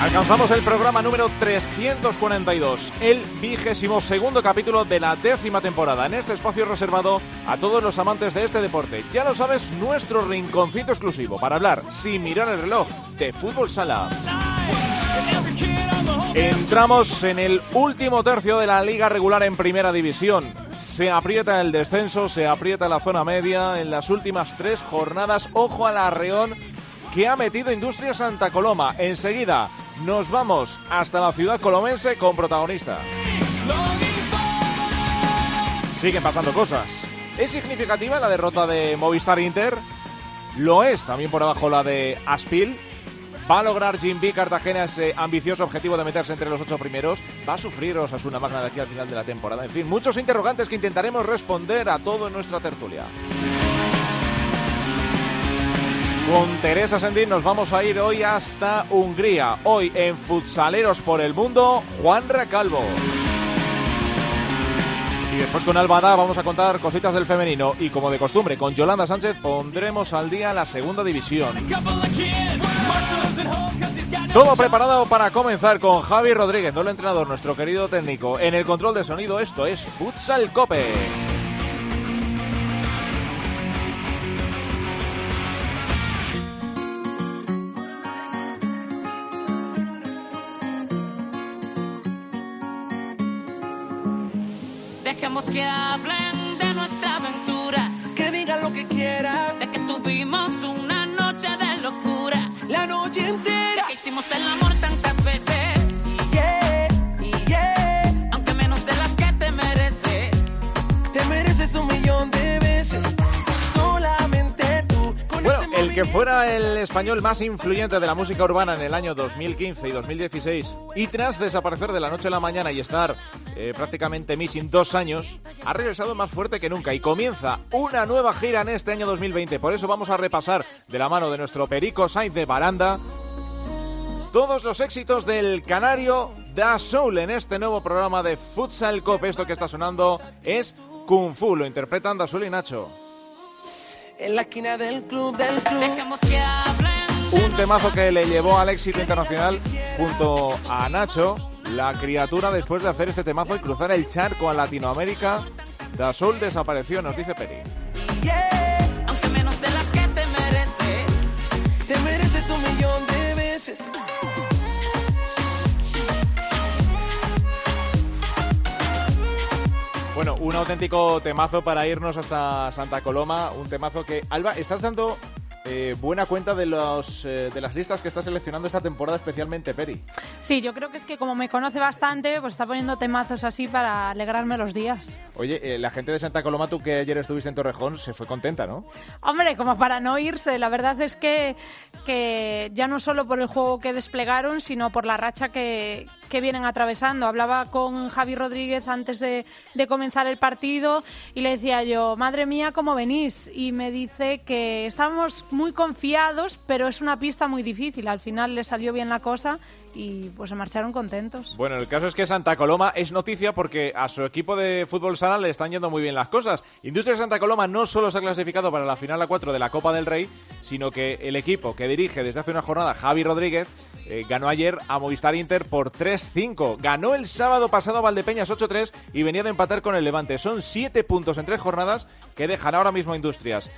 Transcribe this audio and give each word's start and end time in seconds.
Alcanzamos 0.00 0.50
el 0.50 0.60
programa 0.60 1.00
número 1.00 1.30
342, 1.40 2.92
el 3.00 3.22
vigésimo 3.40 4.00
segundo 4.00 4.42
capítulo 4.42 4.84
de 4.84 5.00
la 5.00 5.16
décima 5.16 5.62
temporada, 5.62 6.04
en 6.04 6.14
este 6.14 6.34
espacio 6.34 6.66
reservado 6.66 7.20
a 7.46 7.56
todos 7.56 7.82
los 7.82 7.98
amantes 7.98 8.34
de 8.34 8.44
este 8.44 8.60
deporte. 8.60 9.04
Ya 9.12 9.24
lo 9.24 9.34
sabes, 9.34 9.72
nuestro 9.72 10.20
rinconcito 10.20 10.92
exclusivo 10.92 11.38
para 11.40 11.56
hablar, 11.56 11.82
sin 11.90 12.22
mirar 12.22 12.48
el 12.50 12.60
reloj, 12.60 12.86
de 13.18 13.32
fútbol 13.32 13.70
sala. 13.70 14.10
Entramos 16.34 17.22
en 17.24 17.38
el 17.38 17.62
último 17.72 18.22
tercio 18.22 18.58
de 18.58 18.66
la 18.66 18.82
liga 18.82 19.08
regular 19.08 19.42
en 19.44 19.56
primera 19.56 19.92
división. 19.92 20.44
Se 20.72 21.10
aprieta 21.10 21.62
el 21.62 21.72
descenso, 21.72 22.28
se 22.28 22.46
aprieta 22.46 22.88
la 22.88 23.00
zona 23.00 23.24
media 23.24 23.80
en 23.80 23.90
las 23.90 24.10
últimas 24.10 24.56
tres 24.58 24.82
jornadas. 24.82 25.48
Ojo 25.54 25.86
al 25.86 25.96
arreón 25.96 26.54
que 27.14 27.26
ha 27.26 27.36
metido 27.36 27.72
Industria 27.72 28.12
Santa 28.12 28.50
Coloma. 28.50 28.94
Enseguida 28.98 29.70
nos 30.04 30.30
vamos 30.30 30.78
hasta 30.90 31.20
la 31.20 31.32
ciudad 31.32 31.60
colomense 31.60 32.16
con 32.16 32.36
protagonista. 32.36 32.98
Siguen 35.96 36.22
pasando 36.22 36.52
cosas. 36.52 36.86
¿Es 37.38 37.50
significativa 37.50 38.20
la 38.20 38.28
derrota 38.28 38.66
de 38.66 38.96
Movistar 38.96 39.38
Inter? 39.38 39.76
Lo 40.56 40.84
es 40.84 41.04
también 41.04 41.30
por 41.30 41.42
abajo 41.42 41.68
la 41.68 41.82
de 41.82 42.18
Aspil. 42.26 42.76
¿Va 43.50 43.60
a 43.60 43.62
lograr 43.62 43.98
Jim 43.98 44.18
B 44.20 44.32
Cartagena 44.32 44.84
ese 44.84 45.14
ambicioso 45.16 45.62
objetivo 45.64 45.96
de 45.96 46.04
meterse 46.04 46.32
entre 46.32 46.50
los 46.50 46.60
ocho 46.60 46.78
primeros? 46.78 47.20
¿Va 47.48 47.54
a 47.54 47.58
sufrir 47.58 47.96
una 47.96 48.38
Magna 48.40 48.60
de 48.60 48.66
aquí 48.66 48.80
al 48.80 48.88
final 48.88 49.08
de 49.08 49.14
la 49.14 49.22
temporada? 49.22 49.64
En 49.64 49.70
fin, 49.70 49.88
muchos 49.88 50.16
interrogantes 50.16 50.68
que 50.68 50.74
intentaremos 50.74 51.24
responder 51.24 51.88
a 51.88 51.98
todo 51.98 52.26
en 52.26 52.32
nuestra 52.32 52.58
tertulia. 52.58 53.04
Con 56.32 56.56
Teresa 56.56 56.98
Sendín 56.98 57.28
nos 57.28 57.44
vamos 57.44 57.72
a 57.72 57.84
ir 57.84 58.00
hoy 58.00 58.24
hasta 58.24 58.84
Hungría. 58.90 59.58
Hoy 59.62 59.92
en 59.94 60.16
Futsaleros 60.16 61.00
por 61.00 61.20
el 61.20 61.32
Mundo, 61.32 61.84
Juan 62.02 62.28
Racalvo. 62.28 62.80
Y 65.32 65.36
después 65.36 65.64
con 65.64 65.76
Albada 65.76 66.16
vamos 66.16 66.36
a 66.36 66.42
contar 66.42 66.80
cositas 66.80 67.14
del 67.14 67.26
femenino. 67.26 67.74
Y 67.78 67.90
como 67.90 68.10
de 68.10 68.18
costumbre, 68.18 68.56
con 68.56 68.74
Yolanda 68.74 69.06
Sánchez 69.06 69.36
pondremos 69.40 70.12
al 70.12 70.28
día 70.28 70.52
la 70.52 70.64
segunda 70.64 71.04
división. 71.04 71.50
Todo 74.32 74.56
preparado 74.56 75.06
para 75.06 75.30
comenzar 75.30 75.78
con 75.78 76.02
Javi 76.02 76.34
Rodríguez, 76.34 76.74
el 76.74 76.88
entrenador, 76.88 77.28
nuestro 77.28 77.54
querido 77.54 77.86
técnico. 77.86 78.40
En 78.40 78.54
el 78.54 78.64
control 78.64 78.94
de 78.94 79.04
sonido, 79.04 79.38
esto 79.38 79.64
es 79.64 79.80
Futsal 79.80 80.52
Cope. 80.52 80.92
Que 95.16 95.64
hablen 95.64 96.58
de 96.58 96.74
nuestra 96.74 97.16
aventura, 97.16 97.90
que 98.14 98.30
digan 98.30 98.60
lo 98.60 98.72
que 98.72 98.86
quieran, 98.86 99.58
de 99.58 99.70
que 99.70 99.78
tuvimos 99.80 100.50
una 100.62 101.06
noche 101.06 101.48
de 101.56 101.76
locura, 101.78 102.50
la 102.68 102.86
noche 102.86 103.26
entera, 103.26 103.82
de 103.82 103.88
que 103.88 103.94
hicimos 103.94 104.30
el 104.30 104.42
amor 104.42 104.74
que 115.96 116.04
fuera 116.04 116.54
el 116.54 116.76
español 116.76 117.22
más 117.22 117.40
influyente 117.40 117.98
de 117.98 118.06
la 118.06 118.14
música 118.14 118.44
urbana 118.44 118.74
en 118.74 118.82
el 118.82 118.92
año 118.92 119.14
2015 119.14 119.88
y 119.88 119.92
2016 119.92 120.76
y 120.94 121.06
tras 121.06 121.38
desaparecer 121.38 121.90
de 121.90 122.00
la 122.00 122.10
noche 122.10 122.28
a 122.28 122.30
la 122.30 122.38
mañana 122.38 122.70
y 122.70 122.80
estar 122.80 123.16
eh, 123.56 123.72
prácticamente 123.74 124.36
missing 124.36 124.70
dos 124.70 124.94
años, 124.94 125.40
ha 125.64 125.72
regresado 125.72 126.14
más 126.14 126.30
fuerte 126.30 126.60
que 126.60 126.68
nunca 126.68 126.92
y 126.92 127.00
comienza 127.00 127.60
una 127.72 128.04
nueva 128.04 128.34
gira 128.34 128.60
en 128.60 128.68
este 128.68 128.92
año 128.92 129.06
2020. 129.06 129.58
Por 129.58 129.72
eso 129.72 129.88
vamos 129.88 130.10
a 130.10 130.18
repasar 130.18 130.66
de 130.86 130.98
la 130.98 131.08
mano 131.08 131.30
de 131.30 131.38
nuestro 131.38 131.66
Perico 131.66 132.10
Sainz 132.10 132.34
de 132.34 132.44
Baranda 132.44 133.00
todos 134.34 134.64
los 134.64 134.80
éxitos 134.80 135.24
del 135.24 135.62
canario 135.62 136.34
Da 136.54 136.78
Soul 136.78 137.16
en 137.16 137.30
este 137.30 137.58
nuevo 137.58 137.82
programa 137.82 138.22
de 138.22 138.36
Futsal 138.36 139.02
Cop. 139.02 139.24
Esto 139.24 139.46
que 139.46 139.54
está 139.54 139.66
sonando 139.66 140.20
es 140.44 140.74
Kung 141.06 141.32
Fu, 141.32 141.56
lo 141.56 141.64
interpretan 141.64 142.18
Da 142.18 142.26
Soul 142.26 142.44
y 142.44 142.50
Nacho. 142.50 143.05
En 144.18 144.34
la 144.34 144.42
esquina 144.42 144.76
del 144.78 145.02
club, 145.04 145.36
del 145.36 145.56
club. 145.62 145.80
Dejemos 145.80 146.20
que 146.20 146.38
hablen. 146.38 147.44
Un 147.44 147.56
temazo 147.56 147.92
que 147.92 148.10
le 148.10 148.24
llevó 148.26 148.58
al 148.58 148.68
éxito 148.70 149.00
internacional 149.00 149.60
junto 149.96 150.58
a 150.68 150.88
Nacho, 150.88 151.50
la 151.74 151.92
criatura 151.92 152.50
después 152.50 152.82
de 152.82 152.88
hacer 152.88 153.08
este 153.08 153.24
temazo 153.24 153.56
y 153.56 153.58
cruzar 153.58 153.92
el 153.92 154.06
charco 154.06 154.48
a 154.48 154.54
Latinoamérica. 154.54 155.42
Da 155.96 156.12
Soul 156.12 156.38
desapareció, 156.40 157.02
nos 157.02 157.16
dice 157.16 157.34
Peri. 157.34 157.56
Yeah, 158.22 159.04
Aunque 159.08 159.28
menos 159.28 159.60
de 159.60 159.70
las 159.70 159.84
que 159.90 160.00
te 160.00 160.26
mereces. 160.26 161.86
te 161.88 161.98
mereces 161.98 162.50
un 162.50 162.62
millón 162.62 163.06
de 163.06 163.34
veces. 163.34 163.82
Bueno, 170.16 170.34
un 170.40 170.54
auténtico 170.54 171.20
temazo 171.20 171.60
para 171.60 171.86
irnos 171.86 172.16
hasta 172.16 172.72
Santa 172.72 173.02
Coloma, 173.02 173.50
un 173.50 173.68
temazo 173.68 174.02
que... 174.02 174.22
Alba, 174.30 174.52
estás 174.52 174.80
dando 174.80 175.18
eh, 175.68 175.96
buena 176.00 176.26
cuenta 176.26 176.54
de, 176.54 176.66
los, 176.66 177.24
eh, 177.24 177.50
de 177.52 177.60
las 177.60 177.74
listas 177.74 178.00
que 178.00 178.08
está 178.08 178.22
seleccionando 178.22 178.66
esta 178.66 178.80
temporada, 178.80 179.16
especialmente 179.16 179.74
Peri. 179.74 180.00
Sí, 180.40 180.60
yo 180.60 180.72
creo 180.74 180.90
que 180.90 180.96
es 180.96 181.04
que 181.04 181.18
como 181.18 181.34
me 181.34 181.48
conoce 181.48 181.78
bastante, 181.78 182.40
pues 182.40 182.54
está 182.54 182.66
poniendo 182.66 182.96
temazos 182.96 183.44
así 183.44 183.68
para 183.68 184.10
alegrarme 184.10 184.56
los 184.56 184.74
días. 184.74 185.18
Oye, 185.34 185.60
eh, 185.62 185.78
la 185.78 185.90
gente 185.90 186.12
de 186.12 186.18
Santa 186.18 186.42
Coloma, 186.42 186.68
tú 186.68 186.80
que 186.80 186.96
ayer 186.96 187.18
estuviste 187.18 187.48
en 187.48 187.54
Torrejón, 187.54 187.98
se 187.98 188.14
fue 188.14 188.26
contenta, 188.26 188.66
¿no? 188.66 188.84
Hombre, 189.20 189.56
como 189.56 189.76
para 189.76 190.00
no 190.00 190.18
irse, 190.18 190.58
la 190.58 190.68
verdad 190.68 191.00
es 191.00 191.16
que, 191.16 191.56
que 192.04 192.70
ya 192.72 192.88
no 192.88 193.00
solo 193.00 193.26
por 193.26 193.40
el 193.40 193.46
juego 193.46 193.80
que 193.80 193.92
desplegaron, 193.92 194.60
sino 194.60 194.90
por 194.90 195.04
la 195.04 195.16
racha 195.16 195.50
que, 195.50 196.06
que 196.28 196.40
vienen 196.40 196.64
atravesando. 196.64 197.26
Hablaba 197.26 197.70
con 197.70 198.08
Javi 198.08 198.34
Rodríguez 198.34 198.88
antes 198.88 199.18
de, 199.18 199.44
de 199.74 199.86
comenzar 199.86 200.26
el 200.26 200.36
partido 200.38 201.02
y 201.34 201.40
le 201.40 201.50
decía 201.50 201.82
yo, 201.82 202.16
madre 202.16 202.46
mía, 202.46 202.72
¿cómo 202.72 202.94
venís? 202.94 203.50
Y 203.52 203.72
me 203.72 203.90
dice 203.90 204.38
que 204.38 204.86
estábamos 204.86 205.44
muy 205.56 205.72
confiados, 205.72 206.58
pero 206.66 206.86
es 206.86 207.00
una 207.00 207.18
pista 207.18 207.48
muy 207.48 207.62
difícil. 207.62 208.06
Al 208.06 208.20
final 208.20 208.54
le 208.54 208.62
salió 208.62 208.92
bien 208.92 209.08
la 209.08 209.20
cosa 209.20 209.58
y 209.94 210.28
pues 210.30 210.50
se 210.50 210.54
marcharon 210.54 210.92
contentos. 210.92 211.56
Bueno, 211.56 211.76
el 211.76 211.88
caso 211.88 212.06
es 212.06 212.14
que 212.14 212.26
Santa 212.26 212.56
Coloma 212.56 212.92
es 212.94 213.10
noticia 213.10 213.52
porque 213.52 213.92
a 213.96 214.08
su 214.08 214.22
equipo 214.24 214.54
de 214.54 214.86
fútbol 214.88 215.16
sala 215.16 215.38
le 215.38 215.50
están 215.50 215.70
yendo 215.70 215.90
muy 215.90 216.02
bien 216.02 216.14
las 216.14 216.28
cosas. 216.28 216.62
Industria 216.82 217.16
Santa 217.16 217.40
Coloma 217.40 217.66
no 217.66 217.86
solo 217.86 218.10
se 218.10 218.18
ha 218.18 218.20
clasificado 218.20 218.70
para 218.70 218.84
la 218.84 218.96
final 218.96 219.20
a 219.22 219.26
4 219.26 219.52
de 219.52 219.58
la 219.58 219.70
Copa 219.70 219.92
del 219.92 220.06
Rey, 220.06 220.28
sino 220.60 220.90
que 220.90 221.14
el 221.22 221.34
equipo 221.34 221.74
que 221.74 221.88
dirige 221.88 222.22
desde 222.22 222.40
hace 222.40 222.50
una 222.50 222.62
jornada 222.62 222.94
Javi 222.94 223.24
Rodríguez 223.24 223.66
eh, 224.08 224.24
ganó 224.28 224.48
ayer 224.48 224.78
a 224.86 224.98
Movistar 224.98 225.34
Inter 225.34 225.64
por 225.64 225.90
3-5. 225.90 226.76
Ganó 226.80 227.14
el 227.14 227.26
sábado 227.26 227.70
pasado 227.70 227.98
a 227.98 228.02
Valdepeñas 228.02 228.50
8-3 228.50 228.92
y 229.14 229.22
venía 229.22 229.42
de 229.42 229.50
empatar 229.50 229.80
con 229.80 229.96
el 229.96 230.04
Levante. 230.04 230.38
Son 230.38 230.60
7 230.60 231.02
puntos 231.04 231.38
en 231.38 231.46
3 231.46 231.60
jornadas 231.60 232.06
que 232.34 232.46
dejan 232.46 232.74
ahora 232.74 232.92
mismo 232.92 233.14
Industrias. 233.14 233.70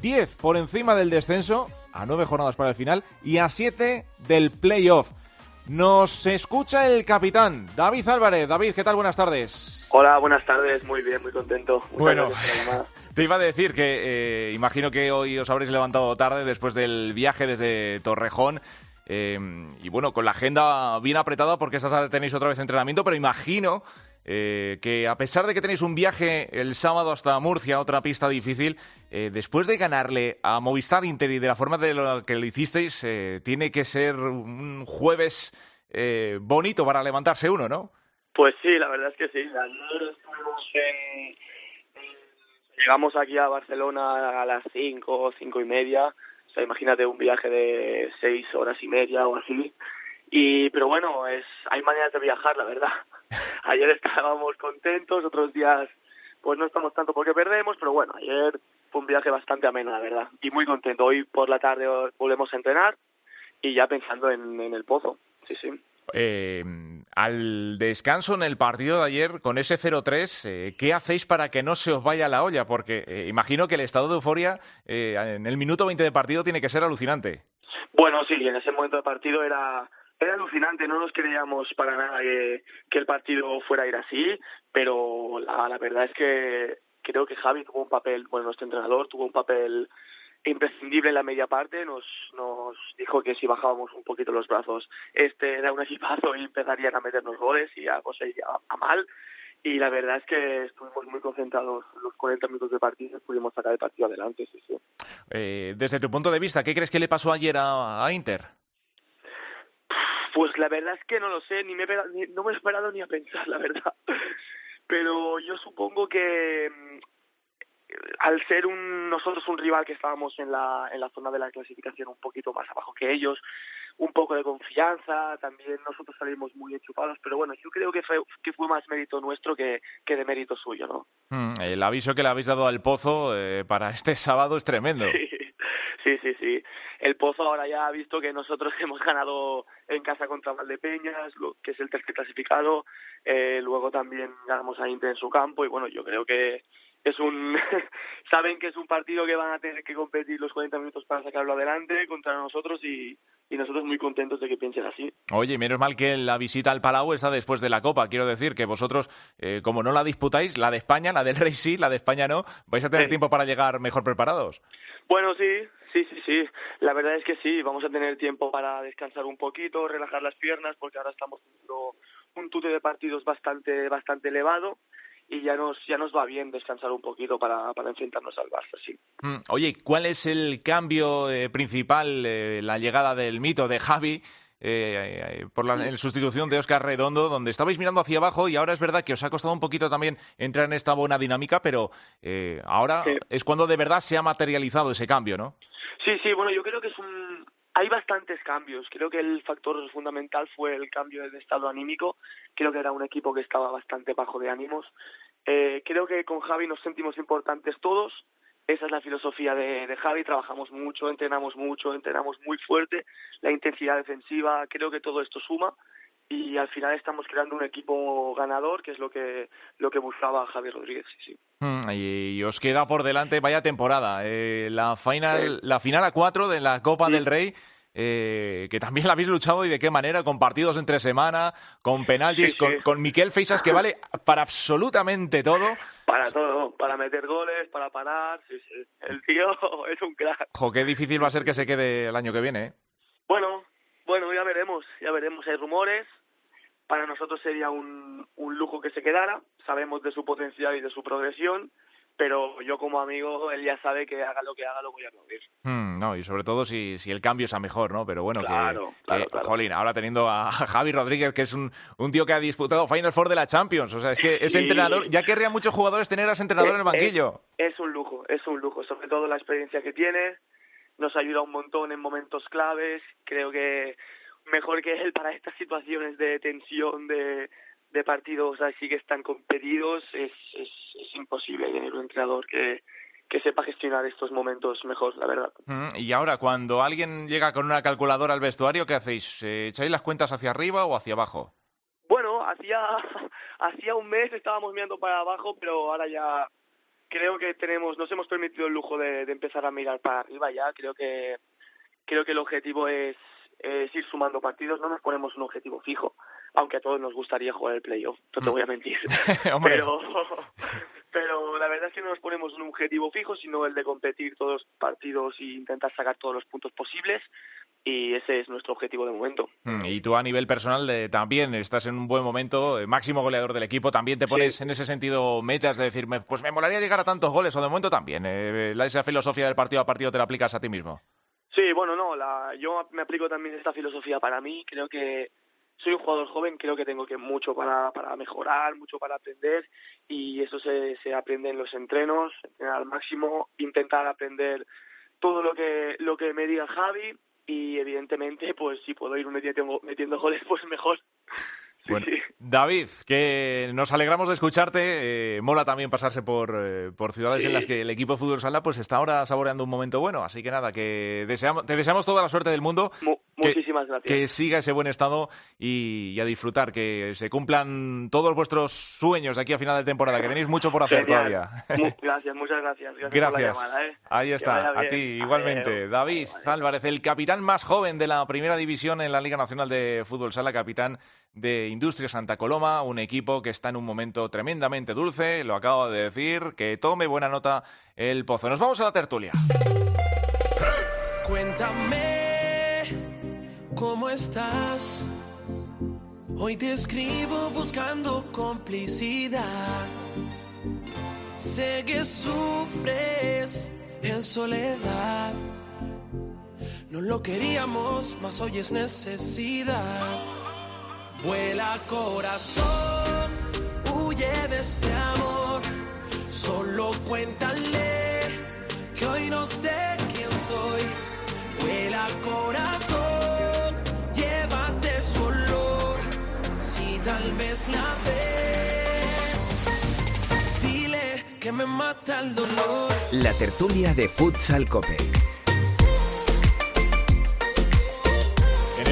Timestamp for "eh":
14.50-14.52, 19.06-19.38, 24.32-24.78, 29.10-29.30, 33.02-33.40, 35.92-36.38, 66.14-66.64, 70.48-70.74, 73.06-73.26, 74.86-75.16, 105.30-105.74, 133.36-133.64, 143.24-143.60, 159.38-159.60, 181.30-181.48, 182.26-182.60, 184.60-185.46, 192.22-192.60, 205.46-205.80, 224.24-224.68, 227.94-228.68, 242.66-242.72, 266.82-266.84, 289.42-289.68, 320.90-321.08, 322.78-322.86, 328.26-328.74, 355.36-355.40, 356.56-356.92, 373.86-373.96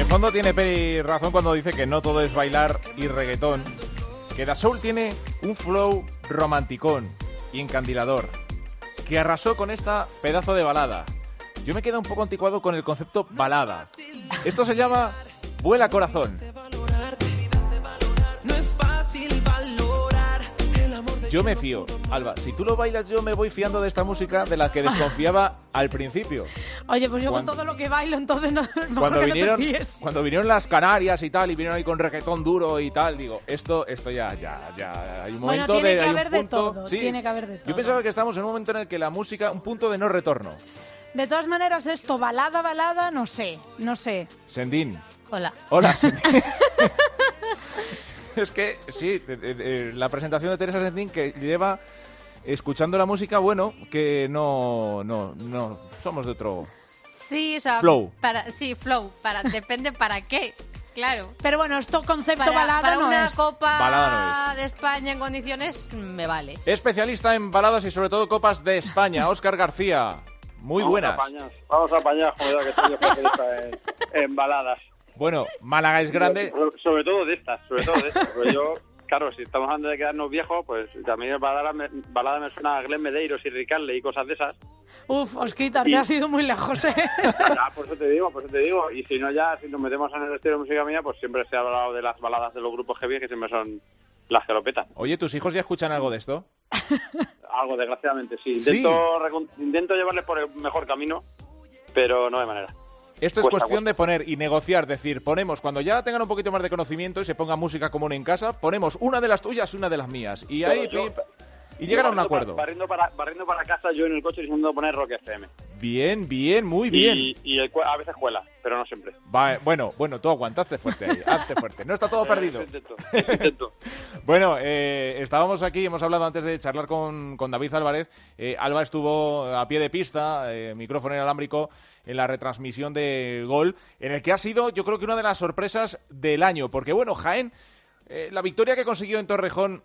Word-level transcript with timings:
Fondo 0.09 0.31
tiene 0.31 0.55
Peri 0.55 1.03
razón 1.03 1.31
cuando 1.31 1.53
dice 1.53 1.69
que 1.69 1.85
no 1.85 2.01
todo 2.01 2.21
es 2.21 2.33
bailar 2.33 2.79
y 2.97 3.07
reggaetón, 3.07 3.63
que 4.35 4.43
Da 4.43 4.55
Soul 4.55 4.79
tiene 4.79 5.13
un 5.43 5.55
flow 5.55 6.03
romanticón 6.27 7.03
y 7.53 7.59
encandilador, 7.59 8.27
que 9.07 9.19
arrasó 9.19 9.55
con 9.55 9.69
esta 9.69 10.07
pedazo 10.23 10.55
de 10.55 10.63
balada. 10.63 11.05
Yo 11.63 11.75
me 11.75 11.83
quedo 11.83 11.99
un 11.99 12.05
poco 12.05 12.23
anticuado 12.23 12.59
con 12.59 12.73
el 12.73 12.83
concepto 12.83 13.27
balada. 13.29 13.85
Esto 14.45 14.65
se 14.65 14.75
llama 14.75 15.11
Vuela 15.61 15.89
Corazón. 15.89 16.35
Yo 21.29 21.43
me 21.43 21.55
fío. 21.55 21.85
Alba, 22.09 22.33
si 22.37 22.53
tú 22.53 22.65
lo 22.65 22.75
bailas 22.75 23.07
yo 23.07 23.21
me 23.21 23.33
voy 23.33 23.51
fiando 23.51 23.79
de 23.81 23.87
esta 23.87 24.03
música 24.03 24.45
de 24.45 24.57
la 24.57 24.71
que 24.71 24.81
desconfiaba 24.81 25.57
al 25.73 25.87
principio. 25.89 26.43
Oye, 26.87 27.07
pues 27.07 27.21
yo 27.23 27.29
Cuando- 27.29 27.51
con 27.51 27.57
todo 27.57 27.65
lo 27.71 27.77
que 27.77 27.87
bailo, 27.87 28.17
entonces 28.17 28.51
no, 28.51 28.67
cuando 28.97 29.21
vinieron, 29.21 29.59
no 29.59 29.65
te 29.77 29.85
cuando 30.01 30.23
vinieron 30.23 30.47
las 30.47 30.67
Canarias 30.67 31.21
y 31.21 31.29
tal, 31.29 31.51
y 31.51 31.55
vinieron 31.55 31.75
ahí 31.77 31.83
con 31.83 31.99
reggaetón 31.99 32.43
duro 32.43 32.79
y 32.79 32.89
tal, 32.89 33.15
digo, 33.15 33.41
esto, 33.45 33.85
esto 33.85 34.09
ya, 34.09 34.33
ya, 34.33 34.71
ya, 34.75 35.23
hay 35.25 35.33
un 35.33 35.41
Bueno, 35.41 35.67
momento 35.67 35.73
tiene 35.73 35.89
de, 35.89 35.95
que 35.97 36.01
hay 36.01 36.09
un 36.09 36.17
haber 36.17 36.29
de 36.31 36.37
punto- 36.39 36.71
todo, 36.73 36.87
sí. 36.87 36.97
tiene 36.99 37.21
que 37.21 37.27
haber 37.27 37.47
de 37.47 37.57
Yo 37.59 37.63
todo. 37.63 37.75
pensaba 37.75 38.01
que 38.03 38.09
estamos 38.09 38.35
en 38.35 38.43
un 38.43 38.49
momento 38.49 38.71
en 38.71 38.77
el 38.77 38.87
que 38.87 38.97
la 38.97 39.11
música, 39.11 39.51
un 39.51 39.61
punto 39.61 39.89
de 39.91 39.99
no 39.99 40.09
retorno. 40.09 40.51
De 41.13 41.27
todas 41.27 41.45
maneras, 41.47 41.85
esto, 41.85 42.17
balada, 42.17 42.63
balada, 42.63 43.11
no 43.11 43.27
sé, 43.27 43.59
no 43.77 43.95
sé. 43.95 44.27
Sendín. 44.47 44.99
Hola. 45.29 45.53
Hola, 45.69 45.95
Sendín. 45.95 46.21
es 48.43 48.51
que, 48.51 48.77
sí, 48.89 49.21
eh, 49.27 49.37
eh, 49.41 49.91
la 49.93 50.09
presentación 50.09 50.51
de 50.51 50.57
Teresa 50.57 50.79
Sendín 50.81 51.09
que 51.09 51.31
lleva 51.33 51.79
escuchando 52.45 52.97
la 52.97 53.05
música, 53.05 53.39
bueno, 53.39 53.73
que 53.91 54.27
no, 54.29 55.03
no, 55.03 55.33
no, 55.35 55.79
somos 56.01 56.25
de 56.25 56.31
otro... 56.31 56.65
Sí, 57.17 57.57
o 57.57 57.61
sea, 57.61 57.79
Flow. 57.79 58.11
Para, 58.21 58.49
sí, 58.51 58.73
flow. 58.73 59.11
Para, 59.21 59.43
depende 59.43 59.91
para 59.91 60.21
qué. 60.21 60.55
Claro. 60.95 61.29
Pero 61.43 61.59
bueno, 61.59 61.77
esto 61.77 62.01
concepto 62.01 62.43
Para, 62.43 62.55
balada 62.55 62.81
para 62.81 62.95
no 62.95 63.07
una 63.07 63.27
es. 63.27 63.35
copa 63.35 63.77
Balada 63.79 64.55
de 64.55 64.63
España 64.63 65.11
en 65.11 65.19
condiciones 65.19 65.93
me 65.93 66.25
vale. 66.25 66.57
Especialista 66.65 67.35
en 67.35 67.51
baladas 67.51 67.85
y 67.85 67.91
sobre 67.91 68.09
todo 68.09 68.27
copas 68.27 68.63
de 68.63 68.79
España, 68.79 69.29
Óscar 69.29 69.55
García. 69.55 70.15
Muy 70.61 70.81
Vamos 70.81 70.91
buenas. 70.91 71.11
A 71.11 71.13
apañar, 71.13 71.51
vamos 71.69 71.91
a 71.93 71.97
apañar, 71.97 72.33
joder, 72.37 72.65
que 72.65 72.73
soy 72.81 72.93
especialista 72.93 73.57
en, 73.65 73.79
en 74.23 74.35
baladas. 74.35 74.79
Bueno, 75.19 75.45
Málaga 75.61 76.01
es 76.01 76.11
grande. 76.11 76.49
Sobre, 76.49 76.79
sobre 76.79 77.03
todo 77.03 77.25
de 77.25 77.33
estas, 77.35 77.59
sobre 77.67 77.83
todo 77.83 77.95
de 78.01 78.07
estas. 78.07 78.27
Porque 78.29 78.53
yo, 78.53 78.75
claro, 79.05 79.31
si 79.33 79.43
estamos 79.43 79.67
hablando 79.67 79.89
de 79.89 79.97
quedarnos 79.97 80.31
viejos, 80.31 80.65
pues 80.65 80.89
también 81.05 81.37
balada 81.39 81.73
me, 81.73 81.89
balada 82.07 82.39
me 82.39 82.49
suena 82.53 82.77
a 82.77 82.81
Glenn 82.83 83.01
Medeiros 83.01 83.45
y 83.45 83.49
Ricardle 83.49 83.95
y 83.97 84.01
cosas 84.01 84.25
de 84.27 84.33
esas. 84.33 84.55
Uf, 85.07 85.35
Osquitar, 85.37 85.87
Y- 85.87 85.91
te 85.91 85.97
has 85.97 86.09
ido 86.09 86.27
muy 86.29 86.43
lejos, 86.43 86.85
¿eh? 86.85 86.93
Ya, 87.23 87.67
por 87.75 87.85
eso 87.85 87.95
te 87.97 88.09
digo, 88.09 88.29
por 88.31 88.43
eso 88.43 88.51
te 88.51 88.59
digo. 88.59 88.89
Y 88.91 89.03
si 89.03 89.19
no, 89.19 89.29
ya, 89.31 89.57
si 89.59 89.67
nos 89.67 89.81
metemos 89.81 90.11
en 90.13 90.23
el 90.23 90.33
estilo 90.35 90.53
de 90.55 90.59
música 90.61 90.85
mía, 90.85 91.01
pues 91.03 91.19
siempre 91.19 91.43
se 91.49 91.55
ha 91.57 91.59
hablado 91.59 91.93
de 91.93 92.01
las 92.01 92.17
baladas 92.19 92.53
de 92.53 92.61
los 92.61 92.71
grupos 92.71 92.97
heavy, 92.99 93.19
que 93.19 93.27
siempre 93.27 93.49
son 93.49 93.81
las 94.29 94.45
que 94.47 94.53
lo 94.53 94.63
petan. 94.63 94.85
Oye, 94.95 95.17
¿tus 95.17 95.33
hijos 95.33 95.53
ya 95.53 95.59
escuchan 95.61 95.91
algo 95.91 96.09
de 96.11 96.17
esto? 96.17 96.45
Algo, 97.51 97.75
desgraciadamente, 97.75 98.37
sí. 98.43 98.55
Sí. 98.55 98.77
Intento, 98.77 99.19
recon- 99.19 99.49
intento 99.57 99.95
llevarles 99.95 100.23
por 100.23 100.39
el 100.39 100.49
mejor 100.55 100.85
camino, 100.87 101.19
pero 101.93 102.29
no 102.29 102.39
de 102.39 102.45
manera. 102.45 102.67
Esto 103.21 103.41
es 103.41 103.47
Cuesta, 103.47 103.59
cuestión 103.59 103.83
de 103.83 103.93
poner 103.93 104.27
y 104.29 104.35
negociar, 104.37 104.87
decir, 104.87 105.23
ponemos, 105.23 105.59
cuando 105.61 105.81
ya 105.81 106.01
tengan 106.03 106.21
un 106.21 106.27
poquito 106.27 106.51
más 106.51 106.61
de 106.61 106.69
conocimiento 106.69 107.21
y 107.21 107.25
se 107.25 107.35
ponga 107.35 107.55
música 107.55 107.89
común 107.89 108.13
en 108.13 108.23
casa, 108.23 108.53
ponemos 108.53 108.97
una 109.01 109.19
de 109.19 109.27
las 109.27 109.41
tuyas 109.41 109.73
y 109.73 109.77
una 109.77 109.89
de 109.89 109.97
las 109.97 110.07
mías. 110.07 110.45
Y 110.49 110.63
ahí, 110.63 110.87
Yo- 110.89 111.13
y 111.79 111.87
llegan 111.87 112.05
a 112.07 112.09
un 112.11 112.19
acuerdo. 112.19 112.55
Barriendo, 112.55 112.87
para, 112.87 113.09
barriendo 113.15 113.45
para 113.45 113.63
casa, 113.63 113.91
yo 113.93 114.05
en 114.05 114.15
el 114.15 114.21
coche 114.21 114.41
diciendo 114.41 114.73
poner 114.73 114.93
Rock 114.95 115.11
FM. 115.11 115.47
Bien, 115.79 116.27
bien, 116.27 116.65
muy 116.65 116.89
bien. 116.89 117.17
Y, 117.17 117.35
y 117.43 117.59
el 117.59 117.71
cue- 117.71 117.85
a 117.85 117.95
veces 117.95 118.13
cuela, 118.15 118.43
pero 118.61 118.77
no 118.77 118.85
siempre. 118.85 119.13
Va, 119.33 119.57
bueno, 119.63 119.93
bueno, 119.97 120.19
tú 120.19 120.29
aguantaste 120.29 120.77
fuerte 120.77 121.05
ahí, 121.05 121.21
hazte 121.25 121.55
fuerte. 121.55 121.85
No 121.85 121.93
está 121.93 122.09
todo 122.09 122.25
perdido. 122.27 122.61
Eh, 122.61 122.65
intento, 122.65 122.95
intento. 123.13 123.73
Bueno, 124.25 124.57
eh, 124.59 125.21
estábamos 125.21 125.63
aquí, 125.63 125.85
hemos 125.85 126.03
hablado 126.03 126.25
antes 126.25 126.43
de 126.43 126.59
charlar 126.59 126.85
con, 126.85 127.37
con 127.37 127.49
David 127.49 127.73
Álvarez. 127.73 128.09
Eh, 128.37 128.55
Alba 128.59 128.83
estuvo 128.83 129.45
a 129.45 129.67
pie 129.67 129.79
de 129.79 129.89
pista, 129.89 130.53
eh, 130.53 130.75
micrófono 130.75 131.15
inalámbrico, 131.15 131.69
en 132.05 132.17
la 132.17 132.27
retransmisión 132.27 132.93
de 132.93 133.43
Gol, 133.47 133.75
en 133.99 134.11
el 134.11 134.21
que 134.21 134.31
ha 134.33 134.37
sido, 134.37 134.69
yo 134.69 134.83
creo 134.83 134.99
que 134.99 135.05
una 135.05 135.15
de 135.15 135.23
las 135.23 135.37
sorpresas 135.37 135.97
del 136.09 136.43
año. 136.43 136.69
Porque, 136.69 136.91
bueno, 136.93 137.15
Jaén, 137.15 137.51
eh, 138.07 138.29
la 138.31 138.41
victoria 138.41 138.75
que 138.75 138.85
consiguió 138.85 139.17
en 139.19 139.27
Torrejón, 139.27 139.83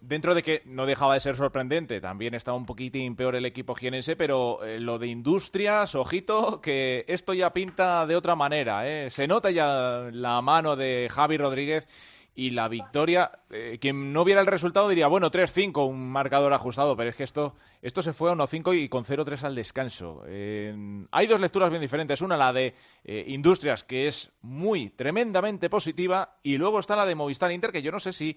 dentro 0.00 0.34
de 0.34 0.42
que 0.42 0.62
no 0.64 0.86
dejaba 0.86 1.14
de 1.14 1.20
ser 1.20 1.36
sorprendente, 1.36 2.00
también 2.00 2.34
estaba 2.34 2.56
un 2.56 2.66
poquitín 2.66 3.16
peor 3.16 3.34
el 3.34 3.46
equipo 3.46 3.74
jienense, 3.74 4.16
pero 4.16 4.64
eh, 4.64 4.80
lo 4.80 4.98
de 4.98 5.08
Industrias, 5.08 5.94
ojito, 5.94 6.60
que 6.60 7.04
esto 7.08 7.34
ya 7.34 7.52
pinta 7.52 8.06
de 8.06 8.16
otra 8.16 8.34
manera. 8.34 8.88
¿eh? 8.88 9.10
Se 9.10 9.26
nota 9.26 9.50
ya 9.50 10.08
la 10.12 10.40
mano 10.42 10.76
de 10.76 11.08
Javi 11.10 11.36
Rodríguez 11.36 11.86
y 12.34 12.50
la 12.50 12.68
victoria. 12.68 13.32
eh, 13.50 13.78
quien 13.80 14.12
no 14.12 14.24
viera 14.24 14.40
el 14.40 14.46
resultado 14.46 14.88
diría, 14.88 15.08
bueno, 15.08 15.30
3-5, 15.30 15.88
un 15.88 16.08
marcador 16.08 16.52
ajustado, 16.52 16.96
pero 16.96 17.10
es 17.10 17.16
que 17.16 17.24
esto, 17.24 17.56
esto 17.82 18.00
se 18.00 18.12
fue 18.12 18.30
a 18.30 18.34
1-5 18.34 18.80
y 18.80 18.88
con 18.88 19.04
0-3 19.04 19.42
al 19.42 19.56
descanso. 19.56 20.22
Hay 20.24 21.26
dos 21.26 21.40
lecturas 21.40 21.70
bien 21.70 21.82
diferentes. 21.82 22.20
Una, 22.22 22.36
la 22.36 22.52
de 22.52 22.74
eh, 23.04 23.24
Industrias, 23.26 23.82
que 23.82 24.06
es 24.06 24.30
muy 24.42 24.90
tremendamente 24.90 25.68
positiva, 25.68 26.36
y 26.44 26.58
luego 26.58 26.78
está 26.78 26.94
la 26.94 27.06
de 27.06 27.16
Movistar 27.16 27.50
Inter, 27.50 27.72
que 27.72 27.82
yo 27.82 27.90
no 27.90 27.98
sé 27.98 28.12
si 28.12 28.36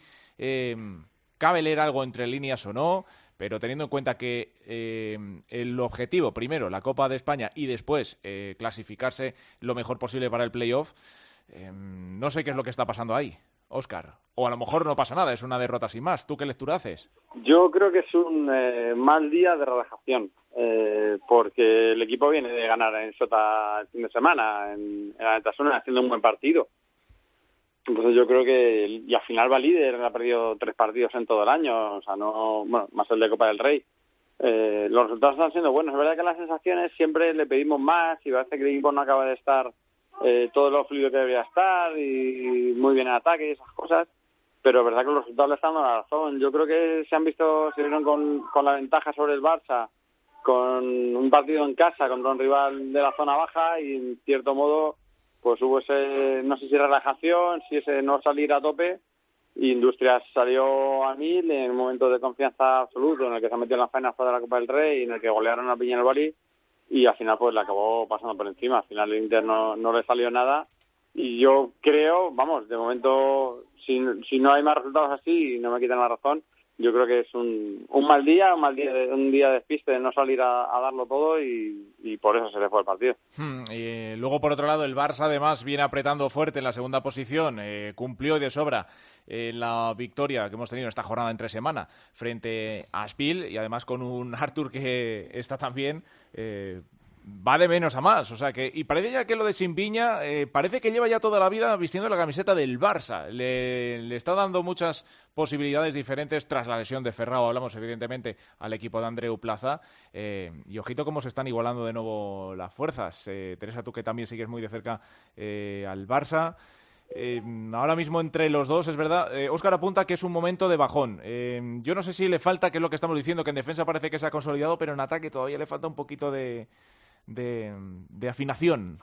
cabe 1.41 1.63
leer 1.63 1.79
algo 1.79 2.03
entre 2.03 2.27
líneas 2.27 2.65
o 2.67 2.71
no. 2.71 3.05
Pero 3.37 3.59
teniendo 3.59 3.85
en 3.85 3.89
cuenta 3.89 4.19
que 4.19 4.53
eh, 4.67 5.17
el 5.49 5.79
objetivo, 5.79 6.31
primero, 6.31 6.69
la 6.69 6.81
Copa 6.81 7.09
de 7.09 7.15
España 7.15 7.49
y 7.55 7.65
después 7.65 8.19
eh, 8.23 8.53
clasificarse 8.59 9.33
lo 9.61 9.73
mejor 9.73 9.97
posible 9.97 10.29
para 10.29 10.43
el 10.43 10.51
playoff, 10.51 10.93
eh, 11.49 11.71
no 11.73 12.29
sé 12.29 12.43
qué 12.43 12.51
es 12.51 12.55
lo 12.55 12.63
que 12.63 12.69
está 12.69 12.85
pasando 12.85 13.15
ahí, 13.15 13.35
Oscar. 13.69 14.13
O 14.35 14.45
a 14.45 14.51
lo 14.51 14.57
mejor 14.57 14.85
no 14.85 14.95
pasa 14.95 15.15
nada, 15.15 15.33
es 15.33 15.41
una 15.41 15.57
derrota 15.57 15.89
sin 15.89 16.03
más. 16.03 16.27
¿Tú 16.27 16.37
qué 16.37 16.45
lectura 16.45 16.75
haces? 16.75 17.09
Yo 17.43 17.71
creo 17.71 17.91
que 17.91 17.99
es 17.99 18.13
un 18.13 18.47
eh, 18.53 18.93
mal 18.95 19.31
día 19.31 19.55
de 19.55 19.65
relajación, 19.65 20.29
eh, 20.55 21.17
porque 21.27 21.93
el 21.93 22.01
equipo 22.03 22.29
viene 22.29 22.49
de 22.49 22.67
ganar 22.67 22.93
en 23.01 23.11
Sota 23.13 23.81
el 23.81 23.87
fin 23.87 24.03
de 24.03 24.09
semana, 24.09 24.71
en, 24.71 25.15
en 25.17 25.25
Altasuna, 25.25 25.77
haciendo 25.77 26.01
un 26.01 26.09
buen 26.09 26.21
partido. 26.21 26.67
Entonces 27.87 28.15
yo 28.15 28.27
creo 28.27 28.43
que, 28.43 29.01
y 29.07 29.13
al 29.13 29.21
final 29.21 29.51
va 29.51 29.59
líder, 29.59 29.95
ha 29.95 30.11
perdido 30.11 30.55
tres 30.57 30.75
partidos 30.75 31.13
en 31.15 31.25
todo 31.25 31.43
el 31.43 31.49
año, 31.49 31.95
o 31.95 32.01
sea, 32.01 32.15
no, 32.15 32.63
bueno, 32.65 32.87
más 32.91 33.09
el 33.09 33.19
de 33.19 33.29
Copa 33.29 33.47
del 33.47 33.59
Rey. 33.59 33.83
Eh, 34.43 34.87
los 34.89 35.03
resultados 35.03 35.35
están 35.35 35.51
siendo 35.51 35.71
buenos. 35.71 35.93
Es 35.93 35.99
verdad 35.99 36.15
que 36.15 36.23
las 36.23 36.37
sensaciones 36.37 36.91
siempre 36.93 37.33
le 37.33 37.45
pedimos 37.45 37.79
más 37.79 38.19
y 38.25 38.31
parece 38.31 38.57
que 38.57 38.63
el 38.63 38.69
equipo 38.69 38.91
no 38.91 39.01
acaba 39.01 39.25
de 39.25 39.33
estar 39.33 39.71
eh, 40.23 40.49
todo 40.53 40.69
lo 40.69 40.85
fluido 40.85 41.11
que 41.11 41.17
debería 41.17 41.41
estar 41.41 41.97
y 41.97 42.73
muy 42.75 42.95
bien 42.95 43.07
en 43.07 43.13
ataque 43.13 43.49
y 43.49 43.51
esas 43.51 43.71
cosas. 43.73 44.07
Pero 44.63 44.79
es 44.79 44.85
verdad 44.85 45.01
que 45.01 45.11
los 45.11 45.23
resultados 45.23 45.49
le 45.49 45.55
están 45.55 45.73
dando 45.73 45.87
la 45.87 46.01
razón. 46.01 46.39
Yo 46.39 46.51
creo 46.51 46.67
que 46.67 47.05
se 47.07 47.15
han 47.15 47.23
visto, 47.23 47.71
se 47.75 47.81
vieron 47.81 48.03
con, 48.03 48.41
con 48.51 48.65
la 48.65 48.73
ventaja 48.73 49.13
sobre 49.13 49.33
el 49.33 49.41
Barça, 49.41 49.89
con 50.43 51.15
un 51.15 51.29
partido 51.29 51.65
en 51.65 51.75
casa 51.75 52.09
contra 52.09 52.31
un 52.31 52.39
rival 52.39 52.93
de 52.93 53.01
la 53.01 53.13
zona 53.15 53.35
baja 53.35 53.79
y 53.79 53.95
en 53.95 54.19
cierto 54.25 54.55
modo 54.55 54.95
pues 55.41 55.61
hubo 55.61 55.79
ese, 55.79 56.41
no 56.43 56.57
sé 56.57 56.69
si 56.69 56.77
relajación, 56.77 57.61
si 57.67 57.77
ese 57.77 58.01
no 58.01 58.21
salir 58.21 58.53
a 58.53 58.61
tope, 58.61 58.99
y 59.55 59.71
Industrias 59.71 60.23
salió 60.33 61.03
a 61.03 61.15
mil 61.15 61.49
en 61.51 61.71
un 61.71 61.77
momento 61.77 62.09
de 62.09 62.19
confianza 62.19 62.81
absoluto, 62.81 63.27
en 63.27 63.33
el 63.33 63.41
que 63.41 63.49
se 63.49 63.53
ha 63.53 63.57
metido 63.57 63.75
en 63.75 63.81
la 63.81 63.87
faena 63.87 64.13
de 64.17 64.31
la 64.31 64.39
Copa 64.39 64.59
del 64.59 64.67
Rey, 64.67 65.03
en 65.03 65.11
el 65.11 65.21
que 65.21 65.29
golearon 65.29 65.69
a 65.69 65.75
Piña 65.75 66.01
Bali, 66.01 66.33
y 66.89 67.05
al 67.05 67.15
final 67.15 67.37
pues 67.37 67.53
le 67.53 67.61
acabó 67.61 68.07
pasando 68.07 68.35
por 68.35 68.47
encima, 68.47 68.79
al 68.79 68.83
final 68.83 69.11
el 69.11 69.23
Inter 69.23 69.43
no, 69.43 69.75
no 69.75 69.93
le 69.93 70.03
salió 70.03 70.29
nada, 70.29 70.67
y 71.13 71.39
yo 71.39 71.71
creo, 71.81 72.31
vamos, 72.31 72.69
de 72.69 72.77
momento, 72.77 73.63
si, 73.85 73.99
si 74.29 74.39
no 74.39 74.53
hay 74.53 74.63
más 74.63 74.77
resultados 74.77 75.19
así, 75.19 75.55
y 75.55 75.59
no 75.59 75.71
me 75.71 75.79
quitan 75.79 75.99
la 75.99 76.07
razón, 76.07 76.43
yo 76.81 76.91
creo 76.91 77.07
que 77.07 77.19
es 77.21 77.33
un, 77.33 77.85
un 77.89 78.07
mal 78.07 78.25
día, 78.25 78.53
un 78.53 78.61
mal 78.61 78.75
día, 78.75 78.91
un 79.11 79.31
día 79.31 79.49
de 79.49 79.61
despiste 79.61 79.91
de 79.91 79.99
no 79.99 80.11
salir 80.11 80.41
a, 80.41 80.67
darlo 80.81 81.05
todo 81.05 81.41
y, 81.41 81.87
por 82.21 82.35
eso 82.35 82.49
se 82.51 82.59
le 82.59 82.69
fue 82.69 82.79
el 82.79 82.85
partido. 82.85 83.15
Hmm, 83.37 83.63
y 83.71 83.81
eh, 83.81 84.15
luego, 84.17 84.41
por 84.41 84.51
otro 84.51 84.67
lado, 84.67 84.83
el 84.83 84.95
Barça 84.95 85.21
además 85.21 85.63
viene 85.63 85.83
apretando 85.83 86.29
fuerte 86.29 86.59
en 86.59 86.65
la 86.65 86.73
segunda 86.73 87.01
posición, 87.01 87.57
eh, 87.59 87.93
cumplió 87.95 88.39
de 88.39 88.49
sobra 88.49 88.87
eh, 89.27 89.51
la 89.53 89.93
victoria 89.95 90.49
que 90.49 90.55
hemos 90.55 90.69
tenido 90.69 90.85
en 90.85 90.89
esta 90.89 91.03
jornada 91.03 91.31
entre 91.31 91.49
semana 91.49 91.87
frente 92.13 92.85
a 92.91 93.07
Spiel 93.07 93.45
y 93.45 93.57
además 93.57 93.85
con 93.85 94.01
un 94.01 94.35
Arthur 94.35 94.71
que 94.71 95.29
está 95.31 95.57
también 95.57 96.03
eh, 96.33 96.81
va 97.47 97.57
de 97.57 97.67
menos 97.67 97.95
a 97.95 98.01
más. 98.01 98.31
O 98.31 98.35
sea 98.35 98.53
que, 98.53 98.71
y 98.73 98.83
parece 98.83 99.11
ya 99.11 99.25
que 99.25 99.35
lo 99.35 99.45
de 99.45 99.53
Simpiña, 99.53 100.23
eh, 100.23 100.47
parece 100.47 100.81
que 100.81 100.91
lleva 100.91 101.07
ya 101.07 101.19
toda 101.19 101.39
la 101.39 101.49
vida 101.49 101.75
vistiendo 101.75 102.09
la 102.09 102.17
camiseta 102.17 102.55
del 102.55 102.79
Barça. 102.79 103.29
Le, 103.29 104.15
está 104.15 104.33
dando 104.33 104.63
muchas 104.63 105.05
posibilidades 105.33 105.93
diferentes 105.93 106.47
tras 106.47 106.67
la 106.67 106.77
lesión 106.77 107.03
de 107.03 107.11
Ferrao. 107.11 107.47
Hablamos, 107.47 107.75
evidentemente, 107.75 108.37
al 108.59 108.73
equipo 108.73 108.99
de 108.99 109.07
Andreu 109.07 109.37
Plaza. 109.37 109.81
Eh, 110.13 110.51
y 110.67 110.77
ojito 110.77 111.05
cómo 111.05 111.21
se 111.21 111.29
están 111.29 111.47
igualando 111.47 111.85
de 111.85 111.93
nuevo 111.93 112.55
las 112.55 112.73
fuerzas. 112.73 113.23
Eh, 113.27 113.57
Teresa, 113.59 113.83
tú 113.83 113.91
que 113.91 114.03
también 114.03 114.27
sigues 114.27 114.47
muy 114.47 114.61
de 114.61 114.69
cerca 114.69 114.93
al 114.93 116.07
Barça. 116.07 116.55
Ahora 117.73 117.95
mismo 117.97 118.21
entre 118.21 118.49
los 118.49 118.69
dos, 118.69 118.87
es 118.87 118.95
verdad, 118.95 119.37
eh, 119.37 119.49
Óscar 119.49 119.73
apunta 119.73 120.05
que 120.05 120.13
es 120.13 120.23
un 120.23 120.31
momento 120.31 120.69
de 120.69 120.77
bajón. 120.77 121.21
Yo 121.83 121.93
no 121.93 122.03
sé 122.03 122.13
si 122.13 122.29
le 122.29 122.39
falta, 122.39 122.71
que 122.71 122.77
es 122.77 122.81
lo 122.81 122.89
que 122.89 122.95
estamos 122.95 123.17
diciendo, 123.17 123.43
que 123.43 123.49
en 123.49 123.57
defensa 123.57 123.83
parece 123.83 124.09
que 124.09 124.17
se 124.17 124.25
ha 124.25 124.31
consolidado, 124.31 124.77
pero 124.77 124.93
en 124.93 124.99
ataque 125.01 125.29
todavía 125.29 125.57
le 125.57 125.65
falta 125.65 125.87
un 125.87 125.95
poquito 125.95 126.31
de, 126.31 126.67
de, 127.27 127.73
afinación. 128.29 129.01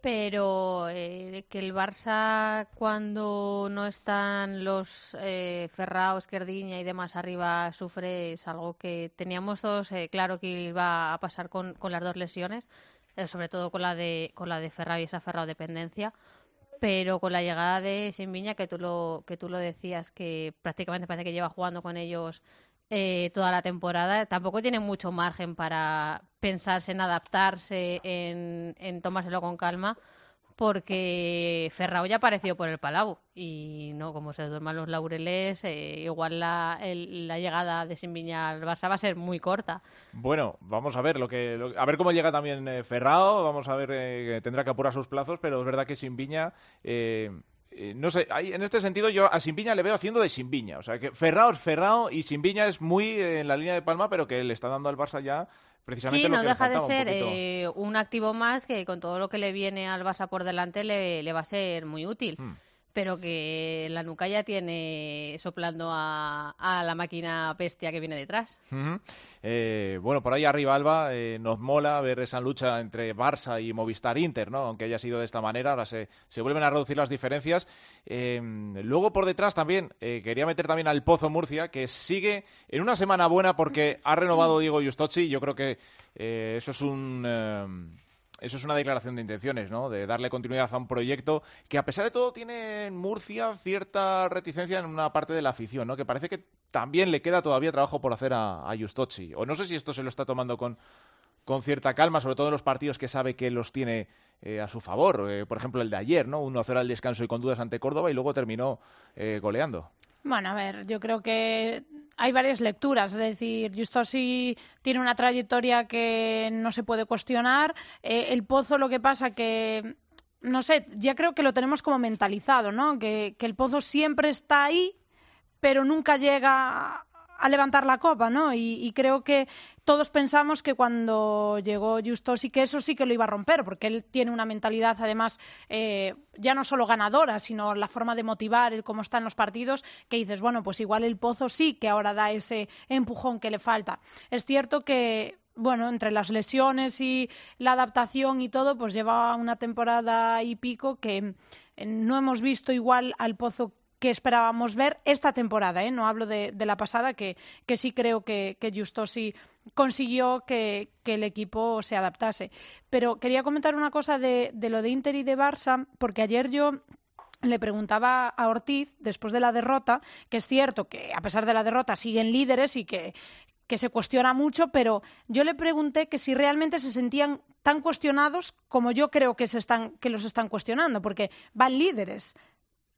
Pero 0.00 0.88
eh, 0.90 1.44
que 1.48 1.58
el 1.58 1.74
Barça, 1.74 2.68
cuando 2.76 3.68
no 3.68 3.86
están 3.86 4.64
los 4.64 5.16
eh, 5.20 5.68
Ferrao, 5.72 6.18
Esquerdiña 6.18 6.78
y 6.78 6.84
demás 6.84 7.16
arriba, 7.16 7.72
sufre, 7.72 8.32
es 8.32 8.46
algo 8.46 8.74
que 8.74 9.12
teníamos 9.16 9.60
todos 9.60 9.90
eh, 9.90 10.08
claro 10.08 10.38
que 10.38 10.46
iba 10.46 11.12
a 11.12 11.18
pasar 11.18 11.48
con, 11.48 11.74
con 11.74 11.90
las 11.90 12.02
dos 12.02 12.16
lesiones, 12.16 12.68
eh, 13.16 13.26
sobre 13.26 13.48
todo 13.48 13.72
con 13.72 13.82
la 13.82 13.96
de 13.96 14.30
con 14.34 14.48
la 14.48 14.60
de 14.60 14.70
Ferrao 14.70 15.00
y 15.00 15.02
esa 15.04 15.20
Ferrao 15.20 15.46
dependencia. 15.46 16.14
Pero 16.80 17.18
con 17.20 17.32
la 17.32 17.42
llegada 17.42 17.80
de 17.80 18.12
Simbiña, 18.12 18.54
que 18.54 18.68
tú 18.68 18.78
lo 18.78 19.24
que 19.26 19.36
tú 19.36 19.48
lo 19.48 19.58
decías, 19.58 20.12
que 20.12 20.54
prácticamente 20.62 21.08
parece 21.08 21.24
que 21.24 21.32
lleva 21.32 21.48
jugando 21.48 21.82
con 21.82 21.96
ellos 21.96 22.42
toda 23.34 23.50
la 23.52 23.62
temporada, 23.62 24.26
tampoco 24.26 24.62
tiene 24.62 24.80
mucho 24.80 25.12
margen 25.12 25.54
para 25.56 26.22
pensarse 26.40 26.92
en 26.92 27.00
adaptarse, 27.00 28.00
en, 28.02 29.02
tomárselo 29.02 29.40
con 29.40 29.56
calma, 29.56 29.96
porque 30.56 31.70
Ferrao 31.72 32.06
ya 32.06 32.16
apareció 32.16 32.56
por 32.56 32.68
el 32.68 32.78
Palau 32.78 33.18
y 33.34 33.92
no 33.94 34.12
como 34.12 34.32
se 34.32 34.44
duerman 34.44 34.74
los 34.74 34.88
laureles, 34.88 35.62
eh, 35.62 36.00
igual 36.00 36.40
la, 36.40 36.78
el, 36.82 37.28
la, 37.28 37.38
llegada 37.38 37.86
de 37.86 37.94
Simbiña 37.94 38.50
al 38.50 38.62
Barça 38.62 38.88
va 38.88 38.94
a 38.94 38.98
ser 38.98 39.14
muy 39.14 39.38
corta. 39.38 39.82
Bueno, 40.12 40.56
vamos 40.60 40.96
a 40.96 41.00
ver 41.00 41.20
lo 41.20 41.28
que 41.28 41.56
lo, 41.56 41.78
a 41.78 41.84
ver 41.84 41.96
cómo 41.96 42.10
llega 42.10 42.32
también 42.32 42.66
eh, 42.66 42.82
Ferrao, 42.82 43.44
vamos 43.44 43.68
a 43.68 43.76
ver 43.76 43.90
eh, 43.92 44.40
tendrá 44.42 44.64
que 44.64 44.70
apurar 44.70 44.92
sus 44.92 45.06
plazos, 45.06 45.38
pero 45.40 45.60
es 45.60 45.66
verdad 45.66 45.86
que 45.86 45.94
Simbiña 45.94 46.52
eh, 47.80 47.94
no 47.94 48.10
sé, 48.10 48.26
hay, 48.30 48.52
en 48.52 48.62
este 48.62 48.80
sentido 48.80 49.08
yo 49.08 49.32
a 49.32 49.38
Simbiña 49.38 49.74
le 49.74 49.84
veo 49.84 49.94
haciendo 49.94 50.20
de 50.20 50.28
Simbiña. 50.28 50.78
O 50.78 50.82
sea, 50.82 50.98
que 50.98 51.12
Ferrao 51.12 51.50
es 51.50 51.60
Ferrao 51.60 52.10
y 52.10 52.24
Simbiña 52.24 52.66
es 52.66 52.80
muy 52.80 53.20
en 53.20 53.46
la 53.46 53.56
línea 53.56 53.74
de 53.74 53.82
palma, 53.82 54.08
pero 54.08 54.26
que 54.26 54.42
le 54.42 54.52
está 54.52 54.68
dando 54.68 54.88
al 54.88 54.96
Barça 54.96 55.22
ya 55.22 55.48
precisamente 55.88 56.26
sí, 56.26 56.30
lo 56.30 56.36
no 56.36 56.42
que 56.42 56.48
deja 56.48 56.68
de 56.68 56.80
ser 56.82 57.08
un, 57.08 57.14
eh, 57.14 57.68
un, 57.74 57.96
activo 57.96 58.34
más 58.34 58.66
que 58.66 58.84
con 58.84 59.00
todo 59.00 59.18
lo 59.18 59.30
que 59.30 59.38
le 59.38 59.52
viene 59.52 59.88
al 59.88 60.04
Barça 60.04 60.28
por 60.28 60.44
delante 60.44 60.84
le, 60.84 61.22
le 61.22 61.32
va 61.32 61.40
a 61.40 61.44
ser 61.44 61.86
muy 61.86 62.04
útil. 62.04 62.36
Hmm. 62.38 62.56
Pero 62.98 63.16
que 63.20 63.86
la 63.90 64.02
nuca 64.02 64.26
ya 64.26 64.42
tiene 64.42 65.36
soplando 65.38 65.88
a, 65.88 66.50
a 66.58 66.82
la 66.82 66.96
máquina 66.96 67.54
bestia 67.56 67.92
que 67.92 68.00
viene 68.00 68.16
detrás. 68.16 68.58
Uh 68.72 68.74
-huh. 68.74 69.00
eh, 69.44 70.00
bueno, 70.02 70.20
por 70.20 70.34
ahí 70.34 70.44
arriba, 70.44 70.74
Alba, 70.74 71.14
eh, 71.14 71.38
nos 71.40 71.60
mola 71.60 72.00
ver 72.00 72.18
esa 72.18 72.40
lucha 72.40 72.80
entre 72.80 73.14
Barça 73.14 73.64
y 73.64 73.72
Movistar 73.72 74.18
Inter, 74.18 74.50
¿no? 74.50 74.58
Aunque 74.58 74.86
haya 74.86 74.98
sido 74.98 75.20
de 75.20 75.26
esta 75.26 75.40
manera, 75.40 75.70
ahora 75.70 75.86
se, 75.86 76.08
se 76.28 76.42
vuelven 76.42 76.64
a 76.64 76.70
reducir 76.70 76.96
las 76.96 77.08
diferencias. 77.08 77.68
Eh, 78.04 78.40
luego 78.82 79.12
por 79.12 79.26
detrás 79.26 79.54
también, 79.54 79.90
quería 80.00 80.44
meter 80.44 80.66
también 80.66 80.88
al 80.88 81.04
Pozo 81.04 81.30
Murcia, 81.30 81.68
que 81.68 81.86
sigue 81.86 82.42
en 82.68 82.82
una 82.82 82.96
semana 82.96 83.28
buena 83.28 83.54
porque 83.54 84.00
ha 84.02 84.16
renovado 84.16 84.58
Diego 84.58 84.82
Justocci. 84.82 85.28
Yo 85.28 85.40
creo 85.40 85.54
que 85.54 85.78
eso 86.16 86.72
es 86.72 86.80
un 86.80 87.24
eso 88.40 88.56
es 88.56 88.64
una 88.64 88.74
declaración 88.74 89.16
de 89.16 89.22
intenciones, 89.22 89.70
¿no? 89.70 89.90
De 89.90 90.06
darle 90.06 90.30
continuidad 90.30 90.68
a 90.72 90.76
un 90.76 90.86
proyecto 90.86 91.42
que, 91.68 91.78
a 91.78 91.84
pesar 91.84 92.04
de 92.04 92.10
todo, 92.10 92.32
tiene 92.32 92.86
en 92.86 92.96
Murcia 92.96 93.56
cierta 93.56 94.28
reticencia 94.28 94.78
en 94.78 94.86
una 94.86 95.12
parte 95.12 95.32
de 95.32 95.42
la 95.42 95.50
afición, 95.50 95.88
¿no? 95.88 95.96
Que 95.96 96.04
parece 96.04 96.28
que 96.28 96.44
también 96.70 97.10
le 97.10 97.22
queda 97.22 97.42
todavía 97.42 97.72
trabajo 97.72 98.00
por 98.00 98.12
hacer 98.12 98.32
a, 98.34 98.72
Justocci. 98.78 99.32
O 99.34 99.44
no 99.44 99.54
sé 99.54 99.64
si 99.64 99.74
esto 99.74 99.92
se 99.92 100.02
lo 100.02 100.08
está 100.08 100.24
tomando 100.24 100.56
con, 100.56 100.78
con 101.48 101.62
cierta 101.62 101.94
calma, 101.94 102.20
sobre 102.20 102.34
todo 102.34 102.48
en 102.48 102.52
los 102.52 102.62
partidos 102.62 102.98
que 102.98 103.08
sabe 103.08 103.34
que 103.34 103.50
los 103.50 103.72
tiene 103.72 104.06
eh, 104.42 104.60
a 104.60 104.68
su 104.68 104.82
favor. 104.82 105.30
Eh, 105.30 105.46
por 105.46 105.56
ejemplo, 105.56 105.80
el 105.80 105.88
de 105.88 105.96
ayer, 105.96 106.28
¿no? 106.28 106.44
1-0 106.44 106.76
al 106.76 106.88
descanso 106.88 107.24
y 107.24 107.26
con 107.26 107.40
dudas 107.40 107.58
ante 107.58 107.80
Córdoba 107.80 108.10
y 108.10 108.12
luego 108.12 108.34
terminó 108.34 108.80
eh, 109.16 109.38
goleando. 109.40 109.90
Bueno, 110.24 110.50
a 110.50 110.54
ver, 110.54 110.86
yo 110.86 111.00
creo 111.00 111.22
que 111.22 111.84
hay 112.18 112.32
varias 112.32 112.60
lecturas, 112.60 113.14
es 113.14 113.18
decir, 113.18 113.72
Justosi 113.74 114.58
tiene 114.82 115.00
una 115.00 115.14
trayectoria 115.14 115.86
que 115.86 116.50
no 116.52 116.70
se 116.70 116.82
puede 116.82 117.06
cuestionar. 117.06 117.74
El 118.02 118.44
Pozo 118.44 118.76
lo 118.76 118.90
que 118.90 119.00
pasa 119.00 119.30
que 119.30 119.96
no 120.42 120.60
sé, 120.60 120.86
ya 120.96 121.14
creo 121.14 121.34
que 121.34 121.42
lo 121.42 121.54
tenemos 121.54 121.80
como 121.80 121.98
mentalizado, 121.98 122.72
¿no? 122.72 122.98
Que 122.98 123.34
el 123.38 123.54
Pozo 123.54 123.80
siempre 123.80 124.28
está 124.28 124.64
ahí, 124.64 124.98
pero 125.60 125.82
nunca 125.86 126.18
llega 126.18 127.06
a 127.38 127.48
levantar 127.48 127.86
la 127.86 127.98
copa, 127.98 128.30
¿no? 128.30 128.52
Y, 128.52 128.92
creo 128.94 129.22
que 129.22 129.46
todos 129.84 130.10
pensamos 130.10 130.62
que 130.62 130.74
cuando 130.74 131.58
llegó 131.60 132.00
Justosi 132.04 132.50
que 132.50 132.62
eso 132.62 132.80
sí 132.80 132.96
que 132.96 133.06
lo 133.06 133.14
iba 133.14 133.24
a 133.24 133.28
romper, 133.28 133.64
porque 133.64 133.86
él 133.86 134.04
tiene 134.04 134.32
una 134.32 134.44
mentalidad 134.44 134.96
además 135.00 135.38
eh, 135.68 136.14
ya 136.36 136.54
no 136.54 136.64
solo 136.64 136.86
ganadora, 136.86 137.38
sino 137.38 137.74
la 137.74 137.86
forma 137.86 138.14
de 138.14 138.24
motivar, 138.24 138.72
el 138.72 138.82
cómo 138.82 139.02
está 139.02 139.18
en 139.18 139.24
los 139.24 139.36
partidos, 139.36 139.84
que 140.08 140.16
dices, 140.16 140.40
bueno, 140.40 140.62
pues 140.62 140.80
igual 140.80 141.04
el 141.04 141.16
Pozo 141.16 141.48
sí 141.48 141.74
que 141.74 141.88
ahora 141.88 142.12
da 142.12 142.32
ese 142.32 142.68
empujón 142.88 143.38
que 143.38 143.50
le 143.50 143.58
falta. 143.58 144.00
Es 144.30 144.44
cierto 144.44 144.84
que 144.84 145.38
bueno, 145.54 145.88
entre 145.88 146.12
las 146.12 146.30
lesiones 146.30 147.00
y 147.00 147.28
la 147.58 147.72
adaptación 147.72 148.40
y 148.40 148.48
todo, 148.48 148.78
pues 148.78 148.92
lleva 148.92 149.34
una 149.34 149.56
temporada 149.56 150.42
y 150.44 150.54
pico 150.54 150.96
que 151.00 151.34
no 151.84 152.16
hemos 152.16 152.40
visto 152.40 152.72
igual 152.72 153.14
al 153.18 153.36
Pozo 153.36 153.72
que 153.98 154.10
esperábamos 154.10 154.74
ver 154.74 154.98
esta 155.04 155.32
temporada, 155.32 155.84
¿eh? 155.84 155.90
no 155.90 156.06
hablo 156.06 156.26
de, 156.26 156.52
la 156.58 156.76
pasada, 156.76 157.14
que, 157.14 157.36
que, 157.66 157.76
sí 157.76 157.92
creo 157.92 158.22
que, 158.22 158.56
que 158.60 158.72
Justosi 158.72 159.34
consiguió 159.74 160.44
que, 160.46 160.90
que, 161.02 161.14
el 161.14 161.24
equipo 161.24 161.82
se 161.82 161.96
adaptase. 161.96 162.50
Pero 162.90 163.18
quería 163.18 163.42
comentar 163.42 163.74
una 163.74 163.90
cosa 163.90 164.18
de, 164.18 164.50
de 164.54 164.70
lo 164.70 164.82
de 164.82 164.90
Inter 164.90 165.14
y 165.14 165.24
de 165.24 165.36
Barça, 165.36 165.86
porque 165.98 166.22
ayer 166.22 166.50
yo 166.50 166.82
le 167.42 167.58
preguntaba 167.58 168.28
a 168.28 168.48
Ortiz, 168.48 168.96
después 168.98 169.32
de 169.32 169.40
la 169.40 169.52
derrota, 169.52 170.00
que 170.28 170.38
es 170.38 170.46
cierto 170.46 170.88
que 170.88 171.12
a 171.14 171.20
pesar 171.20 171.46
de 171.46 171.54
la 171.54 171.64
derrota 171.64 171.96
siguen 171.96 172.32
líderes 172.32 172.76
y 172.76 172.84
que, 172.84 173.14
que 173.66 173.78
se 173.78 173.90
cuestiona 173.90 174.32
mucho, 174.32 174.68
pero 174.68 175.02
yo 175.28 175.44
le 175.44 175.54
pregunté 175.54 176.08
que 176.08 176.18
si 176.18 176.34
realmente 176.34 176.80
se 176.80 176.90
sentían 176.90 177.40
tan 177.62 177.80
cuestionados 177.80 178.54
como 178.66 178.90
yo 178.92 179.10
creo 179.10 179.34
que, 179.36 179.46
se 179.46 179.58
están, 179.58 179.90
que 179.98 180.10
los 180.10 180.24
están 180.24 180.48
cuestionando, 180.48 181.02
porque 181.02 181.30
van 181.52 181.78
líderes 181.78 182.34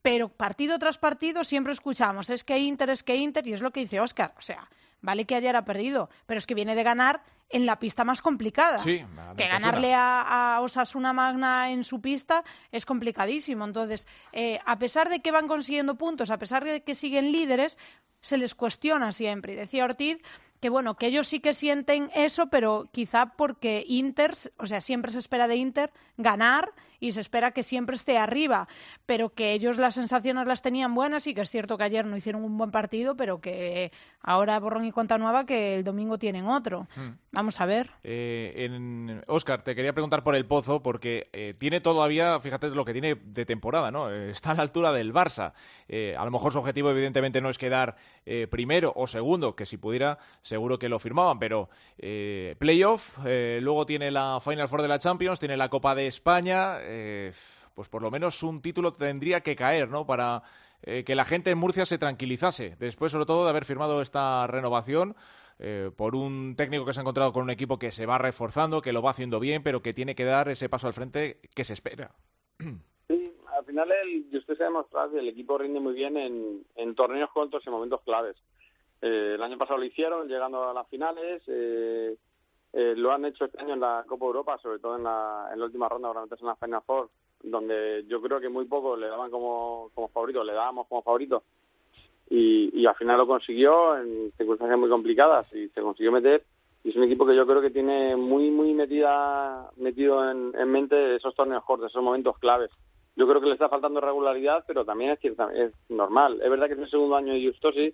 pero 0.03 0.29
partido 0.29 0.79
tras 0.79 0.99
partido 0.99 1.45
siempre 1.45 1.73
escuchamos, 1.73 2.31
es 2.31 2.45
que 2.45 2.59
Inter, 2.59 2.91
es 2.91 3.03
que 3.03 3.17
Inter, 3.17 3.47
y 3.47 3.53
es 3.53 3.61
lo 3.61 3.71
que 3.71 3.81
dice 3.81 4.01
Oscar, 4.01 4.35
o 4.37 4.41
sea, 4.41 4.69
vale 5.01 5.25
que 5.25 5.35
ayer 5.35 5.57
ha 5.57 5.65
perdido, 5.65 6.09
pero 6.27 6.39
es 6.39 6.47
que 6.47 6.55
viene 6.55 6.75
de 6.75 6.83
ganar 6.83 7.23
en 7.51 7.67
la 7.67 7.79
pista 7.79 8.05
más 8.05 8.23
complicada. 8.23 8.79
Sí, 8.79 9.05
que 9.37 9.49
ganarle 9.49 9.93
a, 9.93 10.57
a 10.57 10.61
Osasuna 10.61 11.13
Magna 11.13 11.71
en 11.73 11.85
su 11.85 12.01
pista 12.01 12.45
es 12.71 12.87
complicadísimo. 12.87 13.65
Entonces, 13.65 14.07
eh, 14.33 14.61
a 14.65 14.79
pesar 14.79 15.09
de 15.09 15.21
que 15.21 15.33
van 15.33 15.49
consiguiendo 15.49 15.97
puntos, 15.97 16.31
a 16.31 16.39
pesar 16.39 16.65
de 16.65 16.83
que 16.83 16.95
siguen 16.95 17.33
líderes, 17.33 17.77
se 18.21 18.39
les 18.39 18.55
cuestiona 18.55 19.13
siempre. 19.13 19.55
Y 19.55 19.57
decía 19.57 19.85
Ortiz 19.85 20.23
que 20.61 20.69
bueno, 20.69 20.97
que 20.97 21.07
ellos 21.07 21.27
sí 21.27 21.41
que 21.41 21.55
sienten 21.55 22.11
eso, 22.15 22.49
pero 22.49 22.89
quizá 22.93 23.33
porque 23.37 23.83
Inter, 23.87 24.35
o 24.59 24.67
sea, 24.67 24.81
siempre 24.83 25.11
se 25.11 25.19
espera 25.19 25.49
de 25.49 25.57
Inter 25.57 25.91
ganar 26.19 26.73
y 27.01 27.13
se 27.13 27.23
espera 27.23 27.53
que 27.53 27.63
siempre 27.63 27.97
esté 27.97 28.19
arriba, 28.19 28.69
pero 29.07 29.33
que 29.33 29.53
ellos 29.53 29.79
las 29.79 29.95
sensaciones 29.95 30.47
las 30.47 30.61
tenían 30.61 30.95
buenas 30.95 31.27
y 31.27 31.35
que 31.35 31.41
es 31.41 31.51
cierto 31.51 31.79
que 31.79 31.85
ayer 31.85 32.05
no 32.05 32.15
hicieron 32.15 32.45
un 32.45 32.59
buen 32.59 32.71
partido, 32.71 33.17
pero 33.17 33.41
que 33.41 33.91
ahora 34.21 34.61
borrón 34.61 34.85
y 34.85 34.93
cuenta 34.93 35.17
nueva 35.17 35.47
que 35.47 35.77
el 35.77 35.85
domingo 35.85 36.19
tienen 36.19 36.47
otro. 36.47 36.87
Mm. 36.95 37.30
Vamos 37.33 37.61
a 37.61 37.66
ver. 37.66 37.93
Eh, 38.03 38.53
en... 38.57 39.23
Oscar, 39.29 39.62
te 39.62 39.77
quería 39.77 39.93
preguntar 39.93 40.25
por 40.25 40.35
el 40.35 40.47
Pozo, 40.47 40.83
porque 40.83 41.29
eh, 41.33 41.55
tiene 41.57 41.81
todavía, 41.81 42.40
fíjate 42.40 42.71
lo 42.71 42.85
que 42.85 42.93
tiene 42.93 43.14
de 43.14 43.47
temporada, 43.47 43.93
¿no? 43.93 44.11
Eh, 44.11 44.33
está 44.33 44.51
a 44.51 44.55
la 44.55 44.62
altura 44.62 44.90
del 44.90 45.14
Barça. 45.14 45.53
Eh, 45.87 46.12
a 46.19 46.25
lo 46.25 46.33
mejor 46.33 46.53
su 46.53 46.59
objetivo, 46.59 46.90
evidentemente, 46.90 47.40
no 47.40 47.49
es 47.49 47.57
quedar 47.57 47.95
eh, 48.27 48.49
primero 48.51 48.93
o 48.97 49.07
segundo, 49.07 49.55
que 49.55 49.64
si 49.64 49.77
pudiera, 49.77 50.19
seguro 50.43 50.77
que 50.77 50.88
lo 50.88 50.99
firmaban, 50.99 51.38
pero 51.38 51.69
playoff, 52.59 53.19
luego 53.25 53.87
tiene 53.87 54.11
la 54.11 54.40
Final 54.43 54.69
Four 54.69 54.83
de 54.83 54.88
la 54.88 54.99
Champions, 54.99 55.38
tiene 55.38 55.57
la 55.57 55.69
Copa 55.69 55.95
de 55.95 56.09
España, 56.09 56.79
pues 57.75 57.88
por 57.88 58.03
lo 58.03 58.11
menos 58.11 58.43
un 58.43 58.61
título 58.61 58.95
tendría 58.95 59.43
que 59.43 59.55
caer, 59.55 59.88
¿no? 59.88 60.07
Para 60.07 60.43
que 60.83 61.14
la 61.14 61.25
gente 61.25 61.51
en 61.51 61.59
Murcia 61.59 61.85
se 61.85 61.99
tranquilizase, 61.99 62.77
después 62.79 63.12
sobre 63.12 63.27
todo 63.27 63.45
de 63.45 63.51
haber 63.51 63.66
firmado 63.66 64.01
esta 64.01 64.47
renovación 64.47 65.14
eh, 65.61 65.90
por 65.94 66.16
un 66.16 66.57
técnico 66.57 66.85
que 66.85 66.92
se 66.92 67.01
ha 67.01 67.03
encontrado 67.03 67.33
con 67.33 67.44
un 67.44 67.51
equipo 67.51 67.79
que 67.79 67.92
se 67.92 68.07
va 68.07 68.18
reforzando, 68.18 68.83
que 68.83 68.92
lo 68.92 69.03
va 69.03 69.11
haciendo 69.11 69.38
bien, 69.38 69.62
pero 69.62 69.83
que 69.83 69.94
tiene 69.94 70.14
que 70.14 70.25
dar 70.25 70.49
ese 70.49 70.68
paso 70.68 70.87
al 70.87 70.94
frente 70.94 71.40
que 71.55 71.64
se 71.64 71.75
espera. 71.75 72.12
Sí, 73.09 73.35
al 73.59 73.64
final 73.64 73.90
el, 73.90 74.38
usted 74.38 74.57
se 74.57 74.62
ha 74.62 74.66
demostrado 74.66 75.11
que 75.11 75.18
el 75.18 75.29
equipo 75.29 75.59
rinde 75.59 75.81
muy 75.81 75.94
bien 75.94 76.16
en, 76.16 76.94
torneos 76.94 77.29
cortos 77.33 77.61
y 77.66 77.70
momentos 77.70 78.01
claves. 78.03 78.37
Eh, 79.03 79.33
el 79.35 79.42
año 79.42 79.59
pasado 79.59 79.81
lo 79.81 79.85
hicieron, 79.85 80.29
llegando 80.29 80.68
a 80.68 80.73
las 80.73 80.87
finales. 80.88 81.42
eh, 81.49 82.16
eh, 82.73 82.94
lo 82.96 83.12
han 83.12 83.25
hecho 83.25 83.44
este 83.44 83.61
año 83.61 83.75
en 83.75 83.81
la 83.81 84.05
Copa 84.07 84.27
Europa, 84.27 84.59
sobre 84.59 84.79
todo 84.79 84.96
en 84.96 85.03
la, 85.03 85.51
en 85.53 85.59
la 85.59 85.64
última 85.64 85.88
ronda, 85.88 86.09
ahora 86.09 86.23
meterse 86.23 86.44
en 86.44 86.49
la 86.49 86.57
Final 86.57 86.83
Four, 86.87 87.11
donde 87.42 88.05
yo 88.07 88.20
creo 88.23 88.40
que 88.40 88.49
muy 88.49 88.66
poco 88.66 88.96
le 88.96 89.09
daban 89.09 89.31
como, 89.31 89.90
como 89.94 90.09
favorito, 90.09 90.44
le 90.44 90.53
dábamos 90.53 90.87
como 90.87 91.03
favorito. 91.03 91.42
Y, 92.31 92.71
y 92.81 92.87
al 92.87 92.95
final 92.95 93.19
lo 93.19 93.27
consiguió 93.27 93.99
en 93.99 94.33
circunstancias 94.38 94.79
muy 94.79 94.88
complicadas 94.88 95.53
y 95.53 95.69
se 95.69 95.83
consiguió 95.83 96.12
meter. 96.12 96.45
Y 96.85 96.90
es 96.90 96.97
un 96.97 97.03
equipo 97.03 97.27
que 97.27 97.37
yo 97.37 97.47
creo 97.47 97.61
que 97.61 97.71
tiene 97.71 98.16
muy, 98.16 98.51
muy 98.51 98.73
metida, 98.73 99.69
metido 99.77 100.31
en, 100.31 100.53
en 100.57 100.71
mente 100.71 101.16
esos 101.16 101.35
torneos 101.35 101.64
cortos, 101.64 101.90
esos 101.90 102.03
momentos 102.03 102.38
claves. 102.38 102.71
Yo 103.16 103.27
creo 103.29 103.40
que 103.40 103.49
le 103.49 103.55
está 103.55 103.69
faltando 103.69 104.01
regularidad, 104.01 104.64
pero 104.66 104.85
también 104.85 105.11
es, 105.11 105.19
cierta- 105.21 105.53
es 105.53 105.73
normal. 105.90 106.40
Es 106.43 106.49
verdad 106.49 106.69
que 106.69 106.75
es 106.75 106.79
el 106.79 106.88
segundo 106.90 107.16
año 107.16 107.35
de 107.35 107.45
Justosi, 107.47 107.93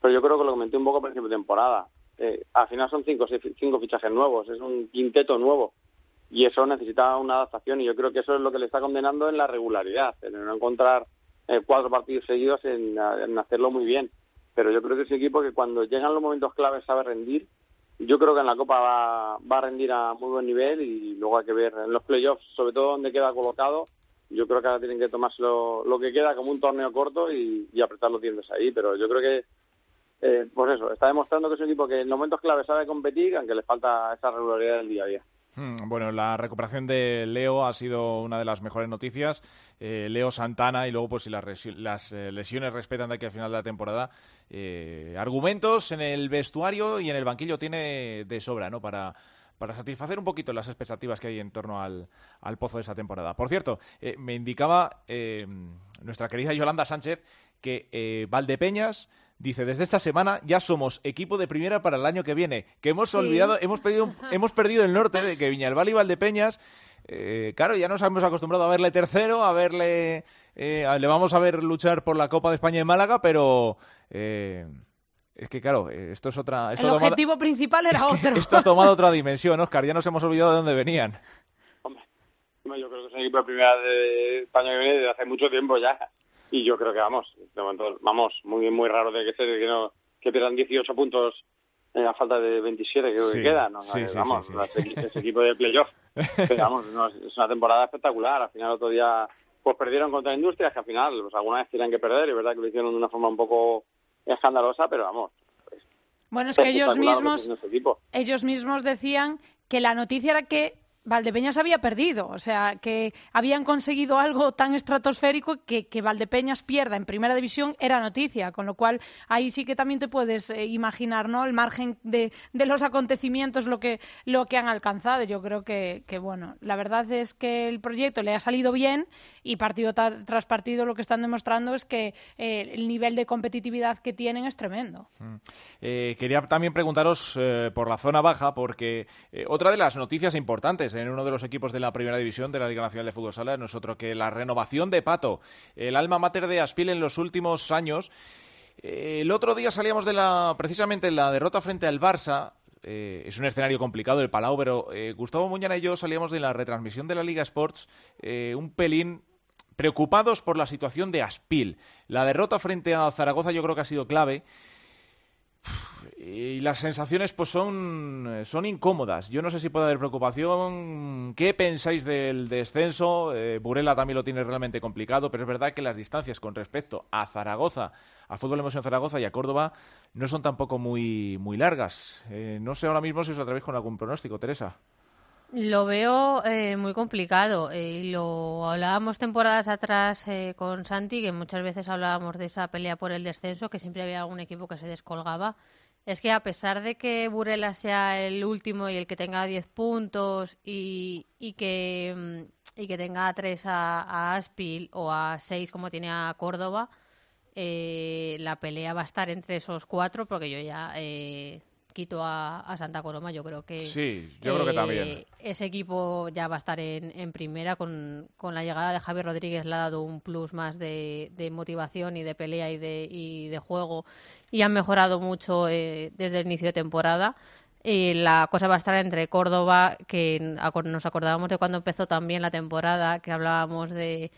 pero 0.00 0.14
yo 0.14 0.22
creo 0.22 0.38
que 0.38 0.44
lo 0.44 0.52
comenté 0.52 0.76
un 0.76 0.84
poco 0.84 0.98
al 0.98 1.02
principio 1.04 1.28
de 1.28 1.34
temporada. 1.34 1.86
Eh, 2.18 2.42
al 2.54 2.68
final 2.68 2.90
son 2.90 3.02
cinco, 3.04 3.26
cinco 3.58 3.80
fichajes 3.80 4.12
nuevos, 4.12 4.48
es 4.50 4.60
un 4.60 4.88
quinteto 4.88 5.38
nuevo. 5.38 5.72
Y 6.30 6.44
eso 6.44 6.66
necesita 6.66 7.16
una 7.16 7.36
adaptación 7.36 7.80
y 7.80 7.86
yo 7.86 7.96
creo 7.96 8.12
que 8.12 8.18
eso 8.20 8.34
es 8.34 8.40
lo 8.40 8.52
que 8.52 8.58
le 8.58 8.66
está 8.66 8.80
condenando 8.80 9.28
en 9.30 9.38
la 9.38 9.46
regularidad, 9.46 10.14
en 10.22 10.34
no 10.44 10.54
encontrar 10.54 11.06
eh, 11.48 11.60
cuatro 11.64 11.90
partidos 11.90 12.24
seguidos 12.26 12.64
en, 12.64 12.96
en 12.98 13.38
hacerlo 13.38 13.70
muy 13.70 13.84
bien. 13.84 14.10
Pero 14.54 14.70
yo 14.70 14.82
creo 14.82 14.96
que 14.96 15.02
es 15.02 15.10
un 15.10 15.16
equipo 15.16 15.42
que 15.42 15.52
cuando 15.52 15.84
llegan 15.84 16.14
los 16.14 16.22
momentos 16.22 16.54
claves 16.54 16.84
sabe 16.84 17.02
rendir. 17.04 17.46
Yo 17.98 18.18
creo 18.18 18.34
que 18.34 18.40
en 18.40 18.46
la 18.46 18.56
Copa 18.56 18.78
va, 18.78 19.38
va 19.38 19.58
a 19.58 19.60
rendir 19.62 19.90
a 19.90 20.14
muy 20.14 20.30
buen 20.30 20.46
nivel 20.46 20.80
y 20.80 21.16
luego 21.16 21.38
hay 21.38 21.44
que 21.44 21.52
ver 21.52 21.74
en 21.84 21.92
los 21.92 22.04
playoffs, 22.04 22.44
sobre 22.54 22.72
todo 22.72 22.92
donde 22.92 23.12
queda 23.12 23.32
colocado. 23.32 23.86
Yo 24.30 24.46
creo 24.46 24.60
que 24.60 24.68
ahora 24.68 24.78
tienen 24.78 24.98
que 24.98 25.08
tomarse 25.08 25.42
lo, 25.42 25.98
que 26.00 26.12
queda 26.12 26.36
como 26.36 26.52
un 26.52 26.60
torneo 26.60 26.92
corto 26.92 27.32
y, 27.32 27.68
y 27.72 27.80
apretar 27.80 28.10
los 28.10 28.20
dientes 28.20 28.48
ahí. 28.52 28.70
Pero 28.70 28.94
yo 28.94 29.08
creo 29.08 29.20
que 29.20 29.44
eh, 30.20 30.48
pues 30.52 30.74
eso, 30.74 30.92
está 30.92 31.06
demostrando 31.06 31.48
que 31.48 31.54
es 31.54 31.60
un 31.60 31.66
equipo 31.66 31.86
que 31.86 32.00
en 32.00 32.08
los 32.08 32.18
momentos 32.18 32.40
clave 32.40 32.64
sabe 32.64 32.86
competir, 32.86 33.36
aunque 33.36 33.54
le 33.54 33.62
falta 33.62 34.12
esa 34.14 34.30
regularidad 34.30 34.78
del 34.78 34.88
día 34.88 35.04
a 35.04 35.06
día. 35.06 35.22
Hmm, 35.58 35.88
Bueno, 35.88 36.12
la 36.12 36.36
recuperación 36.36 36.86
de 36.86 37.24
Leo 37.26 37.66
ha 37.66 37.72
sido 37.74 38.20
una 38.22 38.38
de 38.38 38.44
las 38.44 38.62
mejores 38.62 38.88
noticias. 38.88 39.42
Eh, 39.80 40.06
Leo 40.08 40.30
Santana 40.30 40.86
y 40.86 40.92
luego, 40.92 41.08
pues 41.08 41.24
si 41.24 41.30
las, 41.30 42.12
eh, 42.12 42.30
lesiones 42.30 42.72
respetan 42.72 43.08
de 43.08 43.16
aquí 43.16 43.26
al 43.26 43.32
final 43.32 43.50
de 43.50 43.56
la 43.56 43.62
temporada, 43.64 44.08
eh, 44.50 45.16
argumentos 45.18 45.90
en 45.90 46.00
el 46.00 46.28
vestuario 46.28 47.00
y 47.00 47.10
en 47.10 47.16
el 47.16 47.24
banquillo 47.24 47.58
tiene 47.58 48.24
de 48.24 48.40
sobra, 48.40 48.70
¿no? 48.70 48.80
Para, 48.80 49.16
para 49.58 49.74
satisfacer 49.74 50.20
un 50.20 50.24
poquito 50.24 50.52
las 50.52 50.68
expectativas 50.68 51.18
que 51.18 51.26
hay 51.26 51.40
en 51.40 51.50
torno 51.50 51.82
al, 51.82 52.06
al 52.40 52.56
pozo 52.56 52.76
de 52.76 52.82
esta 52.82 52.94
temporada. 52.94 53.34
Por 53.34 53.48
cierto, 53.48 53.80
eh, 54.00 54.14
me 54.16 54.34
indicaba 54.36 55.02
nuestra 56.02 56.28
querida 56.28 56.52
Yolanda 56.52 56.84
Sánchez 56.84 57.20
que 57.60 58.28
Valdepeñas 58.30 59.08
dice 59.38 59.64
desde 59.64 59.82
esta 59.84 59.98
semana 59.98 60.40
ya 60.44 60.60
somos 60.60 61.00
equipo 61.04 61.38
de 61.38 61.46
primera 61.48 61.80
para 61.82 61.96
el 61.96 62.06
año 62.06 62.24
que 62.24 62.34
viene 62.34 62.66
que 62.80 62.88
hemos 62.90 63.10
Sí. 63.10 63.16
olvidado 63.16 63.56
hemos 63.60 63.80
perdido 63.80 64.04
un- 64.04 64.16
hemos 64.32 64.52
perdido 64.52 64.84
el 64.84 64.92
norte 64.92 65.22
de 65.22 65.36
que 65.36 65.50
Viñalbal 65.50 65.88
y 65.88 65.92
Valdepeñas 65.92 66.60
eh, 67.06 67.52
claro 67.56 67.76
ya 67.76 67.88
nos 67.88 68.02
hemos 68.02 68.24
acostumbrado 68.24 68.64
a 68.64 68.68
verle 68.68 68.90
tercero 68.90 69.44
a 69.44 69.52
verle 69.52 70.24
eh, 70.56 70.86
a- 70.86 70.98
le 70.98 71.06
vamos 71.06 71.34
a 71.34 71.38
ver 71.38 71.62
luchar 71.62 72.02
por 72.02 72.16
la 72.16 72.28
Copa 72.28 72.48
de 72.50 72.56
España 72.56 72.80
en 72.80 72.86
Málaga 72.86 73.20
pero 73.22 73.78
eh, 74.10 74.66
es 75.36 75.48
que 75.48 75.60
claro 75.60 75.88
esto 75.88 76.30
es 76.30 76.36
otra 76.38 76.72
esto 76.72 76.86
El 76.86 76.92
tomado- 76.94 77.06
objetivo 77.06 77.38
principal 77.38 77.86
era 77.86 77.98
es 77.98 78.04
otro. 78.04 78.36
esto 78.36 78.56
ha 78.56 78.62
tomado 78.64 78.92
otra 78.92 79.10
dimensión 79.12 79.60
Oscar 79.60 79.84
ya 79.86 79.94
nos 79.94 80.04
hemos 80.06 80.22
olvidado 80.24 80.50
de 80.50 80.56
dónde 80.56 80.74
venían 80.74 81.12
Hombre, 81.82 82.80
yo 82.82 82.88
creo 82.90 83.02
que 83.02 83.06
es 83.08 83.14
un 83.14 83.20
equipo 83.20 83.38
de 83.38 83.44
primera 83.44 83.76
de 83.76 84.42
España 84.42 84.70
que 84.72 84.78
viene 84.78 84.94
desde 84.96 85.10
hace 85.10 85.24
mucho 85.24 85.48
tiempo 85.48 85.78
ya. 85.78 85.96
Y 86.50 86.64
yo 86.64 86.76
creo 86.78 86.92
que 86.92 86.98
vamos, 86.98 87.26
de 87.54 87.62
momento, 87.62 87.98
vamos, 88.00 88.32
muy 88.44 88.70
muy 88.70 88.88
raro 88.88 89.12
de 89.12 89.24
que 89.24 89.32
ser 89.34 89.58
que 89.58 89.66
no 89.66 89.92
que 90.20 90.32
pierdan 90.32 90.56
18 90.56 90.94
puntos 90.94 91.44
eh, 91.94 92.04
a 92.04 92.12
falta 92.14 92.38
de 92.40 92.60
27 92.60 93.12
creo 93.12 93.24
Sí, 93.26 93.38
que 93.38 93.42
quedan. 93.44 93.72
¿no? 93.72 93.82
sí, 93.82 94.00
Eh, 94.00 94.08
sí, 94.08 94.18
vamos, 94.18 94.46
sí, 94.46 94.52
sí. 94.52 94.58
ese 94.78 94.80
equi- 94.88 95.06
ese 95.06 95.18
equipo 95.20 95.40
de 95.40 95.54
playoff. 95.54 95.88
Pero 96.36 96.56
vamos, 96.56 96.86
no, 96.86 97.06
es 97.08 97.36
una 97.36 97.48
temporada 97.48 97.84
espectacular. 97.84 98.42
Al 98.42 98.50
final 98.50 98.72
otro 98.72 98.88
día 98.88 99.28
pues 99.62 99.76
perdieron 99.76 100.10
contra 100.10 100.34
Industrias, 100.34 100.72
que 100.72 100.78
al 100.78 100.84
final 100.84 101.20
pues 101.22 101.34
alguna 101.34 101.58
vez 101.58 101.68
tienen 101.70 101.90
que 101.90 101.98
perder. 101.98 102.28
Es 102.30 102.34
verdad 102.36 102.52
que 102.54 102.60
lo 102.60 102.66
hicieron 102.68 102.90
de 102.90 102.96
una 102.96 103.08
forma 103.08 103.28
un 103.28 103.36
poco 103.36 103.84
escandalosa, 104.26 104.88
pero 104.88 105.04
vamos. 105.04 105.30
Bueno, 106.30 106.50
es 106.50 106.56
que 106.56 106.68
ellos 106.68 106.96
mismos, 106.98 107.46
este 107.48 107.82
ellos 108.12 108.44
mismos 108.44 108.82
decían 108.84 109.38
que 109.68 109.80
la 109.80 109.94
noticia 109.94 110.32
era 110.32 110.42
que 110.42 110.74
Valdepeñas 111.08 111.56
había 111.56 111.78
perdido, 111.78 112.28
o 112.28 112.38
sea, 112.38 112.76
que 112.76 113.14
habían 113.32 113.64
conseguido 113.64 114.18
algo 114.18 114.52
tan 114.52 114.74
estratosférico 114.74 115.64
que, 115.64 115.88
que 115.88 116.02
Valdepeñas 116.02 116.62
pierda 116.62 116.96
en 116.96 117.06
primera 117.06 117.34
división 117.34 117.74
era 117.80 118.00
noticia, 118.00 118.52
con 118.52 118.66
lo 118.66 118.74
cual 118.74 119.00
ahí 119.26 119.50
sí 119.50 119.64
que 119.64 119.74
también 119.74 120.00
te 120.00 120.08
puedes 120.08 120.50
eh, 120.50 120.66
imaginar, 120.66 121.28
¿no? 121.28 121.44
El 121.44 121.54
margen 121.54 121.98
de, 122.02 122.32
de 122.52 122.66
los 122.66 122.82
acontecimientos, 122.82 123.66
lo 123.66 123.80
que, 123.80 124.00
lo 124.26 124.46
que 124.46 124.58
han 124.58 124.68
alcanzado. 124.68 125.24
Yo 125.24 125.40
creo 125.40 125.62
que, 125.64 126.04
que, 126.06 126.18
bueno, 126.18 126.56
la 126.60 126.76
verdad 126.76 127.10
es 127.10 127.32
que 127.32 127.68
el 127.68 127.80
proyecto 127.80 128.22
le 128.22 128.34
ha 128.34 128.40
salido 128.40 128.70
bien 128.70 129.06
y 129.42 129.56
partido 129.56 129.94
tras 129.94 130.44
partido 130.44 130.84
lo 130.84 130.94
que 130.94 131.02
están 131.02 131.22
demostrando 131.22 131.74
es 131.74 131.86
que 131.86 132.14
eh, 132.36 132.70
el 132.74 132.86
nivel 132.86 133.16
de 133.16 133.24
competitividad 133.24 133.98
que 133.98 134.12
tienen 134.12 134.44
es 134.44 134.56
tremendo. 134.56 135.08
Eh, 135.80 136.16
quería 136.18 136.42
también 136.42 136.74
preguntaros 136.74 137.38
por 137.74 137.88
la 137.88 137.96
zona 137.96 138.20
baja, 138.20 138.54
porque 138.54 139.06
otra 139.46 139.70
de 139.70 139.78
las 139.78 139.96
noticias 139.96 140.34
importantes 140.34 140.94
en 140.98 141.08
uno 141.08 141.24
de 141.24 141.30
los 141.30 141.42
equipos 141.42 141.72
de 141.72 141.80
la 141.80 141.92
primera 141.92 142.16
división 142.16 142.52
de 142.52 142.58
la 142.58 142.68
Liga 142.68 142.82
Nacional 142.82 143.06
de 143.06 143.12
Fútbol 143.12 143.32
Sala 143.32 143.56
no 143.56 143.66
es 143.66 143.74
otro 143.74 143.96
que 143.96 144.14
la 144.14 144.30
renovación 144.30 144.90
de 144.90 145.02
Pato, 145.02 145.40
el 145.76 145.96
alma 145.96 146.18
mater 146.18 146.46
de 146.46 146.60
Aspil 146.60 146.88
en 146.88 147.00
los 147.00 147.18
últimos 147.18 147.70
años. 147.70 148.10
Eh, 148.82 149.20
el 149.22 149.30
otro 149.30 149.54
día 149.54 149.70
salíamos 149.70 150.04
de 150.04 150.12
la, 150.12 150.54
precisamente 150.58 151.10
la 151.10 151.30
derrota 151.30 151.60
frente 151.60 151.86
al 151.86 152.00
Barça. 152.00 152.52
eh, 152.82 153.24
es 153.26 153.38
un 153.38 153.44
escenario 153.44 153.78
complicado 153.78 154.20
el 154.20 154.30
Palau, 154.30 154.56
pero 154.56 154.92
eh, 154.92 155.12
Gustavo 155.16 155.48
Muñana 155.48 155.76
y 155.76 155.80
yo 155.80 155.96
salíamos 155.96 156.30
de 156.30 156.40
la 156.40 156.52
retransmisión 156.52 157.08
de 157.08 157.14
la 157.14 157.22
Liga 157.22 157.42
Sports 157.42 157.88
un 158.56 158.70
pelín 158.70 159.22
preocupados 159.76 160.42
por 160.42 160.56
la 160.56 160.66
situación 160.66 161.12
de 161.12 161.22
Aspil. 161.22 161.78
La 162.08 162.24
derrota 162.24 162.58
frente 162.58 162.94
a 162.94 163.10
Zaragoza 163.10 163.52
yo 163.52 163.62
creo 163.62 163.74
que 163.74 163.82
ha 163.82 163.84
sido 163.84 164.06
clave. 164.08 164.42
Y 166.16 166.60
las 166.60 166.80
sensaciones 166.80 167.32
pues 167.32 167.48
son, 167.48 168.42
son 168.44 168.66
incómodas. 168.66 169.30
Yo 169.30 169.40
no 169.40 169.50
sé 169.50 169.60
si 169.60 169.68
puede 169.68 169.86
haber 169.86 169.98
preocupación. 169.98 171.34
¿Qué 171.34 171.54
pensáis 171.54 172.04
del 172.04 172.48
descenso? 172.48 173.34
Eh, 173.34 173.58
Burela 173.58 173.94
también 173.94 174.16
lo 174.16 174.24
tiene 174.24 174.44
realmente 174.44 174.80
complicado, 174.80 175.30
pero 175.30 175.44
es 175.44 175.48
verdad 175.48 175.72
que 175.72 175.82
las 175.82 175.96
distancias 175.96 176.40
con 176.40 176.54
respecto 176.54 177.06
a 177.10 177.26
Zaragoza, 177.26 177.92
al 178.28 178.38
fútbol 178.38 178.60
emoción 178.60 178.82
Zaragoza 178.82 179.20
y 179.20 179.24
a 179.24 179.32
Córdoba 179.32 179.72
no 180.12 180.28
son 180.28 180.42
tampoco 180.42 180.78
muy, 180.78 181.38
muy 181.38 181.56
largas. 181.56 182.24
Eh, 182.30 182.58
no 182.60 182.74
sé 182.74 182.86
ahora 182.86 183.00
mismo 183.00 183.24
si 183.24 183.32
os 183.32 183.38
atrevéis 183.38 183.64
con 183.64 183.74
algún 183.74 183.96
pronóstico, 183.96 184.38
Teresa. 184.38 184.76
Lo 185.50 185.86
veo 185.86 186.44
eh, 186.44 186.76
muy 186.76 186.92
complicado. 186.92 187.70
eh, 187.70 188.02
lo 188.04 188.68
hablábamos 188.68 189.18
temporadas 189.18 189.66
atrás 189.68 190.26
eh, 190.28 190.54
con 190.56 190.84
Santi, 190.84 191.22
que 191.22 191.32
muchas 191.32 191.62
veces 191.62 191.88
hablábamos 191.88 192.36
de 192.36 192.46
esa 192.46 192.68
pelea 192.68 192.96
por 192.96 193.12
el 193.12 193.24
descenso, 193.24 193.70
que 193.70 193.78
siempre 193.78 194.02
había 194.02 194.20
algún 194.20 194.40
equipo 194.40 194.68
que 194.68 194.76
se 194.78 194.86
descolgaba. 194.86 195.56
es 196.06 196.20
que 196.20 196.32
a 196.32 196.40
pesar 196.42 196.82
de 196.82 196.96
que 196.96 197.28
Burela 197.28 197.74
sea 197.74 198.20
el 198.20 198.44
último 198.44 198.88
y 198.90 198.96
el 198.96 199.06
que 199.06 199.16
tenga 199.16 199.44
10 199.46 199.66
puntos 199.68 200.56
y, 200.64 201.26
y 201.38 201.54
que, 201.54 202.14
mm, 202.16 202.80
y 202.82 202.86
que 202.88 202.98
tenga 202.98 203.32
3 203.34 203.64
a, 203.66 204.02
a 204.02 204.36
Aspil 204.36 204.90
o 204.92 205.10
a 205.12 205.38
6 205.38 205.70
como 205.72 205.90
tiene 205.90 206.10
a 206.10 206.34
Córdoba, 206.38 206.90
eh, 207.54 208.36
la 208.40 208.56
pelea 208.60 208.94
va 208.94 209.02
a 209.02 209.04
estar 209.04 209.30
entre 209.30 209.56
esos 209.56 209.86
cuatro 209.86 210.26
porque 210.26 210.50
yo 210.50 210.60
ya 210.60 210.92
eh, 211.98 212.04
quito 212.04 212.22
a, 212.22 212.60
a 212.60 212.76
Santa 212.76 213.02
Coloma. 213.02 213.32
Yo 213.32 213.42
creo 213.42 213.62
que, 213.64 213.86
Sí, 213.88 214.36
yo 214.40 214.54
creo 214.54 214.64
que 214.64 214.70
eh, 214.70 214.74
también. 214.74 215.24
ese 215.40 215.64
equipo 215.64 216.28
ya 216.28 216.46
va 216.48 216.54
a 216.56 216.58
estar 216.58 216.78
en, 216.78 217.12
en 217.18 217.32
primera 217.32 217.76
con, 217.76 218.28
con 218.36 218.54
la 218.54 218.62
llegada 218.62 218.92
de 218.92 219.00
Javier 219.00 219.26
Rodríguez 219.26 219.64
le 219.64 219.74
ha 219.74 219.78
dado 219.78 220.02
un 220.02 220.20
plus 220.20 220.52
más 220.52 220.78
de, 220.78 221.30
de 221.36 221.50
motivación 221.50 222.16
y 222.16 222.22
de 222.22 222.34
pelea 222.34 222.70
y 222.70 222.78
de, 222.78 223.08
y 223.10 223.48
de 223.48 223.58
juego 223.58 224.04
y 224.50 224.62
han 224.62 224.72
mejorado 224.72 225.20
mucho 225.20 225.68
eh, 225.68 226.12
desde 226.16 226.40
el 226.40 226.46
inicio 226.46 226.66
de 226.68 226.72
temporada. 226.72 227.34
Y 227.82 228.14
la 228.14 228.48
cosa 228.50 228.66
va 228.68 228.74
a 228.74 228.78
estar 228.78 228.94
entre 228.96 229.28
Córdoba, 229.28 229.96
que 230.08 230.56
nos 230.84 231.06
acordábamos 231.06 231.48
de 231.48 231.58
cuando 231.58 231.78
empezó 231.78 232.06
también 232.06 232.42
la 232.42 232.50
temporada, 232.50 233.20
que 233.20 233.30
hablábamos 233.30 233.90
de 233.90 234.30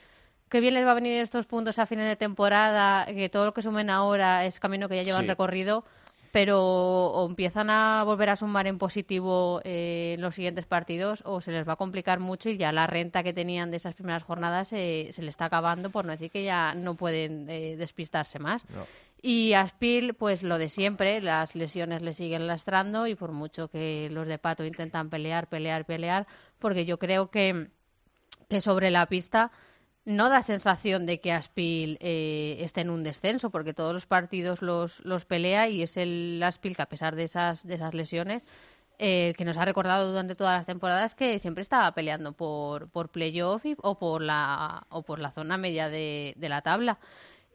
qué 0.50 0.60
bien 0.60 0.74
les 0.74 0.84
va 0.84 0.90
a 0.90 0.94
venir 0.94 1.20
estos 1.22 1.46
puntos 1.46 1.78
a 1.78 1.86
final 1.86 2.06
de 2.06 2.16
temporada, 2.16 3.06
que 3.06 3.28
todo 3.30 3.46
lo 3.46 3.54
que 3.54 3.62
sumen 3.62 3.88
ahora 3.88 4.44
es 4.44 4.60
camino 4.60 4.88
que 4.88 4.96
ya 4.96 5.04
llevan 5.04 5.22
Sí. 5.22 5.28
recorrido, 5.28 5.84
pero 6.32 6.60
o 6.62 7.26
empiezan 7.28 7.70
a 7.70 8.04
volver 8.04 8.30
a 8.30 8.36
sumar 8.36 8.66
en 8.66 8.78
positivo 8.78 9.60
eh, 9.64 10.14
en 10.14 10.20
los 10.20 10.34
siguientes 10.34 10.64
partidos 10.64 11.22
o 11.24 11.40
se 11.40 11.50
les 11.50 11.68
va 11.68 11.72
a 11.72 11.76
complicar 11.76 12.20
mucho 12.20 12.48
y 12.48 12.56
ya 12.56 12.72
la 12.72 12.86
renta 12.86 13.22
que 13.22 13.32
tenían 13.32 13.70
de 13.70 13.78
esas 13.78 13.94
primeras 13.94 14.22
jornadas 14.22 14.72
eh, 14.72 15.08
se 15.12 15.22
le 15.22 15.30
está 15.30 15.46
acabando, 15.46 15.90
por 15.90 16.04
no 16.04 16.12
decir 16.12 16.30
que 16.30 16.44
ya 16.44 16.74
no 16.74 16.94
pueden 16.94 17.48
eh, 17.50 17.76
despistarse 17.76 18.38
más. 18.38 18.64
No. 18.70 18.86
Y 19.22 19.52
Aspil, 19.52 20.14
pues 20.14 20.42
lo 20.42 20.56
de 20.56 20.70
siempre, 20.70 21.20
las 21.20 21.54
lesiones 21.54 22.00
le 22.00 22.14
siguen 22.14 22.46
lastrando 22.46 23.06
y 23.06 23.14
por 23.14 23.32
mucho 23.32 23.68
que 23.68 24.08
los 24.10 24.26
de 24.26 24.38
Pato 24.38 24.64
intentan 24.64 25.10
pelear, 25.10 25.48
pelear, 25.48 25.84
pelear, 25.84 26.26
porque 26.58 26.86
yo 26.86 26.98
creo 26.98 27.30
que, 27.30 27.68
que 28.48 28.60
sobre 28.62 28.90
la 28.90 29.06
pista 29.06 29.50
no 30.04 30.28
da 30.30 30.42
sensación 30.42 31.06
de 31.06 31.20
que 31.20 31.32
Aspil 31.32 31.98
eh, 32.00 32.56
esté 32.60 32.80
en 32.82 32.90
un 32.90 33.02
descenso, 33.04 33.50
porque 33.50 33.74
todos 33.74 33.92
los 33.94 34.06
partidos 34.06 34.62
los, 34.62 35.00
los 35.04 35.24
pelea 35.24 35.68
y 35.68 35.82
es 35.82 35.96
el 35.96 36.42
Aspil 36.42 36.74
que 36.76 36.82
a 36.82 36.88
pesar 36.88 37.16
de 37.16 37.24
esas, 37.24 37.66
de 37.66 37.74
esas 37.74 37.94
lesiones, 37.94 38.42
eh, 38.98 39.34
que 39.38 39.44
nos 39.46 39.56
ha 39.56 39.64
recordado 39.64 40.10
durante 40.10 40.34
todas 40.34 40.58
las 40.58 40.66
temporadas 40.66 41.14
que 41.14 41.38
siempre 41.38 41.62
estaba 41.62 41.92
peleando 41.94 42.32
por, 42.32 42.90
por 42.90 43.08
playoff 43.10 43.64
y- 43.66 43.76
o, 43.82 43.98
por 43.98 44.20
la, 44.22 44.86
o 44.90 45.02
por 45.02 45.18
la 45.20 45.30
zona 45.32 45.56
media 45.58 45.88
de, 45.88 46.34
de 46.36 46.48
la 46.48 46.60
tabla. 46.62 46.98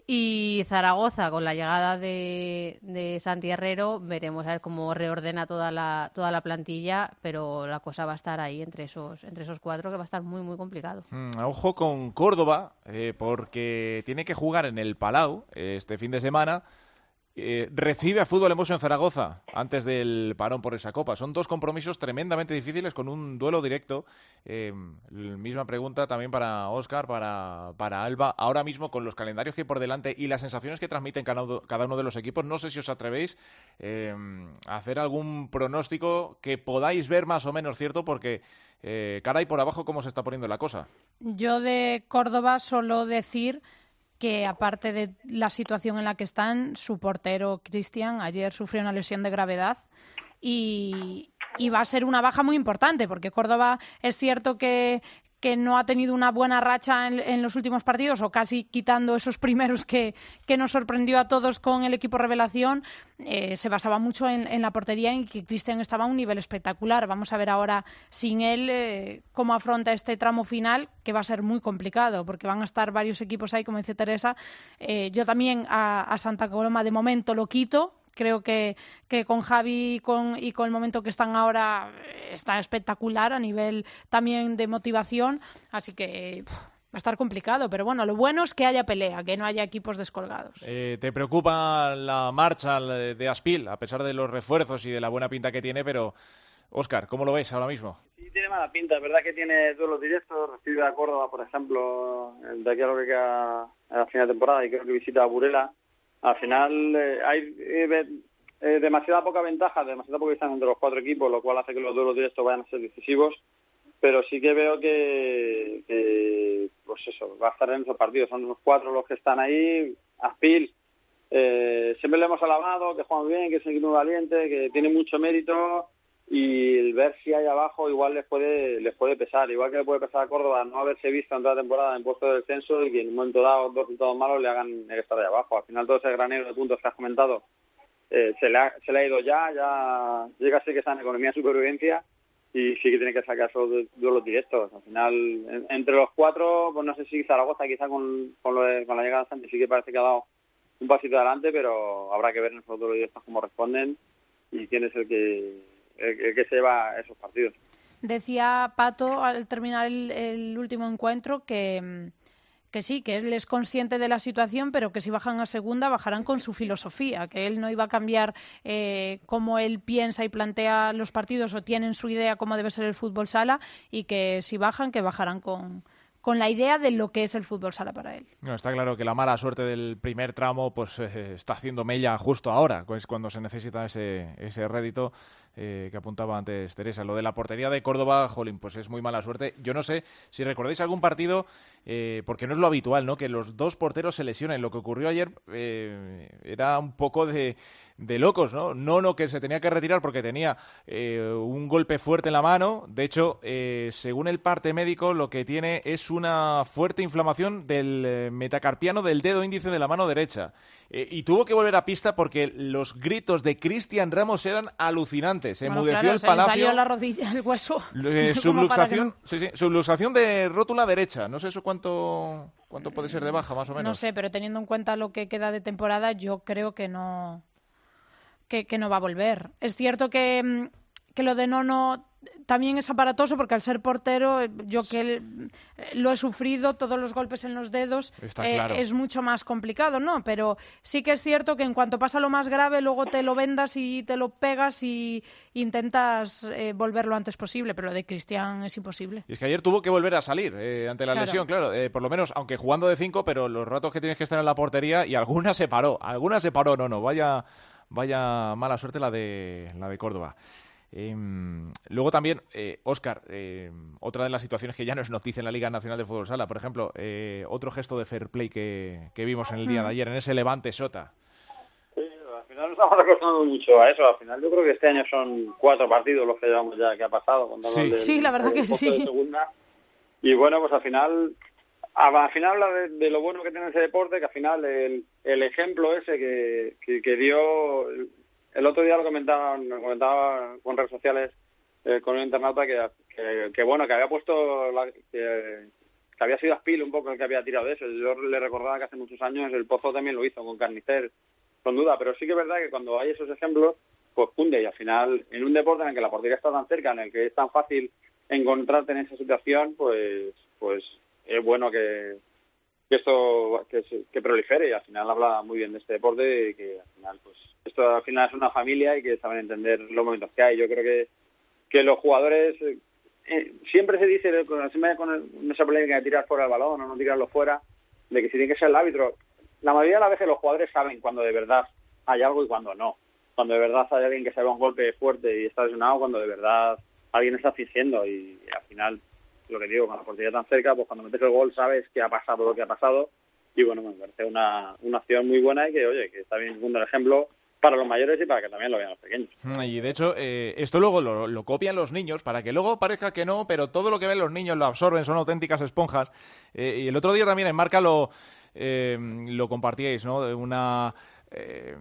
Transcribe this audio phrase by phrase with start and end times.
[0.07, 5.71] Y Zaragoza, con la llegada de, de Santi Herrero, veremos a ver cómo reordena toda
[5.71, 9.59] la, toda la plantilla, pero la cosa va a estar ahí entre esos, entre esos
[9.59, 11.03] cuatro, que va a estar muy, muy complicado.
[11.09, 16.11] Mm, ojo con Córdoba, eh, porque tiene que jugar en el Palau eh, este fin
[16.11, 16.61] de semana.
[17.38, 21.17] Eh, recibe a Fútbol Emoso en Zaragoza antes del parón por esa copa.
[21.17, 24.06] Son dos compromisos tremendamente difíciles con un duelo directo.
[24.45, 24.71] Eh,
[25.12, 28.34] misma pregunta también para Óscar, para, para Alba.
[28.38, 31.43] Ahora mismo, con los calendarios que hay por delante y las sensaciones que transmiten cada
[31.43, 33.38] uno, de los equipos, no sé si os atrevéis
[33.80, 34.15] eh,
[34.65, 38.43] a hacer algún pronóstico que podáis ver más o menos cierto, porque
[38.82, 40.88] eh, cara y por abajo, cómo se está poniendo la cosa.
[41.19, 43.62] Yo de Córdoba solo decir
[44.17, 48.91] que aparte de la situación en la que están, su portero Cristian ayer sufrió una
[48.91, 49.78] lesión de gravedad
[50.41, 55.01] y, y va a ser una baja muy importante porque Córdoba es cierto que,
[55.45, 59.38] que no ha tenido una buena racha en, los últimos partidos o casi quitando esos
[59.38, 60.15] primeros que,
[60.47, 62.84] que nos sorprendió a todos con el equipo revelación,
[63.19, 66.39] eh, se basaba mucho en, en la portería en que Cristian estaba a un nivel
[66.39, 67.05] espectacular.
[67.05, 71.23] Vamos a ver ahora sin él eh, cómo afronta este tramo final, que va a
[71.23, 74.36] ser muy complicado, porque van a estar varios equipos ahí, como dice Teresa.
[74.79, 77.93] Eh, yo también a, a Santa Coloma de momento lo quito.
[78.15, 78.78] Creo que,
[79.10, 83.34] que con Javi y con, y con el momento que están ahora eh, está espectacular
[83.34, 85.41] a nivel también de motivación.
[85.69, 87.69] Así que va a estar complicado.
[87.69, 90.63] Pero bueno, lo bueno es que haya pelea, que no haya equipos descolgados.
[90.65, 95.10] Eh, ¿Te preocupa la marcha de Aspil, a pesar de los refuerzos y de la
[95.10, 95.84] buena pinta que tiene?
[95.84, 96.15] Pero,
[96.69, 97.99] Óscar, ¿cómo lo ves ahora mismo?
[98.15, 98.95] Sí, tiene mala pinta.
[98.95, 100.51] Es verdad que tiene duelos directos.
[100.51, 104.34] Recibe a Córdoba, por ejemplo, de aquí a lo que queda a la final de
[104.34, 105.73] temporada y creo que visita a Burela.
[106.25, 108.05] Al final eh, hay eh,
[108.59, 111.79] eh, demasiada poca ventaja, demasiada poca distancia entre los cuatro equipos, lo cual hace que
[111.79, 113.35] los duelos directos vayan a ser decisivos.
[113.99, 118.29] Pero sí que veo que, que, pues eso, va a estar en esos partidos.
[118.29, 119.93] Son los cuatro los que están ahí.
[120.17, 120.73] Aspil,
[121.29, 124.89] eh, siempre le hemos alabado, que juega bien, que es un equipo valiente, que tiene
[124.89, 125.89] mucho mérito
[126.27, 129.83] y el ver si hay abajo igual les puede les puede pesar, igual que le
[129.85, 132.83] puede pesar a Córdoba no haberse visto en toda la temporada en puesto de descenso
[132.83, 135.57] y que en un momento dado dos resultados malos le hagan estar ahí abajo.
[135.57, 137.43] Al final todo ese granero de puntos que has comentado
[138.09, 140.93] eh, se, le ha, se le ha ido ya, ya llega a ser que está
[140.93, 142.03] en economía de supervivencia
[142.53, 144.71] y sí que tiene que sacar esos du- duelos directos.
[144.73, 148.63] Al final, en- entre los cuatro, pues no sé si Zaragoza quizá con, con, lo
[148.63, 150.23] de- con la llegada de Santi sí que parece que ha dado
[150.79, 153.97] un pasito adelante, pero habrá que ver en esos duelos directos cómo responden
[154.51, 155.53] y quién es el que,
[155.97, 157.53] el, el que se lleva esos partidos.
[158.01, 162.25] Decía Pato al terminar el, el último encuentro que, mm,
[162.75, 165.88] que sí, que él es consciente de la situación, pero que si bajan a segunda
[165.88, 168.34] bajarán con su filosofía, que él no iba a cambiar
[168.65, 172.84] eh, cómo él piensa y plantea los partidos o tienen su idea cómo debe ser
[172.84, 175.86] el fútbol sala y que si bajan, que bajarán con,
[176.19, 178.27] con la idea de lo que es el fútbol sala para él.
[178.41, 182.17] No, está claro que la mala suerte del primer tramo pues eh, está haciendo mella
[182.17, 185.13] justo ahora, pues cuando se necesita ese, ese rédito
[185.55, 187.03] eh, que apuntaba antes Teresa.
[187.03, 189.53] Lo de la portería de Córdoba, jolín, pues es muy mala suerte.
[189.61, 191.45] Yo no sé si recordáis algún partido,
[191.85, 193.15] eh, porque no es lo habitual, ¿no?
[193.15, 194.61] Que los dos porteros se lesionen.
[194.61, 197.55] Lo que ocurrió ayer eh, era un poco de,
[197.97, 198.73] de locos, ¿no?
[198.73, 202.85] Nono que se tenía que retirar porque tenía eh, un golpe fuerte en la mano.
[202.87, 203.39] De hecho,
[203.91, 209.43] según el parte médico, lo que tiene es una fuerte inflamación del metacarpiano del dedo
[209.43, 210.53] índice de la mano derecha.
[210.89, 215.44] Y tuvo que volver a pista porque los gritos de Cristian Ramos eran alucinantes.
[215.53, 217.84] Se Bueno, claro, el se le salió la rodilla, el hueso.
[218.03, 221.27] Eh, subluxación, no- sí, sí, subluxación de rótula derecha.
[221.27, 223.84] No sé eso cuánto, cuánto puede ser de baja, más o menos.
[223.84, 227.43] No sé, pero teniendo en cuenta lo que queda de temporada, yo creo que no
[228.47, 229.51] que, que no va a volver.
[229.60, 232.05] Es cierto que, mm, que lo de Nono
[232.45, 236.75] también es aparatoso porque al ser portero, eh, yo que él, eh, lo he sufrido,
[236.75, 238.75] todos los golpes en los dedos, eh, claro.
[238.75, 240.23] es mucho más complicado, ¿no?
[240.23, 243.33] Pero sí que es cierto que en cuanto pasa lo más grave, luego te lo
[243.35, 248.05] vendas y te lo pegas y intentas eh, volver lo antes posible, pero lo de
[248.05, 249.23] Cristian es imposible.
[249.27, 251.25] Y es que ayer tuvo que volver a salir eh, ante la Claro.
[251.25, 251.71] lesión, claro.
[251.91, 254.45] por lo menos, aunque jugando de cinco, pero los ratos que tienes que estar en
[254.45, 255.97] la portería y alguna se paró.
[256.01, 257.01] Alguna se paró, no, no.
[257.01, 257.45] Vaya,
[257.89, 260.35] vaya mala suerte la de, la de Córdoba.
[260.91, 263.69] Em, luego también, eh, Óscar, eh,
[264.00, 266.28] otra de las situaciones que ya no es noticia en la Liga Nacional de Fútbol
[266.28, 269.82] Sala, por ejemplo, eh, otro gesto de fair play que, que vimos en el día
[269.84, 271.12] de ayer, en ese Levante Sota.
[271.95, 274.06] Sí, al final nos estamos acostumbrando mucho a eso.
[274.08, 277.04] Al final yo creo que este año son cuatro partidos los que llevamos ya que
[277.04, 277.50] ha pasado.
[277.50, 277.82] contando Sí.
[277.89, 279.04] del- Sí, la verdad que de sí.
[279.04, 279.50] segunda.
[280.21, 281.34] Y bueno, pues al final,
[281.93, 284.63] a- al final habla de, de lo bueno que tiene ese deporte, que al final
[284.63, 287.86] el, el ejemplo ese que, que, que dio,
[288.55, 291.31] el, otro día lo comentaba, lo comentaba con redes sociales
[291.83, 295.67] eh, con un internauta que, bueno, que había puesto, la- que,
[296.17, 297.85] que había sido Aspil un poco el que había tirado de eso.
[297.87, 301.11] Yo le recordaba que hace muchos años el Pozo también lo hizo con Carnicer,
[301.61, 303.75] con duda, pero sí que es verdad que cuando hay esos ejemplos,
[304.13, 306.67] pues cunde y al final en un deporte en el que la portería está tan
[306.67, 307.91] cerca, en el que es tan fácil
[308.29, 310.83] encontrarte en esa situación, pues pues
[311.25, 312.15] es bueno que,
[312.89, 316.80] que esto que, que prolifere y al final habla muy bien de este deporte que
[316.80, 320.32] al final pues esto al final es una familia y que saben entender los momentos
[320.36, 320.58] que hay.
[320.58, 321.08] Yo creo que
[321.69, 322.56] que los jugadores
[323.28, 326.98] eh, siempre se dice con, con esa polémica de tirar fuera el balón o no
[326.98, 327.62] tirarlo fuera,
[328.10, 329.15] de que si tiene que ser el árbitro.
[329.62, 331.65] La mayoría de las veces los jugadores saben cuando de verdad
[332.06, 332.98] hay algo y cuando no.
[333.34, 336.19] Cuando de verdad hay alguien que se va un golpe fuerte y está lesionado, cuando
[336.19, 336.78] de verdad
[337.12, 339.02] alguien está fingiendo y, al final,
[339.49, 342.01] lo que digo, con la portería tan cerca, pues cuando metes el gol sabes que
[342.01, 343.10] ha pasado lo que ha pasado
[343.55, 346.60] y bueno, me parece una, una acción muy buena y que, oye, que está bien
[346.63, 347.29] el ejemplo
[347.62, 349.29] para los mayores y para que también lo vean los pequeños.
[349.43, 352.77] Mm, Y de hecho, eh, esto luego lo, lo copian los niños para que luego
[352.77, 356.12] parezca que no, pero todo lo que ven los niños lo absorben, son auténticas esponjas.
[356.53, 358.10] Eh, y el otro día también en Marca lo,
[358.53, 360.17] eh, lo compartíais, ¿no?
[360.38, 360.93] Una,
[361.31, 361.75] eh,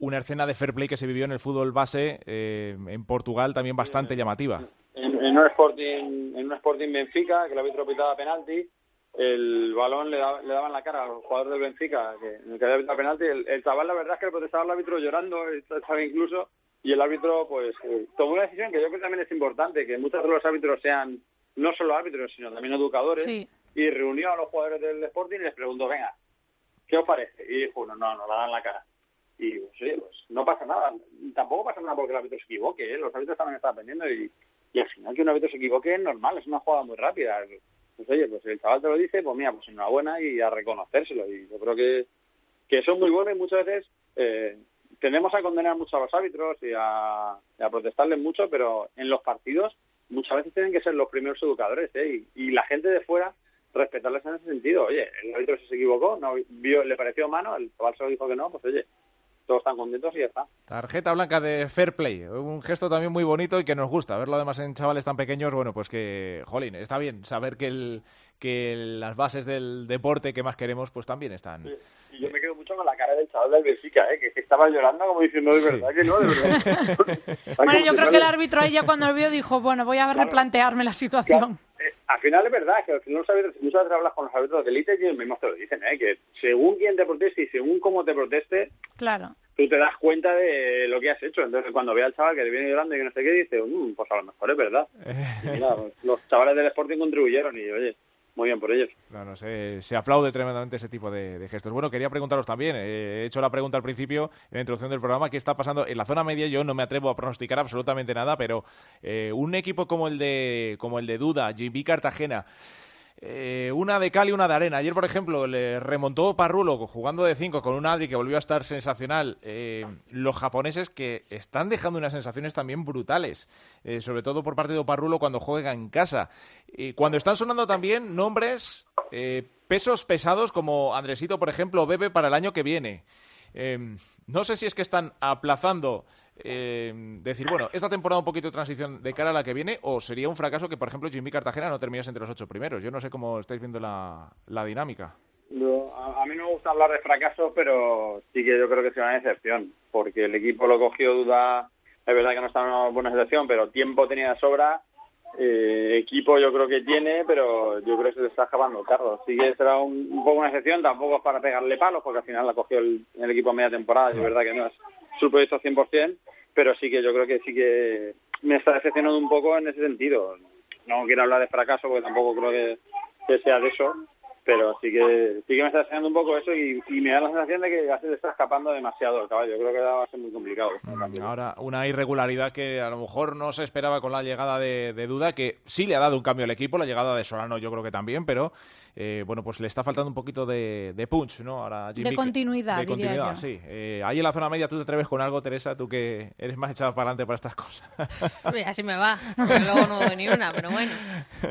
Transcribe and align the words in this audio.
una 0.00 0.18
escena 0.18 0.46
de 0.46 0.54
fair 0.54 0.72
play 0.74 0.88
que 0.88 0.96
se 0.96 1.06
vivió 1.06 1.26
en 1.26 1.32
el 1.32 1.38
fútbol 1.38 1.70
base 1.70 2.20
eh, 2.26 2.76
en 2.88 3.04
Portugal 3.04 3.54
también 3.54 3.76
bastante 3.76 4.16
llamativa. 4.16 4.62
En, 5.20 5.38
un 5.38 5.46
Sporting 5.46 6.34
en 6.36 6.46
un 6.46 6.52
Sporting 6.54 6.92
Benfica 6.92 7.46
que 7.46 7.52
el 7.52 7.58
árbitro 7.58 7.86
pitaba 7.86 8.16
penalti 8.16 8.68
el 9.14 9.74
balón 9.74 10.10
le, 10.10 10.18
daba- 10.18 10.40
le 10.42 10.52
daban 10.54 10.72
la 10.72 10.82
cara 10.82 11.02
al 11.04 11.10
jugador 11.22 11.50
del 11.50 11.60
Benfica 11.60 12.14
que, 12.20 12.36
en 12.36 12.52
el 12.52 12.58
que 12.58 12.64
había 12.64 12.78
pitado 12.78 12.96
penalti 12.96 13.24
el, 13.24 13.48
el 13.48 13.62
chaval 13.64 13.86
la 13.86 13.94
verdad 13.94 14.14
es 14.14 14.20
que 14.20 14.26
le 14.26 14.32
protestaba 14.32 14.62
al 14.64 14.70
árbitro 14.70 14.98
llorando 14.98 15.48
estaba 15.48 16.02
incluso 16.02 16.48
y 16.82 16.92
el 16.92 17.00
árbitro 17.00 17.46
pues 17.48 17.74
eh, 17.84 18.06
tomó 18.16 18.32
una 18.34 18.42
decisión 18.42 18.70
que 18.70 18.78
yo 18.80 18.86
creo 18.88 18.98
que 18.98 19.02
también 19.02 19.22
es 19.24 19.32
importante 19.32 19.86
que 19.86 19.98
muchos 19.98 20.22
de 20.22 20.28
los 20.28 20.44
árbitros 20.44 20.80
sean 20.80 21.18
no 21.56 21.72
solo 21.74 21.94
árbitros 21.96 22.32
sino 22.36 22.52
también 22.52 22.74
educadores 22.74 23.24
Sí. 23.24 23.48
y 23.74 23.90
reunió 23.90 24.32
a 24.32 24.36
los 24.36 24.48
jugadores 24.48 24.80
del 24.80 25.02
Sporting 25.04 25.36
y 25.40 25.44
les 25.44 25.54
preguntó 25.54 25.88
venga 25.88 26.14
¿qué 26.86 26.96
os 26.96 27.04
parece? 27.04 27.44
y 27.48 27.66
dijo 27.66 27.80
uno 27.80 27.94
no, 27.96 28.14
no 28.16 28.26
la 28.28 28.34
dan 28.36 28.52
la 28.52 28.62
cara 28.62 28.84
y 29.42 29.58
pues, 29.58 29.72
oye, 29.80 29.96
pues 29.96 30.12
no 30.28 30.44
pasa 30.44 30.66
nada. 30.66 30.92
Tampoco 31.34 31.64
pasa 31.64 31.80
nada 31.80 31.96
porque 31.96 32.12
el 32.12 32.18
árbitro 32.18 32.36
se 32.38 32.44
equivoque, 32.44 32.92
¿eh? 32.92 32.98
los 32.98 33.14
árbitros 33.14 33.38
también 33.38 33.56
están 33.56 33.70
aprendiendo 33.70 34.06
y, 34.06 34.30
y 34.72 34.80
al 34.80 34.88
final 34.88 35.14
que 35.14 35.22
un 35.22 35.28
árbitro 35.28 35.50
se 35.50 35.56
equivoque 35.56 35.94
es 35.94 36.00
normal, 36.00 36.38
es 36.38 36.46
una 36.46 36.60
jugada 36.60 36.84
muy 36.84 36.96
rápida. 36.96 37.38
Pues 37.96 38.08
oye, 38.08 38.28
pues 38.28 38.44
el 38.46 38.60
chaval 38.60 38.80
te 38.80 38.88
lo 38.88 38.96
dice, 38.96 39.22
pues 39.22 39.36
mira, 39.36 39.52
pues 39.52 39.68
enhorabuena 39.68 40.20
y 40.20 40.40
a 40.40 40.50
reconocérselo. 40.50 41.28
Y 41.28 41.48
yo 41.48 41.58
creo 41.58 41.74
que, 41.74 42.06
que 42.68 42.78
eso 42.78 42.92
es 42.92 42.98
muy 42.98 43.10
bueno 43.10 43.30
y 43.30 43.34
muchas 43.34 43.66
veces 43.66 43.90
eh, 44.16 44.56
tendemos 45.00 45.34
a 45.34 45.42
condenar 45.42 45.76
mucho 45.76 45.96
a 45.96 46.00
los 46.00 46.14
árbitros 46.14 46.56
y 46.62 46.72
a, 46.76 47.38
protestarles 47.70 48.18
mucho, 48.18 48.48
pero 48.48 48.88
en 48.96 49.10
los 49.10 49.22
partidos 49.22 49.76
muchas 50.08 50.38
veces 50.38 50.54
tienen 50.54 50.72
que 50.72 50.80
ser 50.80 50.94
los 50.94 51.08
primeros 51.08 51.42
educadores 51.42 51.90
¿eh? 51.94 52.24
y, 52.34 52.46
y 52.46 52.50
la 52.50 52.64
gente 52.64 52.88
de 52.88 53.00
fuera 53.00 53.34
respetarles 53.72 54.24
en 54.26 54.34
ese 54.34 54.44
sentido. 54.46 54.86
Oye, 54.86 55.08
el 55.22 55.34
árbitro 55.34 55.58
se 55.58 55.74
equivocó, 55.74 56.18
no 56.20 56.34
vio, 56.48 56.84
le 56.84 56.96
pareció 56.96 57.28
mano, 57.28 57.56
el 57.56 57.70
chaval 57.76 57.96
se 57.96 58.04
lo 58.04 58.10
dijo 58.10 58.28
que 58.28 58.36
no, 58.36 58.50
pues 58.50 58.64
oye, 58.64 58.86
todos 59.50 59.62
están 59.62 59.76
contentos 59.76 60.14
y 60.14 60.20
ya 60.20 60.26
está. 60.26 60.46
Tarjeta 60.64 61.12
blanca 61.12 61.40
de 61.40 61.68
fair 61.68 61.96
play, 61.96 62.22
un 62.22 62.62
gesto 62.62 62.88
también 62.88 63.10
muy 63.10 63.24
bonito 63.24 63.58
y 63.58 63.64
que 63.64 63.74
nos 63.74 63.90
gusta. 63.90 64.16
Verlo 64.16 64.36
además 64.36 64.60
en 64.60 64.74
chavales 64.74 65.04
tan 65.04 65.16
pequeños, 65.16 65.52
bueno, 65.52 65.72
pues 65.72 65.88
que, 65.88 66.44
jolín, 66.46 66.76
está 66.76 66.98
bien 66.98 67.24
saber 67.24 67.56
que, 67.56 67.66
el, 67.66 68.02
que 68.38 68.76
las 68.76 69.16
bases 69.16 69.46
del 69.46 69.88
deporte 69.88 70.32
que 70.32 70.44
más 70.44 70.54
queremos, 70.54 70.92
pues 70.92 71.04
también 71.04 71.32
están. 71.32 71.66
Y 72.12 72.20
yo 72.20 72.30
me 72.30 72.39
mucho 72.60 72.76
con 72.76 72.84
la 72.86 72.94
cara 72.96 73.14
del 73.14 73.28
chaval 73.30 73.50
del 73.50 73.62
Benfica, 73.64 74.04
¿eh? 74.12 74.18
que, 74.20 74.32
que 74.32 74.40
estaba 74.40 74.68
llorando 74.68 75.04
como 75.06 75.20
diciendo, 75.22 75.50
de 75.54 75.62
verdad 75.62 75.88
que 75.94 76.04
no, 76.04 76.18
de 76.20 76.26
verdad. 76.26 76.98
Bueno, 77.56 77.78
yo 77.84 77.94
creo 77.96 78.10
que 78.10 78.16
el 78.18 78.22
árbitro 78.22 78.60
ahí 78.60 78.72
ya 78.72 78.82
cuando 78.84 79.06
lo 79.06 79.14
vio 79.14 79.30
dijo, 79.30 79.60
bueno, 79.60 79.84
voy 79.84 79.98
a 79.98 80.04
Claro. 80.04 80.22
replantearme 80.24 80.84
la 80.84 80.92
situación. 80.92 81.58
Eh, 81.78 81.94
al 82.08 82.20
final 82.20 82.44
es 82.46 82.52
verdad 82.52 82.74
que 82.84 82.92
al 82.92 83.00
final 83.00 83.20
los 83.20 83.30
árbitros, 83.30 83.54
muchas 83.62 83.82
veces 83.84 83.96
hablas 83.96 84.12
con 84.12 84.26
los 84.26 84.34
árbitros 84.34 84.64
de 84.64 84.70
élite 84.70 84.96
y 85.00 85.04
ellos 85.06 85.16
mismos 85.18 85.40
te 85.40 85.46
lo 85.46 85.54
dicen, 85.54 85.80
¿eh? 85.84 85.98
que 85.98 86.18
según 86.40 86.76
quién 86.76 86.96
te 86.96 87.06
proteste 87.06 87.42
y 87.42 87.46
según 87.48 87.80
cómo 87.80 88.04
te 88.04 88.12
proteste, 88.12 88.70
Claro. 88.96 89.34
tú 89.56 89.66
te 89.68 89.78
das 89.78 89.96
cuenta 89.98 90.34
de 90.34 90.86
lo 90.88 91.00
que 91.00 91.10
has 91.10 91.22
hecho. 91.22 91.42
Entonces, 91.42 91.72
cuando 91.72 91.94
ve 91.94 92.02
al 92.04 92.14
chaval 92.14 92.36
que 92.36 92.42
te 92.42 92.50
viene 92.50 92.68
llorando 92.68 92.94
y 92.94 92.98
que 92.98 93.04
no 93.04 93.10
sé 93.12 93.22
qué, 93.22 93.30
dice, 93.32 93.62
"Mm, 93.62 93.94
pues 93.94 94.10
a 94.12 94.16
lo 94.16 94.24
mejor 94.24 94.50
es 94.50 94.56
verdad. 94.58 94.88
Y 95.44 95.58
pues, 95.58 95.92
los 96.02 96.28
chavales 96.28 96.56
del 96.56 96.66
Sporting 96.66 96.98
contribuyeron 96.98 97.56
y, 97.56 97.70
oye, 97.70 97.96
muy 98.40 98.48
bien 98.48 98.58
por 98.58 98.72
ellos. 98.72 98.88
Se 99.84 99.96
aplaude 99.96 100.32
tremendamente 100.32 100.76
ese 100.76 100.88
tipo 100.88 101.10
de, 101.10 101.38
de 101.38 101.46
gestos. 101.46 101.70
Bueno, 101.70 101.90
quería 101.90 102.08
preguntaros 102.08 102.46
también, 102.46 102.74
eh, 102.74 103.22
he 103.22 103.26
hecho 103.26 103.42
la 103.42 103.50
pregunta 103.50 103.76
al 103.76 103.82
principio, 103.82 104.30
en 104.50 104.54
la 104.56 104.60
introducción 104.60 104.90
del 104.90 104.98
programa, 104.98 105.28
¿qué 105.28 105.36
está 105.36 105.54
pasando 105.58 105.86
en 105.86 105.98
la 105.98 106.06
zona 106.06 106.24
media? 106.24 106.46
Yo 106.46 106.64
no 106.64 106.72
me 106.72 106.82
atrevo 106.82 107.10
a 107.10 107.16
pronosticar 107.16 107.58
absolutamente 107.58 108.14
nada, 108.14 108.38
pero 108.38 108.64
eh, 109.02 109.30
un 109.34 109.54
equipo 109.54 109.86
como 109.86 110.08
el 110.08 110.16
de 110.16 110.76
como 110.78 110.98
el 110.98 111.06
de 111.06 111.18
Duda, 111.18 111.50
JB 111.50 111.84
Cartagena, 111.84 112.46
eh, 113.22 113.70
una 113.74 114.00
de 114.00 114.10
cal 114.10 114.28
y 114.28 114.32
una 114.32 114.48
de 114.48 114.54
arena. 114.54 114.78
Ayer, 114.78 114.94
por 114.94 115.04
ejemplo, 115.04 115.46
le 115.46 115.78
remontó 115.78 116.36
Parrulo 116.36 116.86
jugando 116.86 117.24
de 117.24 117.34
5 117.34 117.60
con 117.60 117.74
un 117.74 117.84
Adri 117.84 118.08
que 118.08 118.16
volvió 118.16 118.36
a 118.36 118.38
estar 118.38 118.64
sensacional. 118.64 119.38
Eh, 119.42 119.86
los 120.10 120.36
japoneses 120.36 120.88
que 120.88 121.22
están 121.28 121.68
dejando 121.68 121.98
unas 121.98 122.12
sensaciones 122.12 122.54
también 122.54 122.84
brutales, 122.84 123.48
eh, 123.84 124.00
sobre 124.00 124.22
todo 124.22 124.42
por 124.42 124.56
parte 124.56 124.72
de 124.72 124.84
Parrulo 124.84 125.18
cuando 125.18 125.38
juega 125.38 125.72
en 125.72 125.90
casa. 125.90 126.30
Y 126.66 126.94
cuando 126.94 127.18
están 127.18 127.36
sonando 127.36 127.66
también 127.66 128.16
nombres, 128.16 128.86
pesos 129.66 130.04
pesados 130.04 130.52
como 130.52 130.94
Andresito, 130.94 131.38
por 131.38 131.48
ejemplo, 131.48 131.86
Bebe 131.86 132.10
para 132.10 132.28
el 132.28 132.34
año 132.34 132.52
que 132.52 132.62
viene. 132.62 133.04
Eh, 133.54 133.96
no 134.26 134.44
sé 134.44 134.56
si 134.56 134.66
es 134.66 134.74
que 134.74 134.82
están 134.82 135.12
aplazando 135.20 136.04
eh, 136.44 136.92
decir, 137.22 137.46
bueno, 137.48 137.68
esta 137.72 137.88
temporada 137.88 138.18
un 138.18 138.24
poquito 138.24 138.48
de 138.48 138.52
transición 138.52 139.02
de 139.02 139.12
cara 139.12 139.30
a 139.30 139.32
la 139.32 139.44
que 139.44 139.54
viene, 139.54 139.78
o 139.82 140.00
sería 140.00 140.28
un 140.28 140.36
fracaso 140.36 140.68
que, 140.68 140.76
por 140.76 140.88
ejemplo, 140.88 141.10
Jimmy 141.10 141.30
Cartagena 141.30 141.68
no 141.68 141.78
terminase 141.78 142.10
entre 142.10 142.22
los 142.22 142.30
ocho 142.30 142.46
primeros. 142.46 142.82
Yo 142.82 142.90
no 142.90 143.00
sé 143.00 143.10
cómo 143.10 143.40
estáis 143.40 143.60
viendo 143.60 143.80
la, 143.80 144.28
la 144.46 144.64
dinámica. 144.64 145.14
A, 145.94 146.22
a 146.22 146.26
mí 146.26 146.36
no 146.36 146.44
me 146.46 146.52
gusta 146.52 146.70
hablar 146.70 146.90
de 146.90 146.98
fracaso, 146.98 147.52
pero 147.54 148.22
sí 148.32 148.44
que 148.44 148.58
yo 148.58 148.68
creo 148.68 148.82
que 148.82 148.92
será 148.92 149.08
una 149.08 149.16
excepción, 149.18 149.72
porque 149.90 150.24
el 150.24 150.34
equipo 150.34 150.66
lo 150.66 150.78
cogió 150.78 151.12
duda, 151.12 151.68
es 152.06 152.14
verdad 152.14 152.30
que 152.30 152.40
no 152.40 152.46
está 152.46 152.60
en 152.60 152.66
una 152.66 152.88
buena 152.88 153.10
situación, 153.10 153.46
pero 153.46 153.68
tiempo 153.68 154.08
tenía 154.08 154.32
de 154.32 154.40
sobra, 154.40 154.80
eh, 155.38 155.98
equipo 156.02 156.38
yo 156.38 156.52
creo 156.52 156.66
que 156.66 156.80
tiene, 156.80 157.24
pero 157.26 157.80
yo 157.80 157.98
creo 157.98 158.14
que 158.14 158.20
se 158.20 158.26
está 158.26 158.44
acabando 158.44 158.82
Carlos. 158.82 159.20
Sí 159.26 159.36
que 159.36 159.54
será 159.54 159.76
un, 159.76 160.08
poco 160.24 160.38
una 160.38 160.48
excepción, 160.48 160.82
tampoco 160.82 161.16
es 161.16 161.22
para 161.22 161.40
pegarle 161.40 161.76
palos, 161.76 162.02
porque 162.02 162.18
al 162.18 162.24
final 162.24 162.46
la 162.46 162.54
cogió 162.54 162.78
el, 162.78 163.04
el 163.18 163.30
equipo 163.30 163.50
a 163.50 163.54
media 163.54 163.70
temporada, 163.70 164.10
es 164.10 164.20
verdad 164.20 164.42
que 164.42 164.54
no 164.54 164.66
es 164.66 164.72
su 165.20 165.30
proyecto 165.30 165.60
100%, 165.60 166.16
pero 166.54 166.74
sí 166.76 166.90
que 166.90 167.02
yo 167.02 167.12
creo 167.12 167.26
que 167.26 167.38
sí 167.40 167.54
que 167.54 168.14
me 168.42 168.56
está 168.56 168.72
decepcionando 168.72 169.18
un 169.18 169.28
poco 169.28 169.56
en 169.56 169.68
ese 169.68 169.80
sentido. 169.80 170.36
No 170.86 171.04
quiero 171.04 171.22
hablar 171.22 171.40
de 171.40 171.46
fracaso, 171.46 171.88
porque 171.88 172.02
tampoco 172.02 172.40
creo 172.40 172.50
que, 172.50 172.78
que 173.28 173.38
sea 173.42 173.60
de 173.60 173.68
eso, 173.68 173.94
pero 174.44 174.76
sí 174.80 174.90
que 174.90 175.42
sí 175.46 175.54
que 175.56 175.62
me 175.62 175.66
está 175.68 175.80
enseñando 175.80 176.08
un 176.08 176.14
poco 176.14 176.36
eso 176.36 176.52
y, 176.54 176.82
y 176.88 177.00
me 177.00 177.10
da 177.12 177.20
la 177.20 177.28
sensación 177.28 177.60
de 177.60 177.68
que 177.70 177.86
ya 177.86 177.98
se 178.00 178.08
le 178.08 178.14
está 178.14 178.30
escapando 178.30 178.72
demasiado 178.72 179.22
el 179.22 179.28
caballo. 179.28 179.56
Creo 179.58 179.72
que 179.72 179.78
va 179.80 180.04
a 180.04 180.06
ser 180.08 180.20
muy 180.20 180.30
complicado. 180.32 180.70
Ahora, 181.22 181.54
una 181.58 181.86
irregularidad 181.86 182.52
que 182.52 182.80
a 182.80 182.90
lo 182.90 182.98
mejor 182.98 183.36
no 183.36 183.52
se 183.52 183.64
esperaba 183.64 184.00
con 184.00 184.12
la 184.12 184.22
llegada 184.22 184.58
de, 184.58 184.92
de 184.94 185.06
Duda, 185.06 185.34
que 185.34 185.58
sí 185.66 185.86
le 185.86 185.94
ha 185.96 186.00
dado 186.00 186.16
un 186.16 186.22
cambio 186.22 186.44
al 186.44 186.50
equipo, 186.50 186.78
la 186.78 186.86
llegada 186.86 187.14
de 187.14 187.24
Solano 187.24 187.58
yo 187.58 187.70
creo 187.70 187.82
que 187.82 187.90
también, 187.90 188.24
pero 188.24 188.52
eh, 188.96 189.22
bueno, 189.26 189.44
pues 189.44 189.60
le 189.60 189.66
está 189.68 189.84
faltando 189.84 190.08
un 190.08 190.14
poquito 190.14 190.44
de, 190.46 190.92
de 190.96 191.06
punch, 191.06 191.40
¿no? 191.40 191.62
Ahora 191.62 191.88
a 191.88 191.92
Jimmy- 191.94 192.10
De 192.10 192.16
continuidad, 192.16 192.78
De 192.78 192.86
diría 192.86 192.96
continuidad, 192.96 193.34
yo. 193.34 193.40
sí. 193.40 193.60
Eh, 193.64 194.02
ahí 194.04 194.18
en 194.18 194.24
la 194.24 194.32
zona 194.32 194.48
media 194.48 194.66
tú 194.68 194.76
te 194.76 194.82
atreves 194.82 195.06
con 195.06 195.20
algo, 195.20 195.40
Teresa, 195.42 195.76
tú 195.76 195.88
que 195.88 196.32
eres 196.38 196.56
más 196.56 196.72
echada 196.72 196.94
para 196.94 197.10
adelante 197.10 197.26
para 197.26 197.34
estas 197.36 197.54
cosas. 197.54 197.88
Así 198.66 198.82
me 198.82 198.96
va, 198.96 199.16
porque 199.36 199.60
luego 199.60 199.86
no 199.86 200.00
doy 200.00 200.16
ni 200.16 200.28
una, 200.28 200.52
pero 200.52 200.70
bueno. 200.70 200.92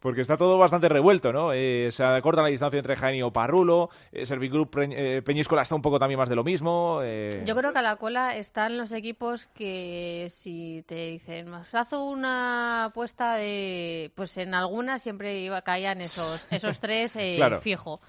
Porque 0.00 0.22
está 0.22 0.38
todo 0.38 0.56
bastante 0.56 0.88
revuelto, 0.88 1.30
¿no? 1.30 1.52
Eh, 1.52 1.90
se 1.92 2.02
acorta 2.02 2.40
la 2.40 2.48
distancia 2.48 2.78
entre 2.78 2.96
Jaén 2.96 3.16
y 3.16 3.22
Oparrulo, 3.22 3.90
eh, 4.12 4.24
Servigroup 4.24 4.70
eh, 4.78 5.20
Peñíscola 5.22 5.60
está 5.60 5.74
un 5.74 5.82
poco 5.82 5.98
también 5.98 6.18
más 6.18 6.28
de 6.30 6.36
lo 6.36 6.42
mismo. 6.42 7.00
eh, 7.02 7.42
Yo 7.46 7.54
creo 7.54 7.72
que 7.74 7.80
a 7.80 7.82
la 7.82 7.96
cola 7.96 8.34
están 8.34 8.78
los 8.78 8.92
equipos 8.92 9.44
que 9.54 10.26
si 10.30 10.82
te 10.88 11.08
dicen, 11.10 11.52
haz 11.52 11.92
una 11.92 12.86
apuesta 12.86 13.34
de... 13.34 14.10
Pues 14.14 14.36
en 14.38 14.54
algunas 14.54 15.02
siempre 15.02 15.38
iba, 15.40 15.60
caían 15.60 16.00
esos, 16.00 16.46
esos 16.50 16.80
tres 16.80 17.14
eh, 17.16 17.34
Claro. 17.36 17.60
fijo. 17.60 18.00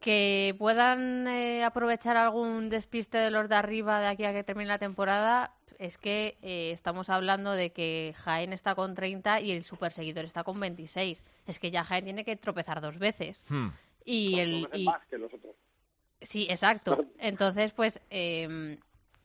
Que 0.00 0.54
puedan 0.58 1.26
eh, 1.26 1.64
aprovechar 1.64 2.16
algún 2.16 2.68
despiste 2.68 3.18
de 3.18 3.32
los 3.32 3.48
de 3.48 3.56
arriba 3.56 3.98
de 3.98 4.06
aquí 4.06 4.24
a 4.24 4.32
que 4.32 4.44
termine 4.44 4.68
la 4.68 4.78
temporada, 4.78 5.55
es 5.78 5.98
que 5.98 6.36
eh, 6.42 6.70
estamos 6.72 7.10
hablando 7.10 7.52
de 7.52 7.70
que 7.70 8.14
Jaén 8.16 8.52
está 8.52 8.74
con 8.74 8.94
30 8.94 9.40
y 9.40 9.52
el 9.52 9.62
superseguidor 9.62 10.24
está 10.24 10.44
con 10.44 10.58
26. 10.60 11.24
Es 11.46 11.58
que 11.58 11.70
ya 11.70 11.84
Jaén 11.84 12.04
tiene 12.04 12.24
que 12.24 12.36
tropezar 12.36 12.80
dos 12.80 12.98
veces. 12.98 13.44
hmm. 13.50 13.68
Y 14.04 14.38
el... 14.38 14.68
y- 14.72 14.84
más 14.84 15.04
que 15.06 15.18
los 15.18 15.32
otros. 15.32 15.54
Sí, 16.20 16.46
exacto. 16.48 17.04
Entonces, 17.18 17.72
pues, 17.72 18.00
eh, 18.10 18.78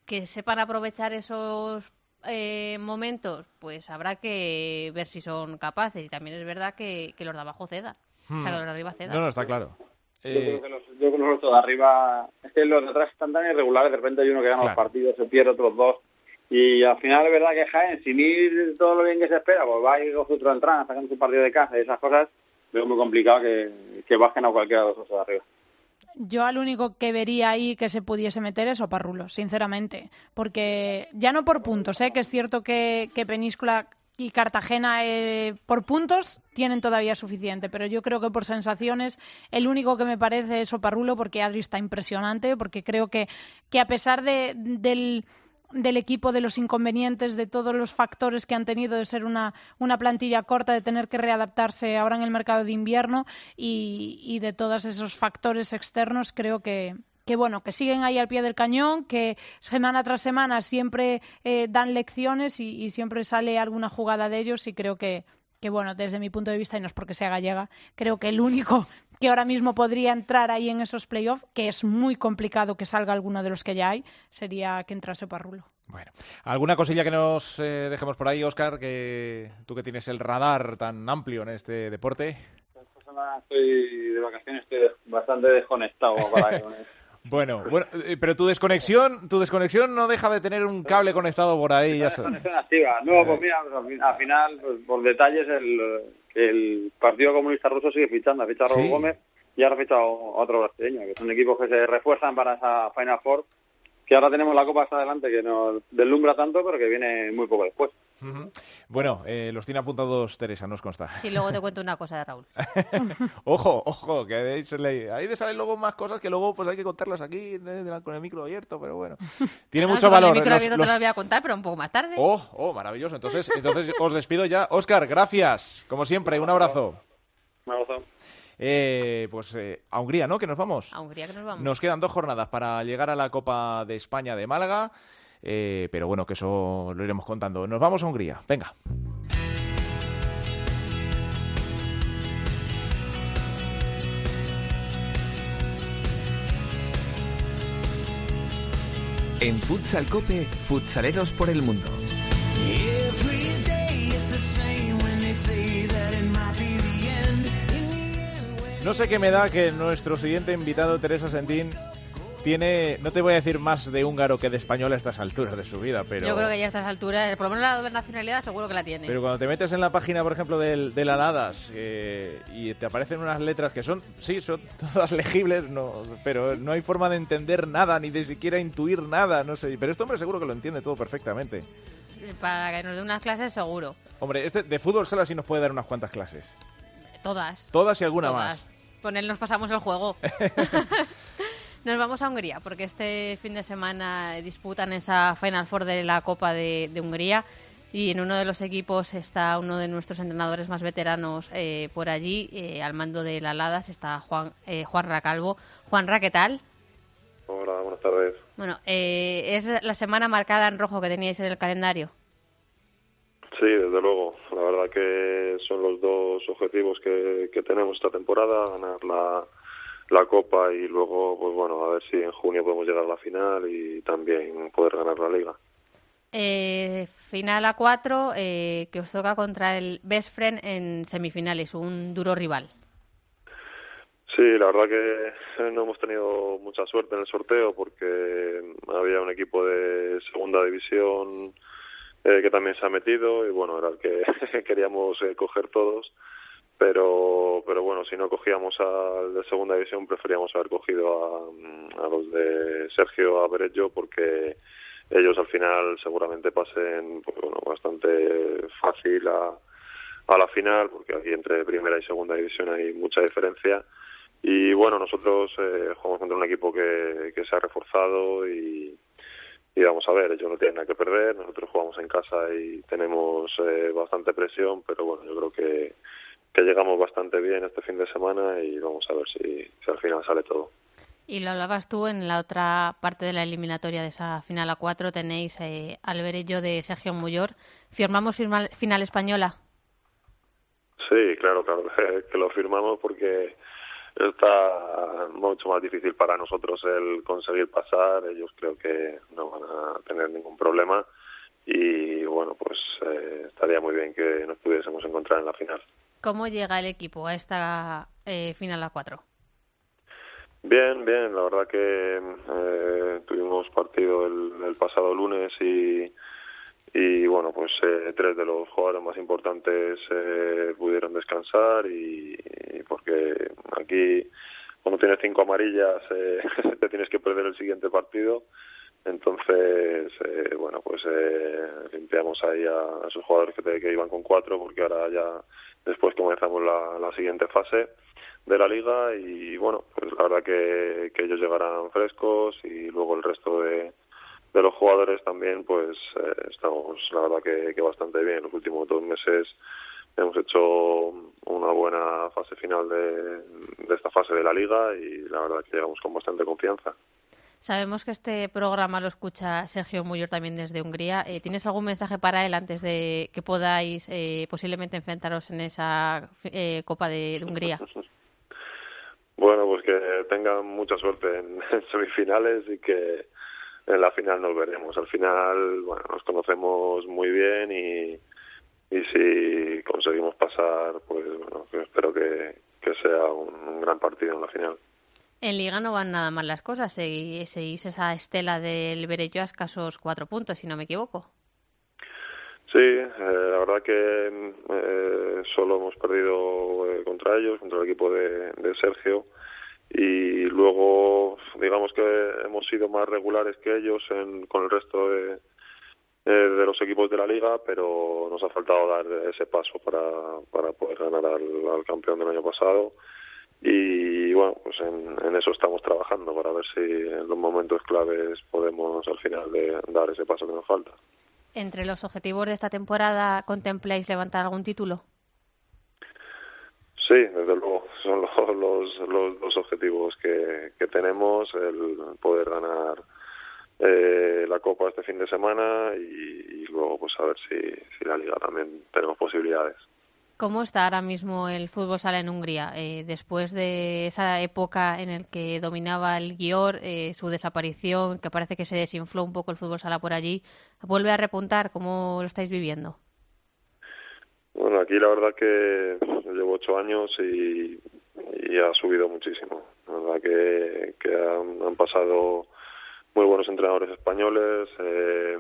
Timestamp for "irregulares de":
13.49-13.97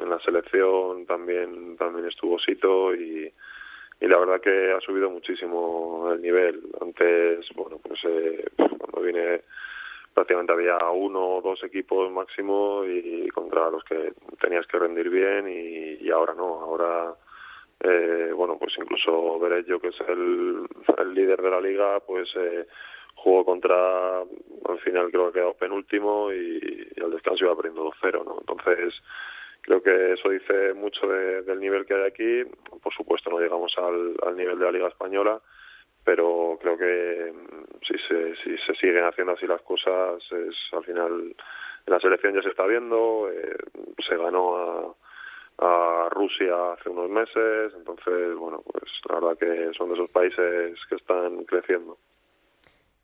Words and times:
en 0.00 0.10
la 0.10 0.20
selección 0.20 1.04
también 1.06 1.76
también 1.76 2.06
estuvo 2.06 2.38
Sito 2.38 2.94
y, 2.94 3.32
y 4.00 4.06
la 4.06 4.18
verdad 4.18 4.40
que 4.40 4.72
ha 4.72 4.80
subido 4.80 5.10
muchísimo 5.10 6.10
el 6.12 6.22
nivel. 6.22 6.62
Antes, 6.80 7.46
bueno, 7.54 7.78
pues 7.82 8.00
eh, 8.04 8.44
cuando 8.56 9.00
vine 9.00 9.42
prácticamente 10.14 10.52
había 10.52 10.78
uno 10.90 11.36
o 11.36 11.40
dos 11.42 11.62
equipos 11.64 12.10
máximo 12.10 12.84
y 12.84 13.28
contra 13.28 13.70
los 13.70 13.84
que 13.84 14.12
tenías 14.40 14.66
que 14.66 14.78
rendir 14.78 15.08
bien 15.08 15.46
y 15.48 16.10
ahora 16.10 16.34
no, 16.34 16.60
ahora 16.60 17.14
eh, 17.80 18.30
bueno 18.34 18.58
pues 18.58 18.74
incluso 18.78 19.38
Verello 19.38 19.80
que 19.80 19.88
es 19.88 20.00
el, 20.08 20.66
líder 21.14 21.40
de 21.42 21.50
la 21.50 21.60
liga 21.60 22.00
pues 22.00 22.28
eh, 22.36 22.66
jugó 23.16 23.44
contra, 23.44 24.20
al 24.20 24.78
final 24.82 25.10
creo 25.10 25.24
que 25.24 25.28
ha 25.30 25.32
quedado 25.32 25.54
penúltimo 25.54 26.32
y, 26.32 26.88
y 26.96 27.02
al 27.02 27.10
descanso 27.10 27.44
iba 27.44 27.56
perdiendo 27.56 27.90
2-0, 28.02 28.24
¿no? 28.24 28.38
Entonces, 28.40 28.94
creo 29.62 29.82
que 29.82 30.12
eso 30.14 30.30
dice 30.30 30.72
mucho 30.74 31.06
de- 31.06 31.42
del 31.42 31.60
nivel 31.60 31.84
que 31.84 31.94
hay 31.94 32.02
aquí. 32.06 32.44
Por 32.82 32.92
supuesto, 32.94 33.30
no 33.30 33.38
llegamos 33.40 33.72
al, 33.76 34.36
nivel 34.36 34.58
de 34.58 34.64
la 34.64 34.72
Liga 34.72 34.88
Española, 34.88 35.40
pero 36.04 36.58
creo 36.60 36.78
que 36.78 37.32
mm, 37.32 37.84
si 37.86 37.98
se, 38.08 38.36
si 38.36 38.56
se 38.58 38.74
siguen 38.74 39.04
haciendo 39.04 39.34
así 39.34 39.46
las 39.46 39.60
cosas, 39.62 40.22
es 40.32 40.54
al 40.72 40.84
final 40.84 41.34
la 41.86 42.00
selección 42.00 42.34
ya 42.34 42.42
se 42.42 42.50
está 42.50 42.66
viendo, 42.66 43.28
eh, 43.30 43.56
se 44.08 44.16
ganó 44.16 44.56
a, 44.56 44.94
a 45.60 46.08
Rusia 46.10 46.72
hace 46.72 46.88
unos 46.88 47.10
meses, 47.10 47.72
entonces, 47.76 48.34
bueno, 48.36 48.62
pues 48.64 48.84
la 49.08 49.16
verdad 49.16 49.38
que 49.38 49.72
son 49.76 49.88
de 49.88 49.94
esos 49.94 50.10
países 50.10 50.78
que 50.88 50.94
están 50.94 51.44
creciendo. 51.44 51.98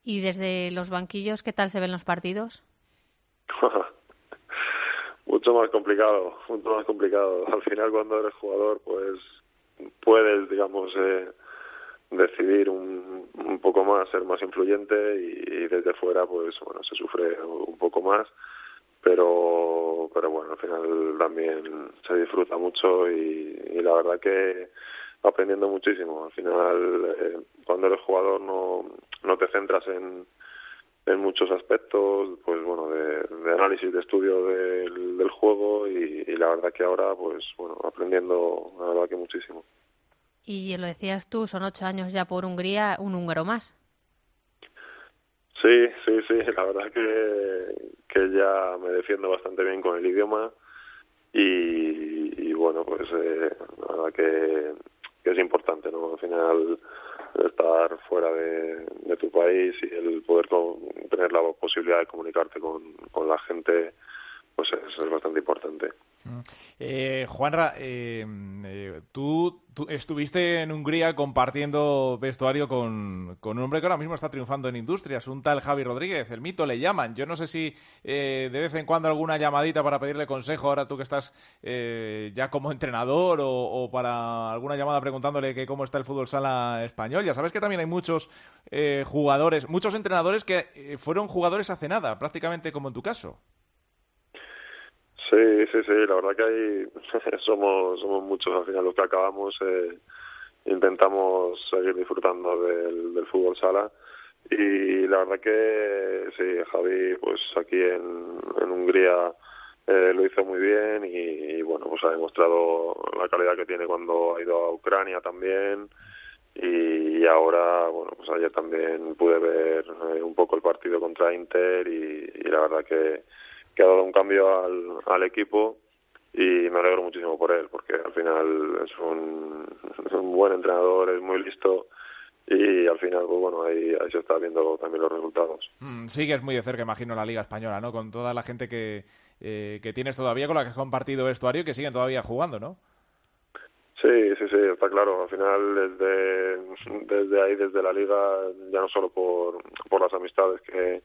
Y 0.04 0.20
desde 0.22 0.70
los 0.70 0.88
banquillos, 0.88 1.42
¿qué 1.42 1.52
tal 1.52 1.68
se 1.70 1.80
ven 1.80 1.92
los 1.92 2.04
partidos? 2.04 2.62
mucho 5.26 5.52
más 5.52 5.68
complicado, 5.70 6.38
mucho 6.48 6.70
más 6.70 6.86
complicado. 6.86 7.44
Al 7.52 7.62
final, 7.62 7.90
cuando 7.90 8.20
eres 8.20 8.34
jugador, 8.34 8.80
pues 8.84 9.20
puedes, 10.00 10.48
digamos, 10.48 10.92
eh, 10.96 11.28
decidir 12.10 12.70
un, 12.70 13.28
un 13.34 13.58
poco 13.58 13.84
más, 13.84 14.08
ser 14.10 14.24
más 14.24 14.40
influyente 14.40 14.94
y, 15.20 15.64
y 15.64 15.68
desde 15.68 15.92
fuera, 15.94 16.24
pues 16.24 16.54
bueno, 16.64 16.82
se 16.84 16.94
sufre 16.94 17.38
un 17.42 17.76
poco 17.76 18.00
más, 18.00 18.26
pero, 19.06 20.10
pero 20.12 20.30
bueno, 20.30 20.54
al 20.54 20.58
final 20.58 21.14
también 21.16 21.92
se 22.04 22.14
disfruta 22.14 22.56
mucho 22.56 23.08
y, 23.08 23.54
la 23.80 23.94
verdad 23.94 24.18
que 24.18 24.68
aprendiendo 25.22 25.68
muchísimo. 25.68 26.24
Al 26.24 26.32
final, 26.32 27.14
eh, 27.16 27.38
cuando 27.64 27.86
eres 27.86 28.00
jugador 28.00 28.40
no, 28.40 28.84
no 29.22 29.38
te 29.38 29.46
centras 29.52 29.86
en, 29.86 30.26
en 31.06 31.18
muchos 31.20 31.48
aspectos, 31.52 32.36
pues 32.44 32.64
bueno, 32.64 32.88
de, 32.88 33.52
análisis, 33.52 33.92
de 33.92 34.00
estudio 34.00 34.44
del, 34.46 35.30
juego 35.30 35.86
y, 35.86 36.24
y 36.26 36.36
la 36.36 36.48
verdad 36.48 36.72
que 36.72 36.82
ahora, 36.82 37.14
pues 37.14 37.44
bueno, 37.56 37.78
aprendiendo, 37.84 38.72
la 38.80 38.86
verdad 38.86 39.08
que 39.08 39.16
muchísimo. 39.16 39.64
Y 40.44 40.76
lo 40.78 40.86
decías 40.88 41.30
tú, 41.30 41.46
son 41.46 41.62
ocho 41.62 41.86
años 41.86 42.12
ya 42.12 42.24
por 42.24 42.44
Hungría, 42.44 42.96
un 42.98 43.14
húngaro 43.14 43.44
más. 43.44 43.72
Sí, 45.62 45.88
sí, 46.04 46.20
sí, 46.28 46.34
la 46.54 46.64
verdad 46.64 46.92
que, 46.92 47.74
que 48.08 48.30
ya 48.30 48.76
me 48.80 48.90
defiendo 48.90 49.30
bastante 49.30 49.64
bien 49.64 49.80
con 49.80 49.96
el 49.96 50.06
idioma 50.06 50.50
y, 51.32 52.48
y 52.48 52.52
bueno, 52.52 52.84
pues 52.84 53.08
eh, 53.12 53.50
la 53.80 53.96
verdad 53.96 54.12
que, 54.12 54.72
que 55.24 55.30
es 55.30 55.38
importante, 55.38 55.90
¿no? 55.90 56.12
Al 56.12 56.18
final 56.18 56.78
estar 57.44 57.98
fuera 58.08 58.32
de, 58.32 58.86
de 59.06 59.16
tu 59.16 59.30
país 59.30 59.74
y 59.82 59.94
el 59.94 60.22
poder 60.22 60.46
tener 61.10 61.32
la 61.32 61.40
posibilidad 61.58 62.00
de 62.00 62.06
comunicarte 62.06 62.60
con, 62.60 62.92
con 63.10 63.28
la 63.28 63.38
gente, 63.38 63.92
pues 64.54 64.68
es, 64.72 64.98
es 65.02 65.10
bastante 65.10 65.40
importante. 65.40 65.90
Eh, 66.78 67.26
Juanra, 67.28 67.74
eh, 67.76 68.26
eh, 68.64 69.00
tú, 69.12 69.66
estuviste 69.88 70.62
en 70.62 70.72
Hungría 70.72 71.14
compartiendo 71.14 72.18
vestuario 72.20 72.68
con, 72.68 73.38
un 73.42 73.58
hombre 73.58 73.80
que 73.80 73.86
ahora 73.86 73.98
mismo 73.98 74.14
está 74.14 74.30
triunfando 74.30 74.68
en 74.68 74.76
industrias, 74.76 75.26
un 75.28 75.42
tal 75.42 75.60
Javi 75.60 75.84
Rodríguez, 75.84 76.30
el 76.30 76.40
mito 76.40 76.64
le 76.66 76.78
llaman. 76.78 77.14
Yo 77.14 77.26
no 77.26 77.36
sé 77.36 77.46
si 77.46 77.74
eh, 78.02 78.48
de 78.50 78.60
vez 78.60 78.74
en 78.74 78.86
cuando 78.86 79.08
alguna 79.08 79.36
llamadita 79.36 79.82
para 79.82 79.98
pedirle 79.98 80.26
consejo, 80.26 80.68
ahora 80.68 80.88
tú 80.88 80.96
que 80.96 81.02
estás 81.02 81.32
eh, 81.62 82.32
ya 82.34 82.50
como 82.50 82.72
entrenador 82.72 83.40
o, 83.42 83.90
para 83.92 84.50
alguna 84.50 84.76
llamada 84.76 85.00
preguntándole 85.00 85.54
que 85.54 85.66
cómo 85.66 85.84
está 85.84 85.98
el 85.98 86.04
fútbol 86.04 86.28
sala 86.28 86.82
español. 86.84 87.24
Ya 87.24 87.34
sabes 87.34 87.52
que 87.52 87.60
también 87.60 87.80
hay 87.80 87.86
muchos 87.86 88.30
eh, 88.70 89.04
jugadores, 89.06 89.68
muchos 89.68 89.94
entrenadores 89.94 90.44
que 90.44 90.96
fueron 90.98 91.28
jugadores 91.28 91.70
hace 91.70 91.88
nada, 91.88 92.18
prácticamente 92.18 92.72
como 92.72 92.88
en 92.88 92.94
tu 92.94 93.02
caso. 93.02 93.38
Sí, 95.30 95.66
sí, 95.72 95.82
sí, 95.84 95.92
la 96.06 96.14
verdad 96.14 96.36
que 96.36 96.42
hay, 96.44 97.38
somos, 97.44 98.00
somos 98.00 98.22
muchos. 98.22 98.54
Al 98.54 98.64
final 98.64 98.84
los 98.84 98.94
que 98.94 99.02
acabamos, 99.02 99.56
eh, 99.60 99.98
intentamos 100.66 101.58
seguir 101.68 101.94
disfrutando 101.94 102.62
del, 102.62 103.26
fútbol 103.26 103.56
sala. 103.56 103.90
Y 104.50 105.08
la 105.08 105.24
verdad 105.24 105.40
que 105.40 106.28
sí, 106.36 106.70
Javi 106.70 107.16
pues 107.16 107.40
aquí 107.56 107.80
en, 107.82 108.70
Hungría 108.70 109.32
eh, 109.88 110.12
lo 110.14 110.24
hizo 110.24 110.44
muy 110.44 110.60
bien 110.60 111.04
y, 111.04 111.62
bueno, 111.62 111.86
pues 111.88 112.04
ha 112.04 112.10
demostrado 112.10 112.94
la 113.18 113.28
calidad 113.28 113.56
que 113.56 113.66
tiene 113.66 113.86
cuando 113.86 114.36
ha 114.36 114.42
ido 114.42 114.56
a 114.66 114.72
Ucrania 114.72 115.20
también. 115.20 115.88
Y 116.54 117.26
ahora, 117.26 117.88
bueno, 117.88 118.12
pues 118.16 118.30
ayer 118.30 118.52
también 118.52 119.16
pude 119.16 119.38
ver 119.38 119.84
eh, 120.14 120.22
un 120.22 120.34
poco 120.34 120.54
el 120.54 120.62
partido 120.62 121.00
contra 121.00 121.34
Inter 121.34 121.86
y 121.88 122.48
la 122.48 122.60
verdad 122.60 122.84
que, 122.84 123.24
que 123.76 123.82
ha 123.82 123.86
dado 123.86 124.02
un 124.02 124.12
cambio 124.12 124.64
al, 124.64 124.98
al 125.06 125.22
equipo 125.22 125.76
y 126.32 126.40
me 126.40 126.80
alegro 126.80 127.04
muchísimo 127.04 127.38
por 127.38 127.52
él 127.52 127.68
porque 127.70 127.92
al 127.92 128.12
final 128.12 128.80
es 128.84 128.98
un, 128.98 129.66
es 130.04 130.12
un 130.12 130.32
buen 130.32 130.54
entrenador, 130.54 131.10
es 131.10 131.20
muy 131.20 131.42
listo 131.44 131.86
y 132.48 132.86
al 132.86 132.98
final, 132.98 133.24
pues 133.26 133.40
bueno, 133.40 133.64
ahí, 133.64 133.96
ahí 134.00 134.10
se 134.10 134.18
está 134.18 134.38
viendo 134.38 134.78
también 134.78 135.02
los 135.02 135.10
resultados. 135.10 135.68
Mm, 135.80 136.06
sigues 136.06 136.42
muy 136.42 136.54
de 136.54 136.62
cerca, 136.62 136.82
imagino, 136.82 137.14
la 137.14 137.26
Liga 137.26 137.40
Española, 137.42 137.80
¿no? 137.80 137.90
Con 137.90 138.12
toda 138.12 138.32
la 138.32 138.44
gente 138.44 138.68
que, 138.68 139.04
eh, 139.40 139.80
que 139.82 139.92
tienes 139.92 140.14
todavía, 140.14 140.46
con 140.46 140.54
la 140.54 140.62
que 140.62 140.70
has 140.70 140.76
compartido 140.76 141.24
vestuario 141.24 141.62
y 141.62 141.64
que 141.64 141.74
siguen 141.74 141.92
todavía 141.92 142.22
jugando, 142.22 142.60
¿no? 142.60 142.76
Sí, 144.00 144.36
sí, 144.38 144.44
sí, 144.48 144.56
está 144.72 144.88
claro. 144.88 145.24
Al 145.24 145.28
final, 145.28 145.74
desde, 145.74 147.16
desde 147.16 147.42
ahí, 147.42 147.56
desde 147.56 147.82
la 147.82 147.92
liga, 147.92 148.16
ya 148.70 148.80
no 148.80 148.88
solo 148.88 149.08
por, 149.08 149.58
por 149.88 150.00
las 150.00 150.12
amistades 150.14 150.60
que, 150.60 151.02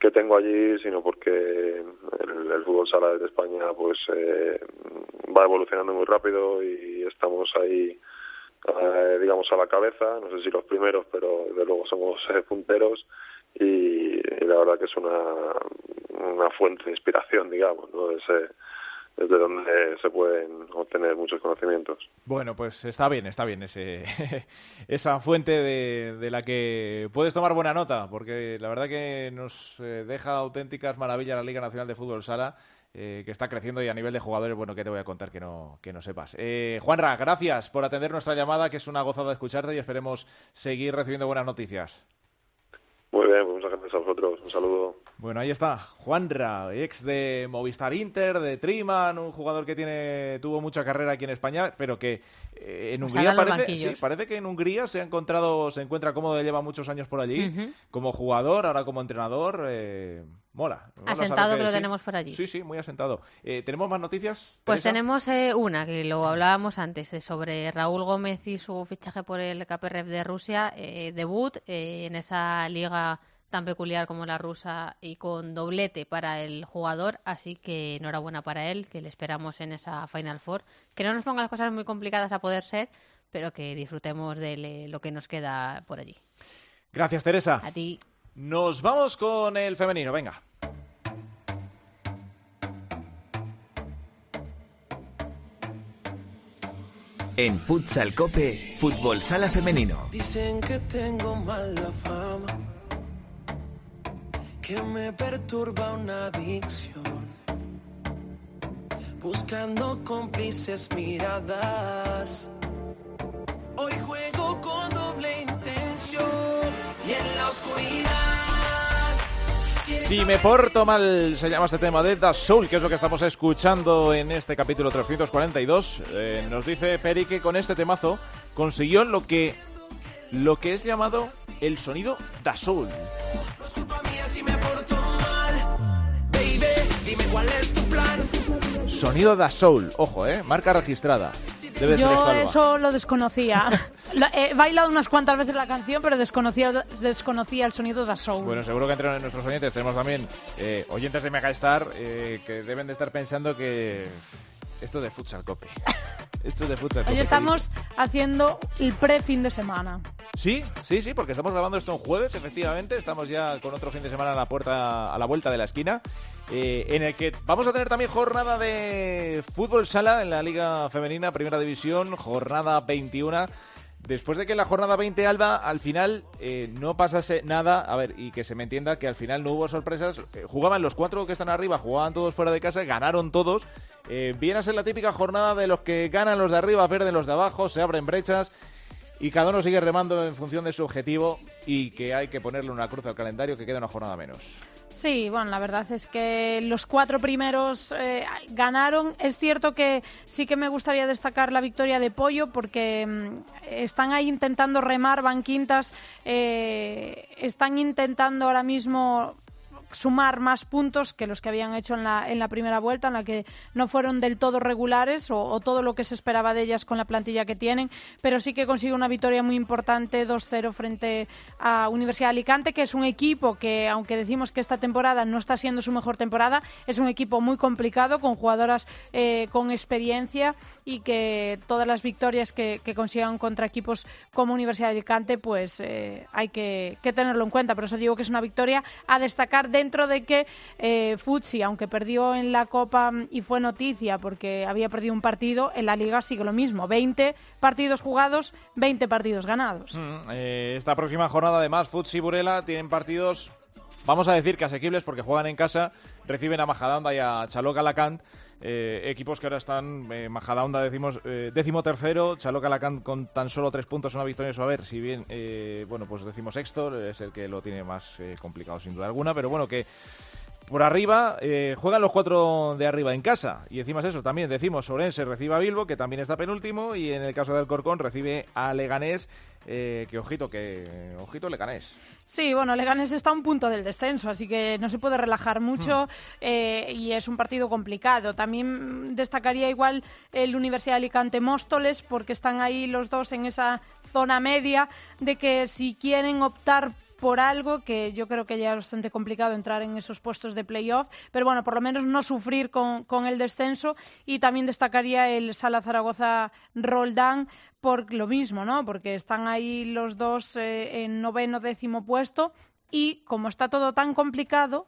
que 0.00 0.10
tengo 0.10 0.36
allí, 0.36 0.78
sino 0.78 1.02
porque 1.02 1.30
el, 1.30 2.64
fútbol 2.64 2.88
sala 2.88 3.18
de 3.18 3.26
España 3.26 3.72
pues 3.76 3.98
eh, 4.14 4.58
va 5.36 5.44
evolucionando 5.44 5.92
muy 5.92 6.06
rápido 6.06 6.62
y 6.62 7.04
estamos 7.04 7.50
ahí, 7.60 8.00
eh, 8.68 9.18
digamos, 9.20 9.46
a 9.52 9.56
la 9.56 9.66
cabeza. 9.66 10.18
No 10.20 10.30
sé 10.30 10.42
si 10.42 10.50
los 10.50 10.64
primeros, 10.64 11.06
pero 11.12 11.44
desde 11.48 11.66
luego 11.66 11.86
somos 11.86 12.20
eh, 12.30 12.42
punteros 12.42 13.06
y, 13.54 14.16
y 14.16 14.44
la 14.46 14.58
verdad 14.58 14.78
que 14.78 14.86
es 14.86 14.96
una, 14.96 15.52
una 16.18 16.50
fuente 16.50 16.84
de 16.84 16.92
inspiración, 16.92 17.50
digamos, 17.50 17.92
¿no? 17.92 18.10
Ese, 18.10 18.48
desde 19.20 19.38
donde 19.38 19.98
se 20.00 20.08
pueden 20.08 20.66
obtener 20.72 21.14
muchos 21.14 21.40
conocimientos. 21.42 21.98
Bueno, 22.24 22.56
pues 22.56 22.84
está 22.86 23.06
bien, 23.08 23.26
está 23.26 23.44
bien 23.44 23.62
ese, 23.62 24.04
esa 24.88 25.20
fuente 25.20 25.52
de, 25.52 26.16
de, 26.18 26.30
la 26.30 26.42
que 26.42 27.10
puedes 27.12 27.34
tomar 27.34 27.52
buena 27.52 27.74
nota, 27.74 28.08
porque 28.10 28.56
la 28.58 28.70
verdad 28.70 28.88
que 28.88 29.30
nos 29.32 29.78
eh, 29.78 30.04
deja 30.06 30.36
auténticas 30.36 30.96
maravillas 30.96 31.36
la 31.36 31.42
Liga 31.42 31.60
Nacional 31.60 31.86
de 31.86 31.94
Fútbol 31.94 32.22
Sala, 32.22 32.56
eh, 32.94 33.22
que 33.24 33.30
está 33.30 33.48
creciendo 33.48 33.82
y 33.82 33.88
a 33.88 33.94
nivel 33.94 34.14
de 34.14 34.20
jugadores, 34.20 34.56
bueno, 34.56 34.74
¿qué 34.74 34.84
te 34.84 34.90
voy 34.90 34.98
a 34.98 35.04
contar 35.04 35.30
que 35.30 35.38
no, 35.38 35.78
que 35.82 35.92
no 35.92 36.00
sepas? 36.00 36.34
Eh, 36.38 36.78
Juanra, 36.82 37.14
gracias 37.16 37.68
por 37.68 37.84
atender 37.84 38.10
nuestra 38.10 38.34
llamada, 38.34 38.70
que 38.70 38.78
es 38.78 38.86
una 38.88 39.02
gozada 39.02 39.32
escucharte 39.32 39.74
y 39.74 39.78
esperemos 39.78 40.26
seguir 40.54 40.94
recibiendo 40.94 41.26
buenas 41.26 41.44
noticias. 41.44 42.06
Muy 43.12 43.26
bien, 43.26 43.44
pues 43.44 43.56
muchas 43.56 43.70
gracias 43.72 43.94
a 43.94 43.98
vosotros. 43.98 44.29
Un 44.44 44.50
saludo. 44.50 44.96
Bueno, 45.18 45.40
ahí 45.40 45.50
está, 45.50 45.76
Juanra, 45.76 46.74
ex 46.74 47.04
de 47.04 47.46
Movistar 47.50 47.92
Inter, 47.92 48.40
de 48.40 48.56
Triman, 48.56 49.18
un 49.18 49.32
jugador 49.32 49.66
que 49.66 49.76
tiene 49.76 50.38
tuvo 50.40 50.62
mucha 50.62 50.82
carrera 50.82 51.12
aquí 51.12 51.24
en 51.24 51.30
España, 51.30 51.74
pero 51.76 51.98
que 51.98 52.22
eh, 52.54 52.92
en 52.94 53.02
Hungría 53.02 53.36
parece, 53.36 53.76
sí, 53.76 53.92
parece 54.00 54.26
que 54.26 54.38
en 54.38 54.46
Hungría 54.46 54.86
se 54.86 55.00
ha 55.00 55.04
encontrado, 55.04 55.70
se 55.70 55.82
encuentra 55.82 56.14
cómodo, 56.14 56.40
lleva 56.40 56.62
muchos 56.62 56.88
años 56.88 57.06
por 57.06 57.20
allí, 57.20 57.74
como 57.90 58.12
jugador, 58.12 58.64
ahora 58.64 58.84
como 58.84 59.02
entrenador, 59.02 59.66
eh, 59.68 60.24
mola. 60.54 60.90
Asentado 61.04 61.56
que 61.58 61.64
lo 61.64 61.70
tenemos 61.70 62.02
por 62.02 62.16
allí. 62.16 62.34
Sí, 62.34 62.46
sí, 62.46 62.62
muy 62.62 62.78
asentado. 62.78 63.20
Eh, 63.42 63.62
¿Tenemos 63.62 63.90
más 63.90 64.00
noticias? 64.00 64.58
Pues 64.64 64.82
tenemos 64.82 65.28
eh, 65.28 65.52
una, 65.54 65.84
que 65.84 66.02
lo 66.04 66.26
hablábamos 66.26 66.78
antes, 66.78 67.12
eh, 67.12 67.20
sobre 67.20 67.70
Raúl 67.72 68.04
Gómez 68.04 68.46
y 68.46 68.56
su 68.56 68.86
fichaje 68.86 69.22
por 69.22 69.40
el 69.40 69.66
KPRF 69.66 70.06
de 70.06 70.24
Rusia, 70.24 70.72
eh, 70.76 71.12
debut 71.12 71.58
eh, 71.66 72.06
en 72.06 72.16
esa 72.16 72.66
liga 72.70 73.20
tan 73.50 73.64
peculiar 73.64 74.06
como 74.06 74.24
la 74.24 74.38
rusa 74.38 74.96
y 75.00 75.16
con 75.16 75.54
doblete 75.54 76.06
para 76.06 76.40
el 76.40 76.64
jugador, 76.64 77.20
así 77.24 77.56
que 77.56 77.96
enhorabuena 77.96 78.42
para 78.42 78.70
él, 78.70 78.86
que 78.86 79.02
le 79.02 79.08
esperamos 79.08 79.60
en 79.60 79.72
esa 79.72 80.06
Final 80.06 80.40
Four. 80.40 80.64
Que 80.94 81.04
no 81.04 81.12
nos 81.12 81.24
ponga 81.24 81.42
las 81.42 81.50
cosas 81.50 81.72
muy 81.72 81.84
complicadas 81.84 82.32
a 82.32 82.38
poder 82.38 82.64
ser, 82.64 82.88
pero 83.30 83.52
que 83.52 83.74
disfrutemos 83.74 84.36
de 84.38 84.86
lo 84.88 85.00
que 85.00 85.12
nos 85.12 85.28
queda 85.28 85.84
por 85.86 86.00
allí. 86.00 86.16
Gracias, 86.92 87.22
Teresa. 87.22 87.60
A 87.62 87.70
ti. 87.70 87.98
Nos 88.34 88.80
vamos 88.80 89.16
con 89.16 89.56
el 89.56 89.76
femenino, 89.76 90.12
venga. 90.12 90.40
En 97.36 97.58
Futsal 97.58 98.14
Cope, 98.14 98.76
Fútbol 98.78 99.22
Sala 99.22 99.48
Femenino. 99.48 100.08
Dicen 100.12 100.60
que 100.60 100.78
tengo 100.78 101.34
mala 101.36 101.90
fama, 101.90 102.46
que 104.70 104.82
me 104.82 105.12
perturba 105.12 105.94
una 105.94 106.26
adicción. 106.26 107.02
Buscando 109.20 109.98
cómplices 110.04 110.88
miradas. 110.94 112.48
Hoy 113.74 113.92
juego 114.06 114.60
con 114.60 114.90
doble 114.90 115.42
intención 115.42 116.24
y 117.04 117.12
en 117.12 117.36
la 117.36 117.48
oscuridad 117.48 118.10
Si 120.06 120.24
me 120.24 120.38
porto 120.38 120.84
mal, 120.84 121.36
se 121.36 121.50
llama 121.50 121.64
este 121.64 121.78
tema 121.78 122.02
de 122.04 122.14
The 122.14 122.32
Soul, 122.32 122.68
que 122.68 122.76
es 122.76 122.82
lo 122.82 122.88
que 122.88 122.94
estamos 122.94 123.22
escuchando 123.22 124.14
en 124.14 124.30
este 124.30 124.54
capítulo 124.54 124.92
342. 124.92 126.00
Eh, 126.12 126.46
nos 126.48 126.64
dice 126.64 126.96
Peri 127.00 127.24
que 127.24 127.40
con 127.40 127.56
este 127.56 127.74
temazo 127.74 128.20
consiguió 128.54 129.04
lo 129.04 129.26
que, 129.26 129.56
lo 130.30 130.56
que 130.56 130.74
es 130.74 130.84
llamado 130.84 131.28
el 131.60 131.76
sonido 131.76 132.16
The 132.44 132.56
Soul. 132.56 132.88
No 133.58 133.64
es 133.64 133.72
culpa 133.72 134.00
mía 134.02 134.26
si 134.26 134.42
me 134.42 134.59
cuál 137.30 137.48
es 137.48 137.72
tu 137.72 137.82
plan. 137.84 138.20
Sonido 138.88 139.36
The 139.36 139.48
Soul, 139.48 139.92
ojo, 139.96 140.26
eh, 140.26 140.42
marca 140.42 140.72
registrada. 140.72 141.32
Debe 141.78 141.96
ser 141.96 141.98
Yo 142.06 142.26
Alba. 142.26 142.42
eso 142.42 142.78
lo 142.78 142.92
desconocía. 142.92 143.70
Lo- 144.14 144.26
He 144.34 144.52
bailado 144.54 144.88
unas 144.90 145.08
cuantas 145.08 145.38
veces 145.38 145.54
la 145.54 145.66
canción, 145.66 146.02
pero 146.02 146.16
desconocía, 146.18 146.84
desconocía 147.00 147.64
el 147.64 147.72
sonido 147.72 148.04
de 148.04 148.16
soul. 148.16 148.44
Bueno, 148.44 148.62
seguro 148.62 148.86
que 148.86 148.92
entre 148.94 149.18
nuestros 149.20 149.46
oyentes 149.46 149.72
tenemos 149.72 149.94
también 149.94 150.26
eh, 150.58 150.84
oyentes 150.90 151.22
de 151.22 151.30
Megastar 151.30 151.86
eh, 151.96 152.42
que 152.46 152.62
deben 152.64 152.86
de 152.86 152.92
estar 152.92 153.10
pensando 153.12 153.56
que 153.56 154.06
esto 154.80 155.00
de 155.00 155.10
futsal 155.10 155.44
cope. 155.44 155.66
Esto 156.42 156.66
de 156.66 156.74
futsal 156.74 157.02
cope. 157.02 157.12
Hoy 157.12 157.16
¿qué 157.18 157.22
estamos 157.22 157.70
haciendo 157.98 158.58
el 158.78 158.94
pre-fin 158.94 159.42
de 159.42 159.50
semana. 159.50 160.00
Sí, 160.38 160.64
sí, 160.86 161.02
sí, 161.02 161.12
porque 161.12 161.32
estamos 161.32 161.52
grabando 161.52 161.76
esto 161.76 161.92
un 161.92 161.98
jueves, 161.98 162.34
efectivamente. 162.34 162.96
Estamos 162.96 163.28
ya 163.28 163.60
con 163.60 163.74
otro 163.74 163.90
fin 163.90 164.02
de 164.02 164.08
semana 164.08 164.32
a 164.32 164.34
la 164.34 164.46
puerta, 164.46 165.14
a 165.14 165.18
la 165.18 165.26
vuelta 165.26 165.50
de 165.50 165.58
la 165.58 165.64
esquina, 165.64 166.00
eh, 166.50 166.86
en 166.88 167.02
el 167.02 167.14
que 167.14 167.32
vamos 167.44 167.66
a 167.66 167.72
tener 167.72 167.90
también 167.90 168.10
jornada 168.10 168.56
de 168.56 169.44
fútbol 169.54 169.84
sala 169.86 170.22
en 170.22 170.30
la 170.30 170.42
Liga 170.42 170.88
Femenina, 170.88 171.30
Primera 171.30 171.58
División, 171.58 172.16
jornada 172.16 172.80
21. 172.80 173.46
Después 174.06 174.38
de 174.38 174.46
que 174.46 174.54
la 174.54 174.64
jornada 174.64 174.96
20, 174.96 175.26
Alba, 175.26 175.56
al 175.56 175.78
final 175.78 176.24
eh, 176.40 176.68
no 176.80 176.96
pasase 176.96 177.42
nada, 177.44 177.80
a 177.80 177.94
ver, 177.96 178.14
y 178.16 178.32
que 178.32 178.44
se 178.44 178.54
me 178.54 178.64
entienda 178.64 178.98
que 178.98 179.06
al 179.06 179.14
final 179.14 179.44
no 179.44 179.52
hubo 179.52 179.68
sorpresas, 179.68 180.18
eh, 180.34 180.44
jugaban 180.46 180.82
los 180.82 180.94
cuatro 180.94 181.26
que 181.26 181.32
están 181.32 181.48
arriba, 181.48 181.78
jugaban 181.78 182.12
todos 182.12 182.34
fuera 182.34 182.50
de 182.50 182.60
casa, 182.60 182.84
ganaron 182.84 183.30
todos. 183.30 183.66
Eh, 184.08 184.34
viene 184.38 184.58
a 184.58 184.62
ser 184.62 184.74
la 184.74 184.82
típica 184.82 185.12
jornada 185.12 185.54
de 185.54 185.66
los 185.66 185.80
que 185.80 186.08
ganan 186.08 186.38
los 186.38 186.50
de 186.50 186.56
arriba, 186.56 186.88
pierden 186.88 187.14
los 187.14 187.26
de 187.26 187.32
abajo, 187.32 187.68
se 187.68 187.82
abren 187.82 188.06
brechas. 188.06 188.50
Y 189.20 189.30
cada 189.30 189.50
uno 189.50 189.60
sigue 189.60 189.80
remando 189.80 190.26
en 190.26 190.34
función 190.34 190.64
de 190.64 190.72
su 190.72 190.82
objetivo 190.82 191.38
y 191.66 191.90
que 191.90 192.14
hay 192.14 192.28
que 192.28 192.40
ponerle 192.40 192.70
una 192.70 192.88
cruz 192.88 193.04
al 193.04 193.14
calendario 193.14 193.56
que 193.56 193.66
queda 193.66 193.76
una 193.76 193.88
jornada 193.88 194.16
menos. 194.16 194.38
Sí, 194.90 195.30
bueno, 195.30 195.50
la 195.50 195.58
verdad 195.58 195.90
es 195.92 196.06
que 196.06 196.60
los 196.62 196.84
cuatro 196.84 197.18
primeros 197.20 197.94
eh, 197.96 198.26
ganaron. 198.50 199.14
Es 199.18 199.38
cierto 199.38 199.74
que 199.74 200.02
sí 200.26 200.46
que 200.46 200.56
me 200.56 200.68
gustaría 200.68 201.06
destacar 201.06 201.52
la 201.52 201.60
victoria 201.60 201.98
de 201.98 202.10
Pollo 202.10 202.48
porque 202.48 203.06
mm, 203.06 203.70
están 203.70 204.12
ahí 204.12 204.28
intentando 204.28 204.80
remar, 204.80 205.22
van 205.22 205.42
quintas, 205.42 205.94
eh, 206.24 207.28
están 207.38 207.78
intentando 207.78 208.46
ahora 208.46 208.62
mismo 208.62 209.36
sumar 209.92 210.40
más 210.40 210.64
puntos 210.64 211.12
que 211.12 211.26
los 211.26 211.40
que 211.40 211.48
habían 211.48 211.74
hecho 211.74 211.94
en 211.94 212.04
la, 212.04 212.30
en 212.30 212.38
la 212.38 212.48
primera 212.48 212.78
vuelta, 212.78 213.08
en 213.08 213.14
la 213.14 213.24
que 213.24 213.44
no 213.74 213.88
fueron 213.88 214.20
del 214.20 214.38
todo 214.38 214.60
regulares 214.60 215.30
o, 215.30 215.38
o 215.38 215.60
todo 215.60 215.82
lo 215.82 215.94
que 215.94 216.04
se 216.04 216.14
esperaba 216.14 216.54
de 216.54 216.62
ellas 216.62 216.84
con 216.84 216.98
la 216.98 217.04
plantilla 217.04 217.44
que 217.44 217.56
tienen, 217.56 217.90
pero 218.20 218.40
sí 218.40 218.54
que 218.54 218.66
consigue 218.66 218.92
una 218.92 219.08
victoria 219.08 219.42
muy 219.42 219.56
importante 219.56 220.26
2-0 220.26 220.72
frente 220.72 221.28
a 221.58 221.88
Universidad 221.88 222.28
de 222.28 222.30
Alicante, 222.30 222.72
que 222.72 222.82
es 222.82 222.94
un 222.94 223.04
equipo 223.04 223.56
que, 223.56 223.88
aunque 223.88 224.16
decimos 224.16 224.52
que 224.52 224.60
esta 224.60 224.78
temporada 224.78 225.24
no 225.24 225.38
está 225.38 225.56
siendo 225.56 225.82
su 225.82 225.92
mejor 225.92 226.16
temporada, 226.16 226.62
es 226.86 226.98
un 226.98 227.08
equipo 227.08 227.40
muy 227.40 227.56
complicado, 227.56 228.20
con 228.20 228.36
jugadoras 228.36 228.86
eh, 229.12 229.48
con 229.50 229.70
experiencia 229.70 230.54
y 230.84 231.00
que 231.00 231.58
todas 231.66 231.86
las 231.86 232.02
victorias 232.02 232.52
que, 232.52 232.80
que 232.84 232.94
consigan 232.94 233.38
contra 233.38 233.66
equipos 233.66 234.06
como 234.32 234.54
Universidad 234.54 234.88
de 234.88 234.92
Alicante, 234.92 235.38
pues 235.38 235.80
eh, 235.80 236.26
hay 236.32 236.48
que, 236.48 236.98
que 237.02 237.12
tenerlo 237.12 237.44
en 237.44 237.50
cuenta. 237.50 237.74
Por 237.74 237.84
eso 237.84 237.96
digo 237.96 238.16
que 238.16 238.22
es 238.22 238.28
una 238.28 238.40
victoria 238.40 238.82
a 239.06 239.18
destacar 239.18 239.70
dentro 239.80 240.06
de 240.06 240.24
que 240.24 240.46
eh, 240.78 241.16
Futsi, 241.18 241.62
aunque 241.62 241.88
perdió 241.88 242.34
en 242.34 242.52
la 242.52 242.66
Copa 242.66 243.10
mm, 243.10 243.28
y 243.30 243.40
fue 243.40 243.60
noticia 243.60 244.18
porque 244.18 244.66
había 244.66 244.88
perdido 244.88 245.14
un 245.14 245.22
partido, 245.22 245.72
en 245.74 245.86
la 245.86 245.96
Liga 245.96 246.22
sigue 246.22 246.44
lo 246.44 246.52
mismo. 246.52 246.86
20 246.86 247.34
partidos 247.58 248.00
jugados, 248.02 248.52
20 248.76 249.08
partidos 249.08 249.46
ganados. 249.46 249.94
Mm, 249.94 250.30
eh, 250.32 250.74
esta 250.76 250.94
próxima 250.94 251.28
jornada, 251.28 251.58
además, 251.58 251.88
Futsi 251.88 252.18
y 252.18 252.20
Burela 252.20 252.64
tienen 252.64 252.88
partidos, 252.88 253.50
vamos 254.04 254.28
a 254.28 254.34
decir 254.34 254.56
que 254.56 254.66
asequibles 254.66 255.02
porque 255.02 255.22
juegan 255.22 255.46
en 255.46 255.56
casa, 255.56 255.92
reciben 256.26 256.60
a 256.60 256.66
Majadahonda 256.66 257.14
y 257.14 257.18
a 257.18 257.46
Chaloc 257.48 257.78
Alacant. 257.78 258.20
Eh, 258.60 259.02
equipos 259.04 259.40
que 259.40 259.46
ahora 259.46 259.56
están, 259.56 260.10
eh, 260.12 260.28
Majadahonda 260.28 260.82
decimos, 260.82 261.20
eh, 261.24 261.50
décimo 261.54 261.82
tercero, 261.82 262.36
Chaloc 262.36 262.64
Alacant 262.64 263.02
con 263.02 263.26
tan 263.26 263.48
solo 263.48 263.70
tres 263.70 263.86
puntos, 263.86 264.14
una 264.14 264.24
victoria 264.24 264.52
su 264.52 264.62
haber, 264.62 264.84
si 264.84 265.00
bien, 265.00 265.24
eh, 265.28 265.86
bueno, 265.88 266.06
pues 266.06 266.24
decimos 266.24 266.54
sexto, 266.54 266.98
es 267.08 267.20
el 267.20 267.32
que 267.32 267.48
lo 267.48 267.62
tiene 267.62 267.82
más 267.84 268.18
eh, 268.20 268.34
complicado 268.40 268.78
sin 268.78 268.94
duda 268.94 269.06
alguna, 269.06 269.34
pero 269.34 269.48
bueno, 269.48 269.66
que 269.66 269.86
por 270.70 270.84
arriba 270.84 271.36
eh, 271.40 271.74
juegan 271.76 272.00
los 272.00 272.12
cuatro 272.12 272.76
de 272.78 272.86
arriba 272.86 273.12
en 273.12 273.22
casa. 273.22 273.66
Y 273.70 273.80
encima 273.80 273.98
es 274.00 274.06
eso, 274.06 274.22
también 274.22 274.48
decimos 274.48 274.88
Orense 274.88 275.24
recibe 275.24 275.56
a 275.56 275.58
Bilbo, 275.58 275.84
que 275.84 275.96
también 275.96 276.22
está 276.22 276.36
penúltimo, 276.36 276.94
y 276.94 277.12
en 277.12 277.22
el 277.22 277.34
caso 277.34 277.52
del 277.54 277.66
Corcón 277.66 277.98
recibe 277.98 278.46
a 278.54 278.72
Leganés, 278.72 279.28
eh, 279.66 280.06
que 280.08 280.16
ojito, 280.16 280.48
que 280.48 281.16
ojito 281.18 281.48
Leganés. 281.48 281.92
Sí, 282.24 282.54
bueno, 282.54 282.76
Leganés 282.76 283.10
está 283.10 283.30
a 283.30 283.32
un 283.32 283.42
punto 283.42 283.68
del 283.68 283.82
descenso, 283.82 284.30
así 284.30 284.46
que 284.46 284.78
no 284.78 284.88
se 284.88 285.00
puede 285.00 285.16
relajar 285.16 285.58
mucho 285.58 286.08
eh, 286.40 286.92
y 286.94 287.12
es 287.12 287.26
un 287.26 287.36
partido 287.36 287.68
complicado. 287.68 288.34
También 288.34 289.16
destacaría 289.16 289.68
igual 289.68 290.04
el 290.32 290.54
Universidad 290.54 290.94
de 290.94 290.98
Alicante 290.98 291.40
Móstoles, 291.40 292.02
porque 292.02 292.32
están 292.32 292.60
ahí 292.60 292.86
los 292.86 293.10
dos 293.10 293.32
en 293.32 293.44
esa 293.44 293.80
zona 294.04 294.38
media 294.38 294.88
de 295.18 295.34
que 295.34 295.66
si 295.66 295.96
quieren 295.96 296.42
optar 296.42 296.92
por 297.20 297.38
algo 297.38 297.80
que 297.80 298.12
yo 298.12 298.26
creo 298.26 298.46
que 298.46 298.58
ya 298.58 298.70
es 298.70 298.76
bastante 298.76 299.10
complicado 299.10 299.54
entrar 299.54 299.82
en 299.82 299.96
esos 299.96 300.20
puestos 300.20 300.54
de 300.54 300.64
playoff, 300.64 301.06
pero 301.30 301.44
bueno, 301.44 301.62
por 301.62 301.74
lo 301.74 301.80
menos 301.80 302.04
no 302.04 302.22
sufrir 302.22 302.70
con, 302.70 303.04
con 303.04 303.26
el 303.26 303.38
descenso 303.38 303.94
y 304.24 304.38
también 304.38 304.66
destacaría 304.66 305.28
el 305.28 305.54
Sala 305.54 305.82
Zaragoza 305.82 306.50
Roldán 306.74 307.48
por 307.80 308.12
lo 308.12 308.26
mismo, 308.26 308.64
¿no? 308.64 308.84
Porque 308.84 309.14
están 309.14 309.46
ahí 309.46 309.84
los 309.84 310.16
dos 310.16 310.56
eh, 310.56 311.04
en 311.04 311.20
noveno 311.20 311.60
décimo 311.60 312.04
puesto 312.04 312.52
y 312.90 313.22
como 313.24 313.48
está 313.48 313.68
todo 313.68 313.92
tan 313.92 314.14
complicado, 314.14 314.86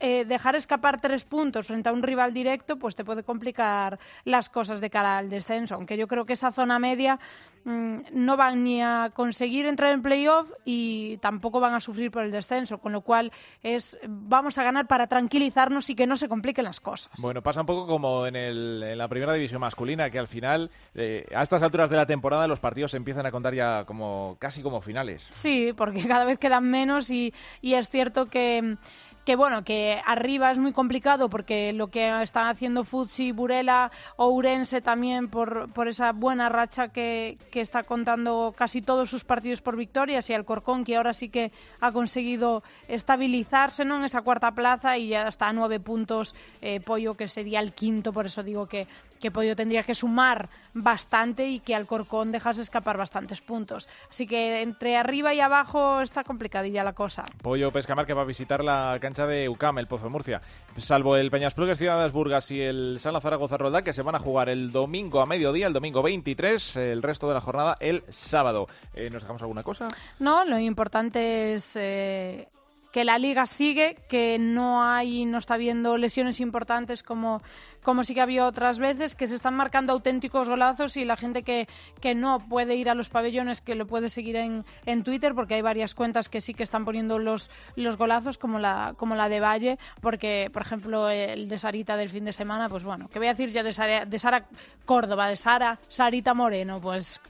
eh, 0.00 0.24
dejar 0.24 0.56
escapar 0.56 1.00
tres 1.00 1.24
puntos 1.24 1.68
frente 1.68 1.88
a 1.88 1.92
un 1.92 2.02
rival 2.02 2.34
directo, 2.34 2.76
pues 2.76 2.96
te 2.96 3.04
puede 3.04 3.22
complicar 3.22 3.98
las 4.24 4.48
cosas 4.48 4.80
de 4.80 4.90
cara 4.90 5.18
al 5.18 5.30
descenso. 5.30 5.76
Aunque 5.76 5.96
yo 5.96 6.08
creo 6.08 6.26
que 6.26 6.32
esa 6.32 6.50
zona 6.50 6.78
media 6.78 7.20
no 7.64 8.36
van 8.36 8.64
ni 8.64 8.82
a 8.82 9.10
conseguir 9.14 9.66
entrar 9.66 9.92
en 9.92 10.02
playoff 10.02 10.50
y 10.64 11.18
tampoco 11.18 11.60
van 11.60 11.74
a 11.74 11.80
sufrir 11.80 12.10
por 12.10 12.24
el 12.24 12.30
descenso, 12.32 12.78
con 12.78 12.92
lo 12.92 13.02
cual 13.02 13.30
es 13.62 13.98
vamos 14.08 14.56
a 14.58 14.62
ganar 14.62 14.86
para 14.86 15.06
tranquilizarnos 15.06 15.90
y 15.90 15.94
que 15.94 16.06
no 16.06 16.16
se 16.16 16.28
compliquen 16.28 16.64
las 16.64 16.80
cosas. 16.80 17.12
Bueno, 17.20 17.42
pasa 17.42 17.60
un 17.60 17.66
poco 17.66 17.86
como 17.86 18.26
en, 18.26 18.36
el- 18.36 18.82
en 18.82 18.98
la 18.98 19.08
primera 19.08 19.32
división 19.34 19.60
masculina, 19.60 20.10
que 20.10 20.18
al 20.18 20.28
final, 20.28 20.70
eh, 20.94 21.26
a 21.34 21.42
estas 21.42 21.62
alturas 21.62 21.90
de 21.90 21.96
la 21.96 22.06
temporada, 22.06 22.46
los 22.46 22.60
partidos 22.60 22.92
se 22.92 22.96
empiezan 22.96 23.26
a 23.26 23.30
contar 23.30 23.54
ya 23.54 23.84
como 23.84 24.36
casi 24.38 24.62
como 24.62 24.80
finales. 24.80 25.28
Sí, 25.32 25.72
porque 25.76 26.06
cada 26.08 26.24
vez 26.24 26.38
quedan 26.38 26.64
menos 26.70 27.10
y, 27.10 27.34
y 27.60 27.74
es 27.74 27.90
cierto 27.90 28.26
que, 28.26 28.76
que, 29.24 29.36
bueno, 29.36 29.64
que 29.64 30.00
arriba 30.06 30.50
es 30.50 30.58
muy 30.58 30.72
complicado 30.72 31.28
porque 31.28 31.72
lo 31.72 31.88
que 31.88 32.22
están 32.22 32.46
haciendo 32.48 32.84
Futsi, 32.84 33.32
Burela 33.32 33.90
o 34.16 34.28
Urense 34.28 34.80
también 34.80 35.28
por, 35.28 35.70
por 35.72 35.88
esa 35.88 36.12
buena 36.12 36.48
racha 36.48 36.88
que, 36.88 37.36
que 37.50 37.60
está 37.60 37.82
contando 37.82 38.54
casi 38.56 38.80
todos 38.82 39.10
sus 39.10 39.24
partidos 39.24 39.60
por 39.60 39.76
victorias 39.76 40.30
y 40.30 40.34
Alcorcón 40.34 40.84
que 40.84 40.96
ahora 40.96 41.12
sí 41.12 41.28
que 41.28 41.52
ha 41.80 41.92
conseguido 41.92 42.62
estabilizarse 42.88 43.84
¿no? 43.84 43.96
en 43.96 44.04
esa 44.04 44.22
cuarta 44.22 44.52
plaza 44.52 44.96
y 44.96 45.08
ya 45.08 45.28
está 45.28 45.48
a 45.48 45.52
nueve 45.52 45.80
puntos 45.80 46.34
eh, 46.62 46.80
Pollo 46.80 47.14
que 47.14 47.28
sería 47.28 47.60
el 47.60 47.72
quinto, 47.72 48.12
por 48.12 48.26
eso 48.26 48.42
digo 48.42 48.66
que, 48.66 48.86
que 49.20 49.30
Pollo 49.30 49.54
tendría 49.54 49.82
que 49.82 49.94
sumar 49.94 50.48
bastante 50.74 51.48
y 51.48 51.60
que 51.60 51.74
Alcorcón 51.74 52.32
dejase 52.32 52.62
escapar 52.62 52.96
bastantes 52.96 53.40
puntos. 53.40 53.88
Así 54.08 54.26
que 54.26 54.62
entre 54.62 54.96
arriba 54.96 55.34
y 55.34 55.40
abajo 55.40 56.00
está 56.00 56.24
complicadilla 56.24 56.84
la 56.84 56.92
cosa. 56.92 57.24
Pollo 57.42 57.72
Pescamar 57.72 58.06
que 58.06 58.14
va 58.14 58.22
a 58.22 58.24
visitar 58.26 58.62
la 58.64 58.96
cancha 59.00 59.26
de 59.26 59.48
UCAM, 59.48 59.78
el 59.78 59.86
Pozo 59.86 60.04
de 60.04 60.10
Murcia. 60.10 60.40
Salvo 60.78 61.16
el 61.16 61.30
Peñasplugues 61.30 61.78
Ciudades 61.78 62.12
Burgas 62.12 62.50
y 62.50 62.60
el 62.60 62.98
Sala 63.00 63.20
Zaragoza 63.20 63.56
Roldán, 63.56 63.84
que 63.84 63.92
se 63.92 64.02
van 64.02 64.14
a 64.14 64.18
jugar 64.18 64.48
el 64.48 64.72
domingo 64.72 65.20
a 65.20 65.26
mediodía, 65.26 65.66
el 65.66 65.72
domingo 65.72 66.02
23, 66.02 66.76
el 66.76 67.02
resto 67.02 67.28
de 67.28 67.34
la 67.40 67.44
jornada 67.44 67.76
el 67.80 68.04
sábado. 68.10 68.68
Eh, 68.94 69.08
¿Nos 69.10 69.22
dejamos 69.22 69.42
alguna 69.42 69.62
cosa? 69.62 69.88
No, 70.18 70.44
lo 70.44 70.58
importante 70.58 71.54
es 71.54 71.72
eh, 71.76 72.48
que 72.92 73.04
la 73.04 73.18
liga 73.18 73.46
sigue, 73.46 73.96
que 74.08 74.38
no 74.38 74.82
hay, 74.82 75.24
no 75.24 75.38
está 75.38 75.54
habiendo 75.54 75.96
lesiones 75.96 76.40
importantes 76.40 77.02
como, 77.02 77.42
como 77.82 78.04
sí 78.04 78.14
que 78.14 78.20
había 78.20 78.46
otras 78.46 78.78
veces, 78.78 79.14
que 79.14 79.28
se 79.28 79.34
están 79.34 79.54
marcando 79.54 79.92
auténticos 79.92 80.48
golazos 80.48 80.96
y 80.96 81.04
la 81.04 81.16
gente 81.16 81.42
que, 81.42 81.68
que 82.00 82.14
no 82.14 82.40
puede 82.40 82.74
ir 82.76 82.90
a 82.90 82.94
los 82.94 83.08
pabellones, 83.08 83.60
que 83.60 83.74
lo 83.74 83.86
puede 83.86 84.08
seguir 84.08 84.36
en, 84.36 84.64
en 84.86 85.04
Twitter, 85.04 85.34
porque 85.34 85.54
hay 85.54 85.62
varias 85.62 85.94
cuentas 85.94 86.28
que 86.28 86.40
sí 86.40 86.54
que 86.54 86.62
están 86.62 86.84
poniendo 86.84 87.18
los, 87.18 87.50
los 87.76 87.96
golazos, 87.96 88.38
como 88.38 88.58
la, 88.58 88.94
como 88.96 89.14
la 89.14 89.28
de 89.28 89.40
Valle, 89.40 89.78
porque, 90.00 90.50
por 90.52 90.62
ejemplo, 90.62 91.08
el 91.08 91.48
de 91.48 91.58
Sarita 91.58 91.96
del 91.96 92.08
fin 92.08 92.24
de 92.24 92.32
semana, 92.32 92.68
pues 92.68 92.84
bueno, 92.84 93.08
que 93.08 93.18
voy 93.18 93.28
a 93.28 93.32
decir 93.32 93.50
ya 93.50 93.62
de 93.62 93.72
Sara, 93.72 94.04
de 94.04 94.18
Sara 94.18 94.46
Córdoba, 94.84 95.28
de 95.28 95.36
Sara, 95.36 95.78
Sarita 95.88 96.34
Moreno, 96.34 96.80
pues 96.80 97.20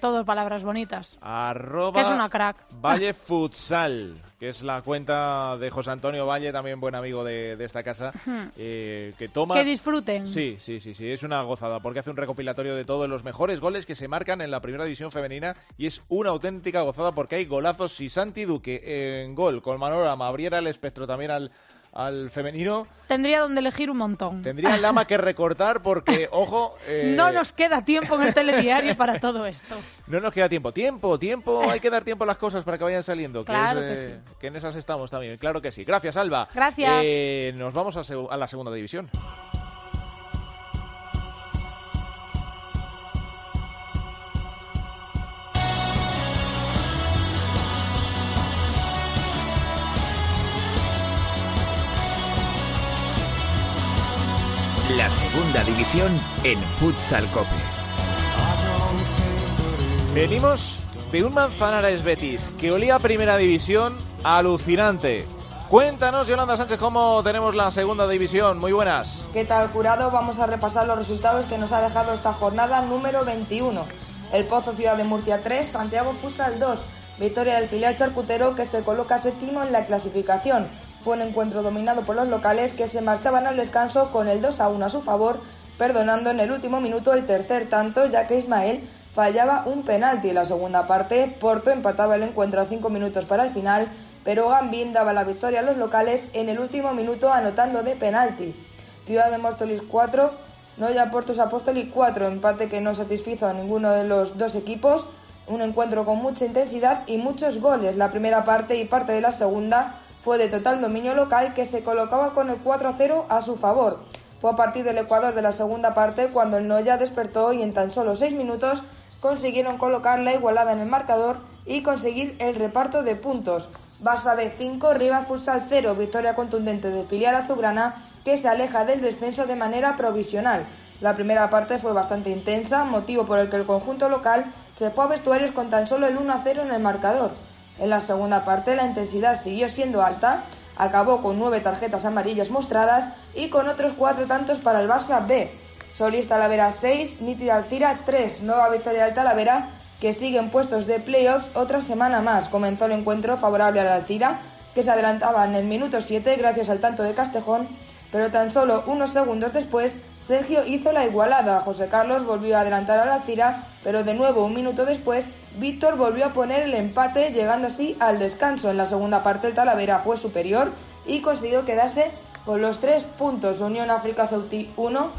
Todo 0.00 0.24
palabras 0.24 0.64
bonitas. 0.64 1.18
Arroba 1.20 1.92
Que 1.92 2.00
es 2.00 2.08
una 2.08 2.28
crack. 2.28 2.56
Valle 2.80 3.12
Futsal, 3.14 4.20
que 4.38 4.48
es 4.48 4.62
la 4.62 4.80
cuenta 4.82 5.56
de 5.58 5.70
José 5.70 5.90
Antonio 5.90 6.26
Valle, 6.26 6.52
también 6.52 6.80
buen 6.80 6.94
amigo 6.94 7.22
de, 7.22 7.56
de 7.56 7.64
esta 7.64 7.82
casa, 7.82 8.12
eh, 8.56 9.12
que 9.18 9.28
toma... 9.28 9.54
Que 9.54 9.64
disfruten. 9.64 10.26
Sí, 10.26 10.56
sí, 10.58 10.80
sí, 10.80 10.94
sí, 10.94 11.10
es 11.10 11.22
una 11.22 11.42
gozada, 11.42 11.80
porque 11.80 12.00
hace 12.00 12.10
un 12.10 12.16
recopilatorio 12.16 12.74
de 12.74 12.84
todos 12.84 13.08
los 13.08 13.24
mejores 13.24 13.60
goles 13.60 13.84
que 13.84 13.94
se 13.94 14.08
marcan 14.08 14.40
en 14.40 14.50
la 14.50 14.60
primera 14.60 14.84
división 14.84 15.10
femenina 15.10 15.54
y 15.76 15.86
es 15.86 16.02
una 16.08 16.30
auténtica 16.30 16.80
gozada 16.82 17.12
porque 17.12 17.36
hay 17.36 17.44
golazos. 17.44 17.92
Si 17.92 18.08
Santi 18.08 18.44
Duque 18.44 19.22
en 19.22 19.34
gol 19.34 19.60
con 19.62 19.78
Manorama 19.78 20.28
abriera 20.28 20.58
el 20.58 20.66
espectro 20.66 21.06
también 21.06 21.30
al, 21.30 21.50
al 21.92 22.30
femenino, 22.30 22.86
Tendría 23.08 23.40
donde 23.40 23.60
elegir 23.60 23.90
un 23.90 23.96
montón. 23.96 24.42
tendría 24.42 24.74
el 24.76 24.82
lama 24.82 25.04
que 25.06 25.16
recortar 25.16 25.82
porque, 25.82 26.28
ojo... 26.30 26.76
eh, 26.86 27.12
No 27.16 27.32
nos 27.32 27.52
queda 27.52 27.84
tiempo 27.84 28.14
en 28.14 28.28
el 28.28 28.34
telediario 28.34 28.96
para 28.96 29.18
todo 29.18 29.44
esto. 29.46 29.74
No 30.06 30.20
nos 30.20 30.32
queda 30.32 30.48
tiempo. 30.48 30.72
Tiempo, 30.72 31.18
tiempo. 31.18 31.68
Hay 31.68 31.80
que 31.80 31.90
dar 31.90 32.04
tiempo 32.04 32.24
a 32.24 32.26
las 32.28 32.38
cosas 32.38 32.64
para 32.64 32.78
que 32.78 32.84
vayan 32.84 33.02
saliendo. 33.02 33.40
Que 33.44 33.52
Claro 33.52 33.82
es, 33.82 34.00
que 34.00 34.06
eh, 34.14 34.18
que 34.40 34.46
en 34.46 34.56
esas 34.56 34.76
estamos 34.76 35.10
también. 35.10 35.36
Claro 35.38 35.60
que 35.60 35.72
sí. 35.72 35.82
Gracias, 35.84 36.16
Alba. 36.16 36.48
Gracias. 36.54 37.02
Eh, 37.04 37.52
nos 37.56 37.74
vamos 37.74 37.96
a 37.96 38.36
la 38.36 38.46
segunda 38.46 38.72
división. 38.72 39.10
Segunda 55.30 55.62
división 55.62 56.20
en 56.42 56.58
Futsal 56.78 57.24
Cope. 57.30 57.48
Venimos 60.12 60.80
de 61.12 61.22
un 61.24 61.34
Manzanares 61.34 62.02
Betis 62.02 62.50
que 62.58 62.72
olía 62.72 62.96
a 62.96 62.98
primera 62.98 63.36
división 63.36 63.96
alucinante. 64.24 65.26
Cuéntanos, 65.68 66.26
Yolanda 66.26 66.56
Sánchez, 66.56 66.78
cómo 66.78 67.22
tenemos 67.22 67.54
la 67.54 67.70
segunda 67.70 68.08
división. 68.08 68.58
Muy 68.58 68.72
buenas. 68.72 69.24
¿Qué 69.32 69.44
tal, 69.44 69.68
jurado? 69.68 70.10
Vamos 70.10 70.40
a 70.40 70.46
repasar 70.46 70.88
los 70.88 70.98
resultados 70.98 71.46
que 71.46 71.58
nos 71.58 71.70
ha 71.70 71.80
dejado 71.80 72.12
esta 72.12 72.32
jornada 72.32 72.82
número 72.82 73.24
21. 73.24 73.86
El 74.32 74.46
Pozo 74.46 74.72
Ciudad 74.72 74.96
de 74.96 75.04
Murcia 75.04 75.44
3, 75.44 75.68
Santiago 75.68 76.12
Futsal 76.14 76.58
2. 76.58 76.80
Victoria 77.20 77.60
del 77.60 77.68
filial 77.68 77.96
charcutero 77.96 78.56
que 78.56 78.64
se 78.64 78.82
coloca 78.82 79.18
séptimo 79.18 79.62
en 79.62 79.70
la 79.70 79.86
clasificación. 79.86 80.66
Fue 81.04 81.14
un 81.14 81.22
encuentro 81.22 81.62
dominado 81.62 82.02
por 82.02 82.14
los 82.14 82.28
locales 82.28 82.74
que 82.74 82.86
se 82.86 83.00
marchaban 83.00 83.46
al 83.46 83.56
descanso 83.56 84.10
con 84.12 84.28
el 84.28 84.42
2 84.42 84.60
a 84.60 84.68
1 84.68 84.84
a 84.84 84.90
su 84.90 85.00
favor, 85.00 85.40
perdonando 85.78 86.28
en 86.30 86.40
el 86.40 86.52
último 86.52 86.80
minuto 86.82 87.14
el 87.14 87.24
tercer 87.24 87.70
tanto, 87.70 88.04
ya 88.04 88.26
que 88.26 88.36
Ismael 88.36 88.86
fallaba 89.14 89.62
un 89.64 89.82
penalti 89.82 90.28
en 90.28 90.34
la 90.34 90.44
segunda 90.44 90.86
parte. 90.86 91.34
Porto 91.40 91.70
empataba 91.70 92.16
el 92.16 92.22
encuentro 92.22 92.60
a 92.60 92.66
5 92.66 92.90
minutos 92.90 93.24
para 93.24 93.44
el 93.44 93.50
final, 93.50 93.88
pero 94.24 94.50
Gambín 94.50 94.92
daba 94.92 95.14
la 95.14 95.24
victoria 95.24 95.60
a 95.60 95.62
los 95.62 95.78
locales 95.78 96.20
en 96.34 96.50
el 96.50 96.60
último 96.60 96.92
minuto 96.92 97.32
anotando 97.32 97.82
de 97.82 97.96
penalti. 97.96 98.54
Ciudad 99.06 99.30
de 99.30 99.38
Móstoles 99.38 99.80
4, 99.88 100.30
Noya 100.76 101.10
Portos 101.10 101.38
Apóstolis 101.38 101.88
4, 101.94 102.26
empate 102.26 102.68
que 102.68 102.82
no 102.82 102.94
satisfizo 102.94 103.48
a 103.48 103.54
ninguno 103.54 103.90
de 103.92 104.04
los 104.04 104.36
dos 104.36 104.54
equipos. 104.54 105.06
Un 105.46 105.62
encuentro 105.62 106.04
con 106.04 106.18
mucha 106.18 106.44
intensidad 106.44 107.04
y 107.06 107.16
muchos 107.16 107.58
goles. 107.58 107.96
La 107.96 108.10
primera 108.10 108.44
parte 108.44 108.76
y 108.76 108.84
parte 108.84 109.12
de 109.12 109.22
la 109.22 109.32
segunda 109.32 109.94
fue 110.22 110.38
de 110.38 110.48
total 110.48 110.80
dominio 110.80 111.14
local 111.14 111.54
que 111.54 111.64
se 111.64 111.82
colocaba 111.82 112.34
con 112.34 112.50
el 112.50 112.56
4 112.56 112.88
a 112.88 112.92
0 112.92 113.26
a 113.28 113.40
su 113.40 113.56
favor. 113.56 114.00
Fue 114.40 114.50
a 114.50 114.56
partir 114.56 114.84
del 114.84 114.98
Ecuador 114.98 115.34
de 115.34 115.42
la 115.42 115.52
segunda 115.52 115.94
parte 115.94 116.28
cuando 116.28 116.56
el 116.56 116.68
Noya 116.68 116.96
despertó 116.96 117.52
y 117.52 117.62
en 117.62 117.74
tan 117.74 117.90
solo 117.90 118.16
6 118.16 118.34
minutos 118.34 118.82
consiguieron 119.20 119.78
colocar 119.78 120.18
la 120.18 120.32
igualada 120.32 120.72
en 120.72 120.80
el 120.80 120.88
marcador 120.88 121.38
y 121.66 121.82
conseguir 121.82 122.36
el 122.38 122.54
reparto 122.54 123.02
de 123.02 123.16
puntos. 123.16 123.68
Barça 124.02 124.34
B 124.34 124.50
5, 124.56 124.94
Rivas 124.94 125.28
Futsal 125.28 125.62
0, 125.68 125.94
victoria 125.94 126.34
contundente 126.34 126.90
del 126.90 127.06
filial 127.06 127.34
azulgrana 127.34 127.96
que 128.24 128.38
se 128.38 128.48
aleja 128.48 128.86
del 128.86 129.02
descenso 129.02 129.46
de 129.46 129.56
manera 129.56 129.96
provisional. 129.96 130.66
La 131.02 131.14
primera 131.14 131.50
parte 131.50 131.78
fue 131.78 131.92
bastante 131.92 132.30
intensa, 132.30 132.84
motivo 132.84 133.24
por 133.24 133.38
el 133.38 133.50
que 133.50 133.56
el 133.56 133.66
conjunto 133.66 134.08
local 134.08 134.46
se 134.76 134.90
fue 134.90 135.04
a 135.04 135.08
vestuarios 135.08 135.50
con 135.50 135.68
tan 135.68 135.86
solo 135.86 136.06
el 136.06 136.16
1 136.16 136.32
a 136.32 136.40
0 136.42 136.62
en 136.62 136.72
el 136.72 136.80
marcador. 136.80 137.32
En 137.80 137.90
la 137.90 138.00
segunda 138.00 138.44
parte 138.44 138.76
la 138.76 138.84
intensidad 138.84 139.40
siguió 139.40 139.68
siendo 139.68 140.02
alta, 140.02 140.44
acabó 140.76 141.22
con 141.22 141.38
nueve 141.38 141.60
tarjetas 141.60 142.04
amarillas 142.04 142.50
mostradas 142.50 143.08
y 143.34 143.48
con 143.48 143.68
otros 143.68 143.94
cuatro 143.94 144.26
tantos 144.26 144.58
para 144.58 144.80
el 144.80 144.88
Barça 144.88 145.26
B. 145.26 145.50
Solís 145.92 146.28
Talavera 146.28 146.70
6, 146.70 147.20
Nítida 147.22 147.56
Alcira 147.56 148.00
3, 148.04 148.42
nueva 148.42 148.68
victoria 148.68 149.06
del 149.06 149.14
Talavera 149.14 149.70
que 150.00 150.12
sigue 150.12 150.38
en 150.38 150.50
puestos 150.50 150.86
de 150.86 151.00
playoffs 151.00 151.50
otra 151.54 151.80
semana 151.80 152.20
más. 152.22 152.48
Comenzó 152.48 152.86
el 152.86 152.92
encuentro 152.92 153.36
favorable 153.36 153.80
al 153.80 153.88
Alcira, 153.88 154.38
que 154.74 154.82
se 154.82 154.90
adelantaba 154.90 155.44
en 155.44 155.54
el 155.54 155.64
minuto 155.64 156.00
7 156.00 156.36
gracias 156.36 156.70
al 156.70 156.80
tanto 156.80 157.02
de 157.02 157.14
Castejón, 157.14 157.68
pero 158.12 158.30
tan 158.30 158.50
solo 158.50 158.84
unos 158.86 159.10
segundos 159.10 159.52
después 159.52 159.98
Sergio 160.18 160.66
hizo 160.66 160.92
la 160.92 161.06
igualada. 161.06 161.60
José 161.60 161.88
Carlos 161.88 162.24
volvió 162.24 162.56
a 162.56 162.60
adelantar 162.60 162.98
al 162.98 163.10
Alcira, 163.10 163.66
pero 163.84 164.04
de 164.04 164.14
nuevo 164.14 164.44
un 164.44 164.54
minuto 164.54 164.84
después 164.84 165.28
Víctor 165.58 165.96
volvió 165.96 166.26
a 166.26 166.32
poner 166.32 166.62
el 166.62 166.74
empate, 166.74 167.32
llegando 167.32 167.66
así 167.66 167.96
al 168.00 168.18
descanso. 168.18 168.70
En 168.70 168.76
la 168.76 168.86
segunda 168.86 169.22
parte 169.22 169.48
el 169.48 169.54
Talavera 169.54 170.00
fue 170.00 170.16
superior 170.16 170.70
y 171.06 171.20
consiguió 171.20 171.64
quedarse 171.64 172.12
con 172.44 172.62
los 172.62 172.78
tres 172.78 173.04
puntos. 173.04 173.60
Unión 173.60 173.90
África 173.90 174.28
Ceutí 174.28 174.72
1, 174.76 175.10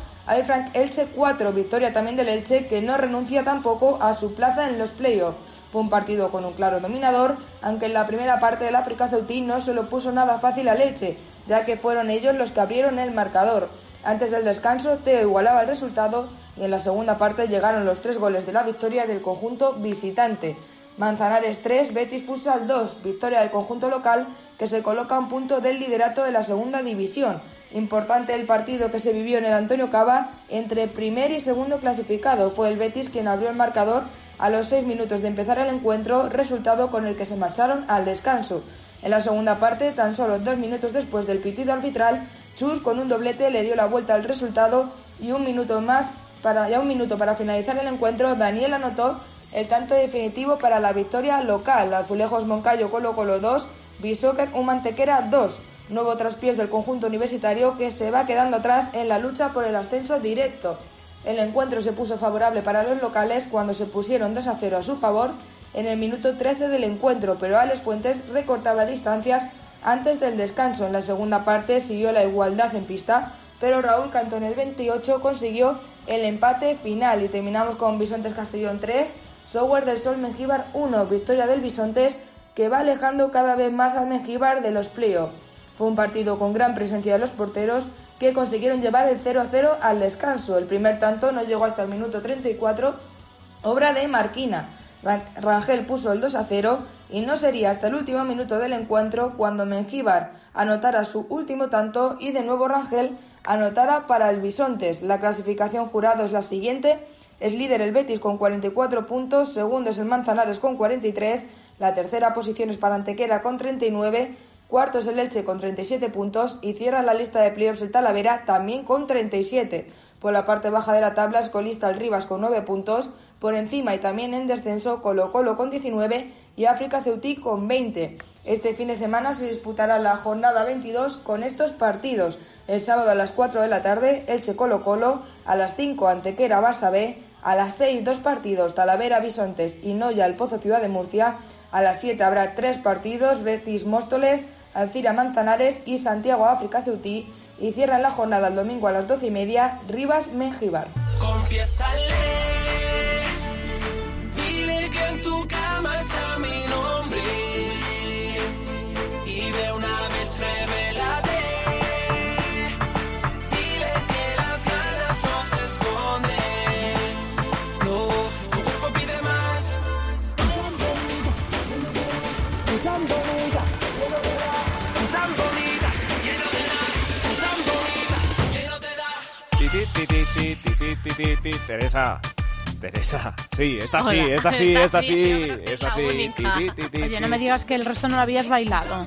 Frank 0.46 0.70
Elche 0.74 1.08
4, 1.16 1.52
victoria 1.52 1.94
también 1.94 2.16
del 2.16 2.30
Elche 2.30 2.68
que 2.68 2.82
no 2.82 2.98
renuncia 2.98 3.44
tampoco 3.44 4.00
a 4.02 4.14
su 4.14 4.34
plaza 4.34 4.70
en 4.70 4.80
los 4.80 4.92
playoffs. 4.92 5.38
Fue 5.72 5.82
un 5.82 5.90
partido 5.90 6.32
con 6.32 6.44
un 6.44 6.54
claro 6.54 6.82
dominador, 6.82 7.38
aunque 7.62 7.86
en 7.86 7.94
la 7.94 8.06
primera 8.06 8.40
parte 8.40 8.66
del 8.66 8.76
África 8.76 9.08
Ceutí 9.08 9.40
no 9.40 9.62
se 9.62 9.74
lo 9.74 9.90
puso 9.90 10.12
nada 10.12 10.40
fácil 10.40 10.68
al 10.68 10.82
Elche, 10.82 11.18
ya 11.48 11.64
que 11.64 11.78
fueron 11.78 12.10
ellos 12.10 12.36
los 12.36 12.52
que 12.52 12.60
abrieron 12.60 13.00
el 13.00 13.12
marcador. 13.12 13.70
Antes 14.04 14.32
del 14.32 14.44
descanso, 14.44 14.98
Teo 14.98 15.22
igualaba 15.22 15.62
el 15.62 15.68
resultado 15.68 16.28
y 16.58 16.64
en 16.66 16.72
la 16.72 16.80
segunda 16.80 17.18
parte 17.18 17.48
llegaron 17.48 17.86
los 17.86 18.02
tres 18.02 18.18
goles 18.18 18.46
de 18.46 18.52
la 18.52 18.64
victoria 18.64 19.06
del 19.06 19.22
conjunto 19.22 19.74
visitante. 19.74 20.58
Manzanares 20.98 21.62
3, 21.62 21.94
Betis 21.94 22.26
Futsal 22.26 22.68
2, 22.68 23.04
victoria 23.04 23.40
del 23.40 23.52
conjunto 23.52 23.90
local 23.90 24.28
que 24.60 24.68
se 24.68 24.84
coloca 24.84 25.16
a 25.16 25.20
un 25.20 25.30
punto 25.30 25.62
del 25.62 25.80
liderato 25.80 26.24
de 26.24 26.34
la 26.34 26.44
segunda 26.44 26.84
división. 26.84 27.42
Importante 27.74 28.36
el 28.36 28.46
partido 28.46 28.92
que 28.92 29.00
se 29.00 29.14
vivió 29.14 29.38
en 29.38 29.46
el 29.46 29.54
Antonio 29.54 29.90
Cava 29.90 30.32
entre 30.50 30.88
primer 30.88 31.32
y 31.32 31.40
segundo 31.40 31.80
clasificado. 31.80 32.52
Fue 32.52 32.68
el 32.68 32.78
Betis 32.78 33.10
quien 33.10 33.30
abrió 33.30 33.50
el 33.50 33.56
marcador 33.56 34.04
a 34.42 34.50
los 34.50 34.66
seis 34.66 34.86
minutos 34.86 35.22
de 35.22 35.28
empezar 35.28 35.60
el 35.60 35.70
encuentro, 35.70 36.28
resultado 36.28 36.90
con 36.90 37.06
el 37.06 37.16
que 37.16 37.28
se 37.28 37.36
marcharon 37.36 37.86
al 37.88 38.06
descanso. 38.06 38.64
En 39.04 39.12
la 39.12 39.22
segunda 39.22 39.60
parte, 39.60 39.92
tan 39.92 40.16
solo 40.16 40.40
dos 40.40 40.58
minutos 40.58 40.94
después 40.94 41.28
del 41.28 41.38
pitido 41.38 41.72
arbitral, 41.72 42.28
Chus 42.56 42.80
con 42.80 42.98
un 43.00 43.08
doblete 43.08 43.52
le 43.52 43.62
dio 43.62 43.76
la 43.76 43.86
vuelta 43.86 44.16
al 44.16 44.24
resultado 44.24 44.90
y 45.22 45.32
un 45.32 45.46
minuto 45.46 45.80
más 45.80 46.12
para 46.42 46.68
ya 46.70 46.80
un 46.80 46.88
minuto 46.88 47.20
para 47.20 47.36
finalizar 47.36 47.78
el 47.78 47.86
encuentro, 47.86 48.34
Daniel 48.34 48.74
anotó 48.74 49.20
el 49.52 49.68
tanto 49.68 49.94
definitivo 49.94 50.58
para 50.58 50.80
la 50.80 50.92
victoria 50.92 51.44
local. 51.44 51.94
Azulejos 51.94 52.48
Moncayo 52.48 52.90
Colo 52.90 53.16
Colo 53.16 53.40
2, 53.40 53.68
Bisóquer 54.00 54.50
un 54.54 54.66
Mantequera 54.66 55.22
2. 55.22 55.60
Nuevo 55.90 56.18
traspiés 56.18 56.58
del 56.58 56.70
conjunto 56.70 57.08
universitario 57.08 57.78
que 57.78 57.92
se 57.92 58.10
va 58.10 58.26
quedando 58.26 58.58
atrás 58.58 58.90
en 58.94 59.08
la 59.08 59.20
lucha 59.20 59.50
por 59.50 59.66
el 59.66 59.76
ascenso 59.76 60.20
directo. 60.20 60.80
El 61.24 61.38
encuentro 61.38 61.82
se 61.82 61.92
puso 61.92 62.18
favorable 62.18 62.62
para 62.62 62.84
los 62.84 63.02
locales 63.02 63.46
cuando 63.50 63.74
se 63.74 63.86
pusieron 63.86 64.34
2 64.34 64.48
a 64.48 64.58
0 64.60 64.78
a 64.78 64.82
su 64.82 64.96
favor 64.96 65.32
en 65.74 65.88
el 65.88 65.98
minuto 65.98 66.36
13 66.36 66.68
del 66.68 66.84
encuentro, 66.84 67.38
pero 67.40 67.60
Alex 67.60 67.82
Fuentes 67.82 68.28
recortaba 68.30 68.86
distancias 68.86 69.44
antes 69.84 70.20
del 70.20 70.36
descanso. 70.36 70.86
En 70.86 70.94
la 70.94 71.02
segunda 71.02 71.46
parte 71.46 71.80
siguió 71.80 72.12
la 72.12 72.24
igualdad 72.24 72.76
en 72.76 72.86
pista, 72.86 73.34
pero 73.60 73.82
Raúl 73.82 74.10
Cantó 74.10 74.38
en 74.38 74.44
el 74.44 74.56
28 74.56 75.22
consiguió 75.22 75.80
el 76.08 76.26
empate 76.26 76.76
final 76.82 77.22
y 77.22 77.28
terminamos 77.28 77.76
con 77.76 78.00
Bisontes 78.00 78.34
Castellón 78.34 78.80
3, 78.80 79.14
Software 79.48 79.86
del 79.86 80.00
Sol 80.00 80.18
Mengíbar 80.18 80.68
1, 80.74 81.06
victoria 81.06 81.46
del 81.46 81.62
Bisontes 81.62 82.18
que 82.56 82.68
va 82.68 82.80
alejando 82.80 83.32
cada 83.32 83.56
vez 83.56 83.72
más 83.72 83.96
al 83.96 84.08
Mengíbar 84.08 84.64
de 84.64 84.72
los 84.72 84.88
playoffs. 84.90 85.34
Fue 85.76 85.88
un 85.88 85.96
partido 85.96 86.38
con 86.38 86.54
gran 86.54 86.76
presencia 86.76 87.14
de 87.14 87.20
los 87.20 87.32
porteros 87.32 87.86
que 88.20 88.34
consiguieron 88.34 88.82
llevar 88.82 89.10
el 89.10 89.20
0 89.20 89.42
a 89.42 89.48
0 89.50 89.78
al 89.82 90.00
descanso. 90.00 90.58
El 90.58 90.66
primer 90.66 91.00
tanto 91.00 91.32
no 91.32 91.44
llegó 91.44 91.66
hasta 91.66 91.84
el 91.84 91.90
minuto 91.90 92.22
34, 92.22 92.96
obra 93.64 93.94
de 93.94 94.08
Marquina. 94.08 94.70
Rangel 95.42 95.86
puso 95.86 96.12
el 96.12 96.22
2 96.22 96.36
a 96.36 96.46
0 96.46 96.80
y 97.10 97.22
no 97.22 97.36
sería 97.36 97.72
hasta 97.72 97.88
el 97.88 97.96
último 97.96 98.24
minuto 98.24 98.60
del 98.60 98.74
encuentro 98.74 99.34
cuando 99.36 99.66
Mengíbar 99.66 100.34
anotara 100.54 101.04
su 101.06 101.26
último 101.30 101.70
tanto 101.70 102.18
y 102.20 102.32
de 102.32 102.44
nuevo 102.44 102.68
Rangel 102.68 103.18
anotara 103.44 104.06
para 104.06 104.30
el 104.30 104.40
Bisontes. 104.40 105.02
La 105.02 105.20
clasificación 105.20 105.88
jurado 105.88 106.24
es 106.24 106.32
la 106.32 106.44
siguiente. 106.44 107.00
Es 107.40 107.54
líder 107.54 107.82
el 107.82 107.92
Betis 107.92 108.20
con 108.20 108.38
44 108.38 109.08
puntos, 109.08 109.52
segundo 109.52 109.90
es 109.90 109.98
el 109.98 110.06
Manzanares 110.06 110.60
con 110.60 110.78
43, 110.78 111.48
la 111.80 111.96
tercera 111.96 112.36
posición 112.36 112.70
es 112.70 112.78
para 112.78 112.94
Antequera 112.94 113.42
con 113.42 113.58
39, 113.58 114.36
cuarto 114.72 115.00
es 115.00 115.08
el 115.08 115.20
Elche 115.20 115.44
con 115.44 115.60
37 115.60 116.10
puntos 116.10 116.58
y 116.62 116.74
cierra 116.76 117.02
la 117.02 117.14
lista 117.14 117.42
de 117.42 117.52
playoffs 117.52 117.82
el 117.82 117.92
Talavera 117.92 118.46
también 118.46 118.86
con 118.86 119.06
37. 119.06 119.92
Por 120.22 120.32
la 120.32 120.46
parte 120.46 120.70
baja 120.70 120.94
de 120.94 121.02
la 121.02 121.14
tabla 121.14 121.42
es 121.42 121.50
colista 121.50 121.90
el 121.90 121.98
Rivas 121.98 122.26
con 122.26 122.40
9 122.40 122.62
puntos, 122.62 123.10
por 123.40 123.54
encima 123.54 123.94
y 123.94 123.98
también 123.98 124.34
en 124.34 124.48
descenso 124.48 125.02
Colo 125.02 125.34
Colo 125.34 125.58
con 125.58 125.72
19 125.72 126.32
y 126.56 126.66
África 126.66 127.02
Ceutí 127.02 127.36
con 127.36 127.68
20. 127.68 128.18
Este 128.46 128.74
fin 128.74 128.88
de 128.88 128.96
semana 128.96 129.34
se 129.34 129.50
disputará 129.50 130.00
la 130.00 130.16
jornada 130.16 130.64
22 130.64 131.18
con 131.18 131.44
estos 131.44 131.74
partidos. 131.74 132.40
El 132.70 132.80
sábado 132.80 133.12
a 133.12 133.16
las 133.16 133.34
4 133.34 133.62
de 133.62 133.68
la 133.68 133.82
tarde, 133.82 134.24
Elche 134.30 134.56
Colo 134.56 134.86
Colo, 134.86 135.24
a 135.44 135.58
las 135.58 135.76
5 135.76 136.08
Antequera 136.08 136.62
Barça 136.62 136.92
B, 136.92 137.18
a 137.44 137.56
las 137.56 137.76
6 137.76 138.06
dos 138.06 138.20
partidos 138.20 138.74
Talavera 138.74 139.20
Bisontes 139.20 139.80
y 139.84 139.96
Noya 139.96 140.26
El 140.28 140.36
Pozo 140.36 140.60
Ciudad 140.60 140.82
de 140.82 140.88
Murcia, 140.88 141.40
a 141.74 141.82
las 141.82 142.00
7 142.00 142.24
habrá 142.24 142.56
tres 142.56 142.78
partidos 142.78 143.44
Vertis 143.44 143.86
Móstoles, 143.86 144.46
Alcira 144.74 145.14
Manzanares 145.14 145.82
y 145.86 145.98
Santiago 145.98 146.46
África 146.46 146.82
Ceutí 146.82 147.28
y 147.60 147.72
cierran 147.74 148.02
la 148.02 148.12
jornada 148.12 148.48
el 148.48 148.56
domingo 148.56 148.88
a 148.88 148.92
las 148.92 149.08
12 149.08 149.28
y 149.28 149.32
media 149.32 149.80
Rivas 149.88 150.28
Mengibar. 150.34 150.88
Teresa. 181.68 182.22
Teresa, 182.80 183.34
sí, 183.56 183.78
esta 183.80 184.10
sí, 184.10 184.20
esta 184.20 184.52
sí, 184.52 184.76
esta 184.76 185.02
sí, 185.04 185.14
esta 185.66 185.92
sí. 185.92 187.02
Oye, 187.04 187.20
no 187.20 187.28
me 187.28 187.38
digas 187.38 187.64
que 187.64 187.76
el 187.76 187.86
resto 187.86 188.08
no 188.08 188.16
lo 188.16 188.22
habías 188.24 188.50
bailado. 188.50 189.06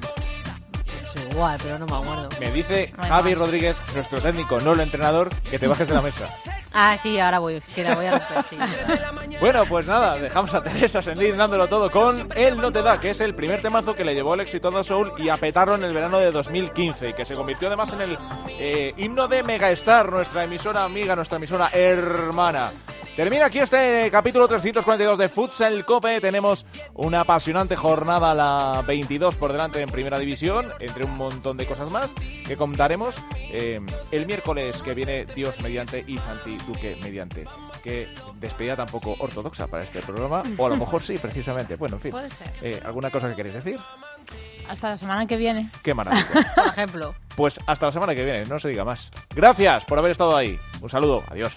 Igual, 1.34 1.58
pero 1.60 1.78
no 1.80 1.86
me 1.86 1.96
acuerdo. 1.96 2.28
Me 2.38 2.50
dice 2.52 2.92
Bueno. 2.96 3.12
Javi 3.14 3.34
Rodríguez, 3.34 3.76
nuestro 3.92 4.20
técnico, 4.20 4.60
no 4.60 4.72
el 4.72 4.80
entrenador, 4.80 5.28
que 5.50 5.58
te 5.58 5.66
bajes 5.66 5.88
de 5.88 5.94
la 5.94 6.00
mesa. 6.00 6.28
Ah, 6.72 6.96
sí, 7.00 7.18
ahora 7.18 7.40
voy, 7.40 7.60
que 7.74 7.82
la 7.82 7.94
voy 7.96 8.06
a 8.06 8.18
romper, 8.18 8.44
sí. 8.50 9.36
Bueno, 9.40 9.64
pues 9.66 9.86
nada, 9.86 10.16
dejamos 10.16 10.54
a 10.54 10.62
Teresa 10.62 11.02
Senlin 11.02 11.36
dándolo 11.36 11.66
todo 11.66 11.90
con 11.90 12.28
El 12.36 12.56
No 12.56 12.70
Te 12.72 12.82
Da, 12.82 13.00
que 13.00 13.10
es 13.10 13.20
el 13.20 13.34
primer 13.34 13.60
temazo 13.60 13.94
que 13.94 14.04
le 14.04 14.14
llevó 14.14 14.34
el 14.34 14.40
exitoso 14.40 14.84
Soul 14.84 15.12
y 15.18 15.28
a 15.28 15.36
petarlo 15.36 15.74
en 15.74 15.84
el 15.84 15.92
verano 15.94 16.18
de 16.18 16.30
2015 16.30 17.10
y 17.10 17.12
que 17.14 17.24
se 17.24 17.34
convirtió 17.34 17.66
además 17.68 17.92
en 17.92 18.00
el 18.00 18.18
eh, 18.58 18.94
himno 18.96 19.26
de 19.26 19.42
Megastar, 19.42 20.10
nuestra 20.10 20.44
emisora 20.44 20.84
amiga, 20.84 21.16
nuestra 21.16 21.38
emisora 21.38 21.68
hermana. 21.72 22.70
Termina 23.16 23.46
aquí 23.46 23.60
este 23.60 24.10
capítulo 24.10 24.48
342 24.48 25.16
de 25.16 25.28
Futsal 25.28 25.84
Cope. 25.84 26.20
Tenemos 26.20 26.66
una 26.94 27.20
apasionante 27.20 27.76
jornada, 27.76 28.34
la 28.34 28.82
22 28.84 29.36
por 29.36 29.52
delante 29.52 29.80
en 29.80 29.88
Primera 29.88 30.18
División, 30.18 30.66
entre 30.80 31.04
un 31.04 31.16
montón 31.16 31.56
de 31.56 31.64
cosas 31.64 31.90
más 31.90 32.12
que 32.44 32.56
contaremos 32.56 33.14
eh, 33.52 33.80
el 34.10 34.26
miércoles 34.26 34.82
que 34.82 34.94
viene, 34.94 35.26
Dios 35.26 35.60
mediante 35.62 36.04
y 36.04 36.16
Santi 36.16 36.56
Duque 36.66 36.96
mediante. 37.04 37.46
Que 37.84 38.08
despedida 38.40 38.74
tampoco 38.74 39.14
ortodoxa 39.20 39.68
para 39.68 39.84
este 39.84 40.00
programa, 40.02 40.42
o 40.58 40.66
a 40.66 40.70
lo 40.70 40.76
mejor 40.76 41.00
sí, 41.00 41.16
precisamente. 41.16 41.76
Bueno, 41.76 41.96
en 41.96 42.02
fin. 42.02 42.10
Puede 42.10 42.30
ser. 42.30 42.48
Eh, 42.62 42.82
¿Alguna 42.84 43.10
cosa 43.10 43.28
que 43.28 43.36
queréis 43.36 43.54
decir? 43.54 43.78
Hasta 44.68 44.90
la 44.90 44.96
semana 44.96 45.24
que 45.28 45.36
viene. 45.36 45.70
Qué 45.84 45.94
maravilla. 45.94 46.52
Por 46.56 46.66
ejemplo. 46.66 47.14
Pues 47.36 47.60
hasta 47.66 47.86
la 47.86 47.92
semana 47.92 48.14
que 48.14 48.24
viene, 48.24 48.44
no 48.46 48.58
se 48.58 48.68
diga 48.68 48.84
más. 48.84 49.10
Gracias 49.34 49.84
por 49.84 49.98
haber 49.98 50.12
estado 50.12 50.36
ahí. 50.36 50.58
Un 50.80 50.88
saludo, 50.88 51.22
adiós. 51.30 51.56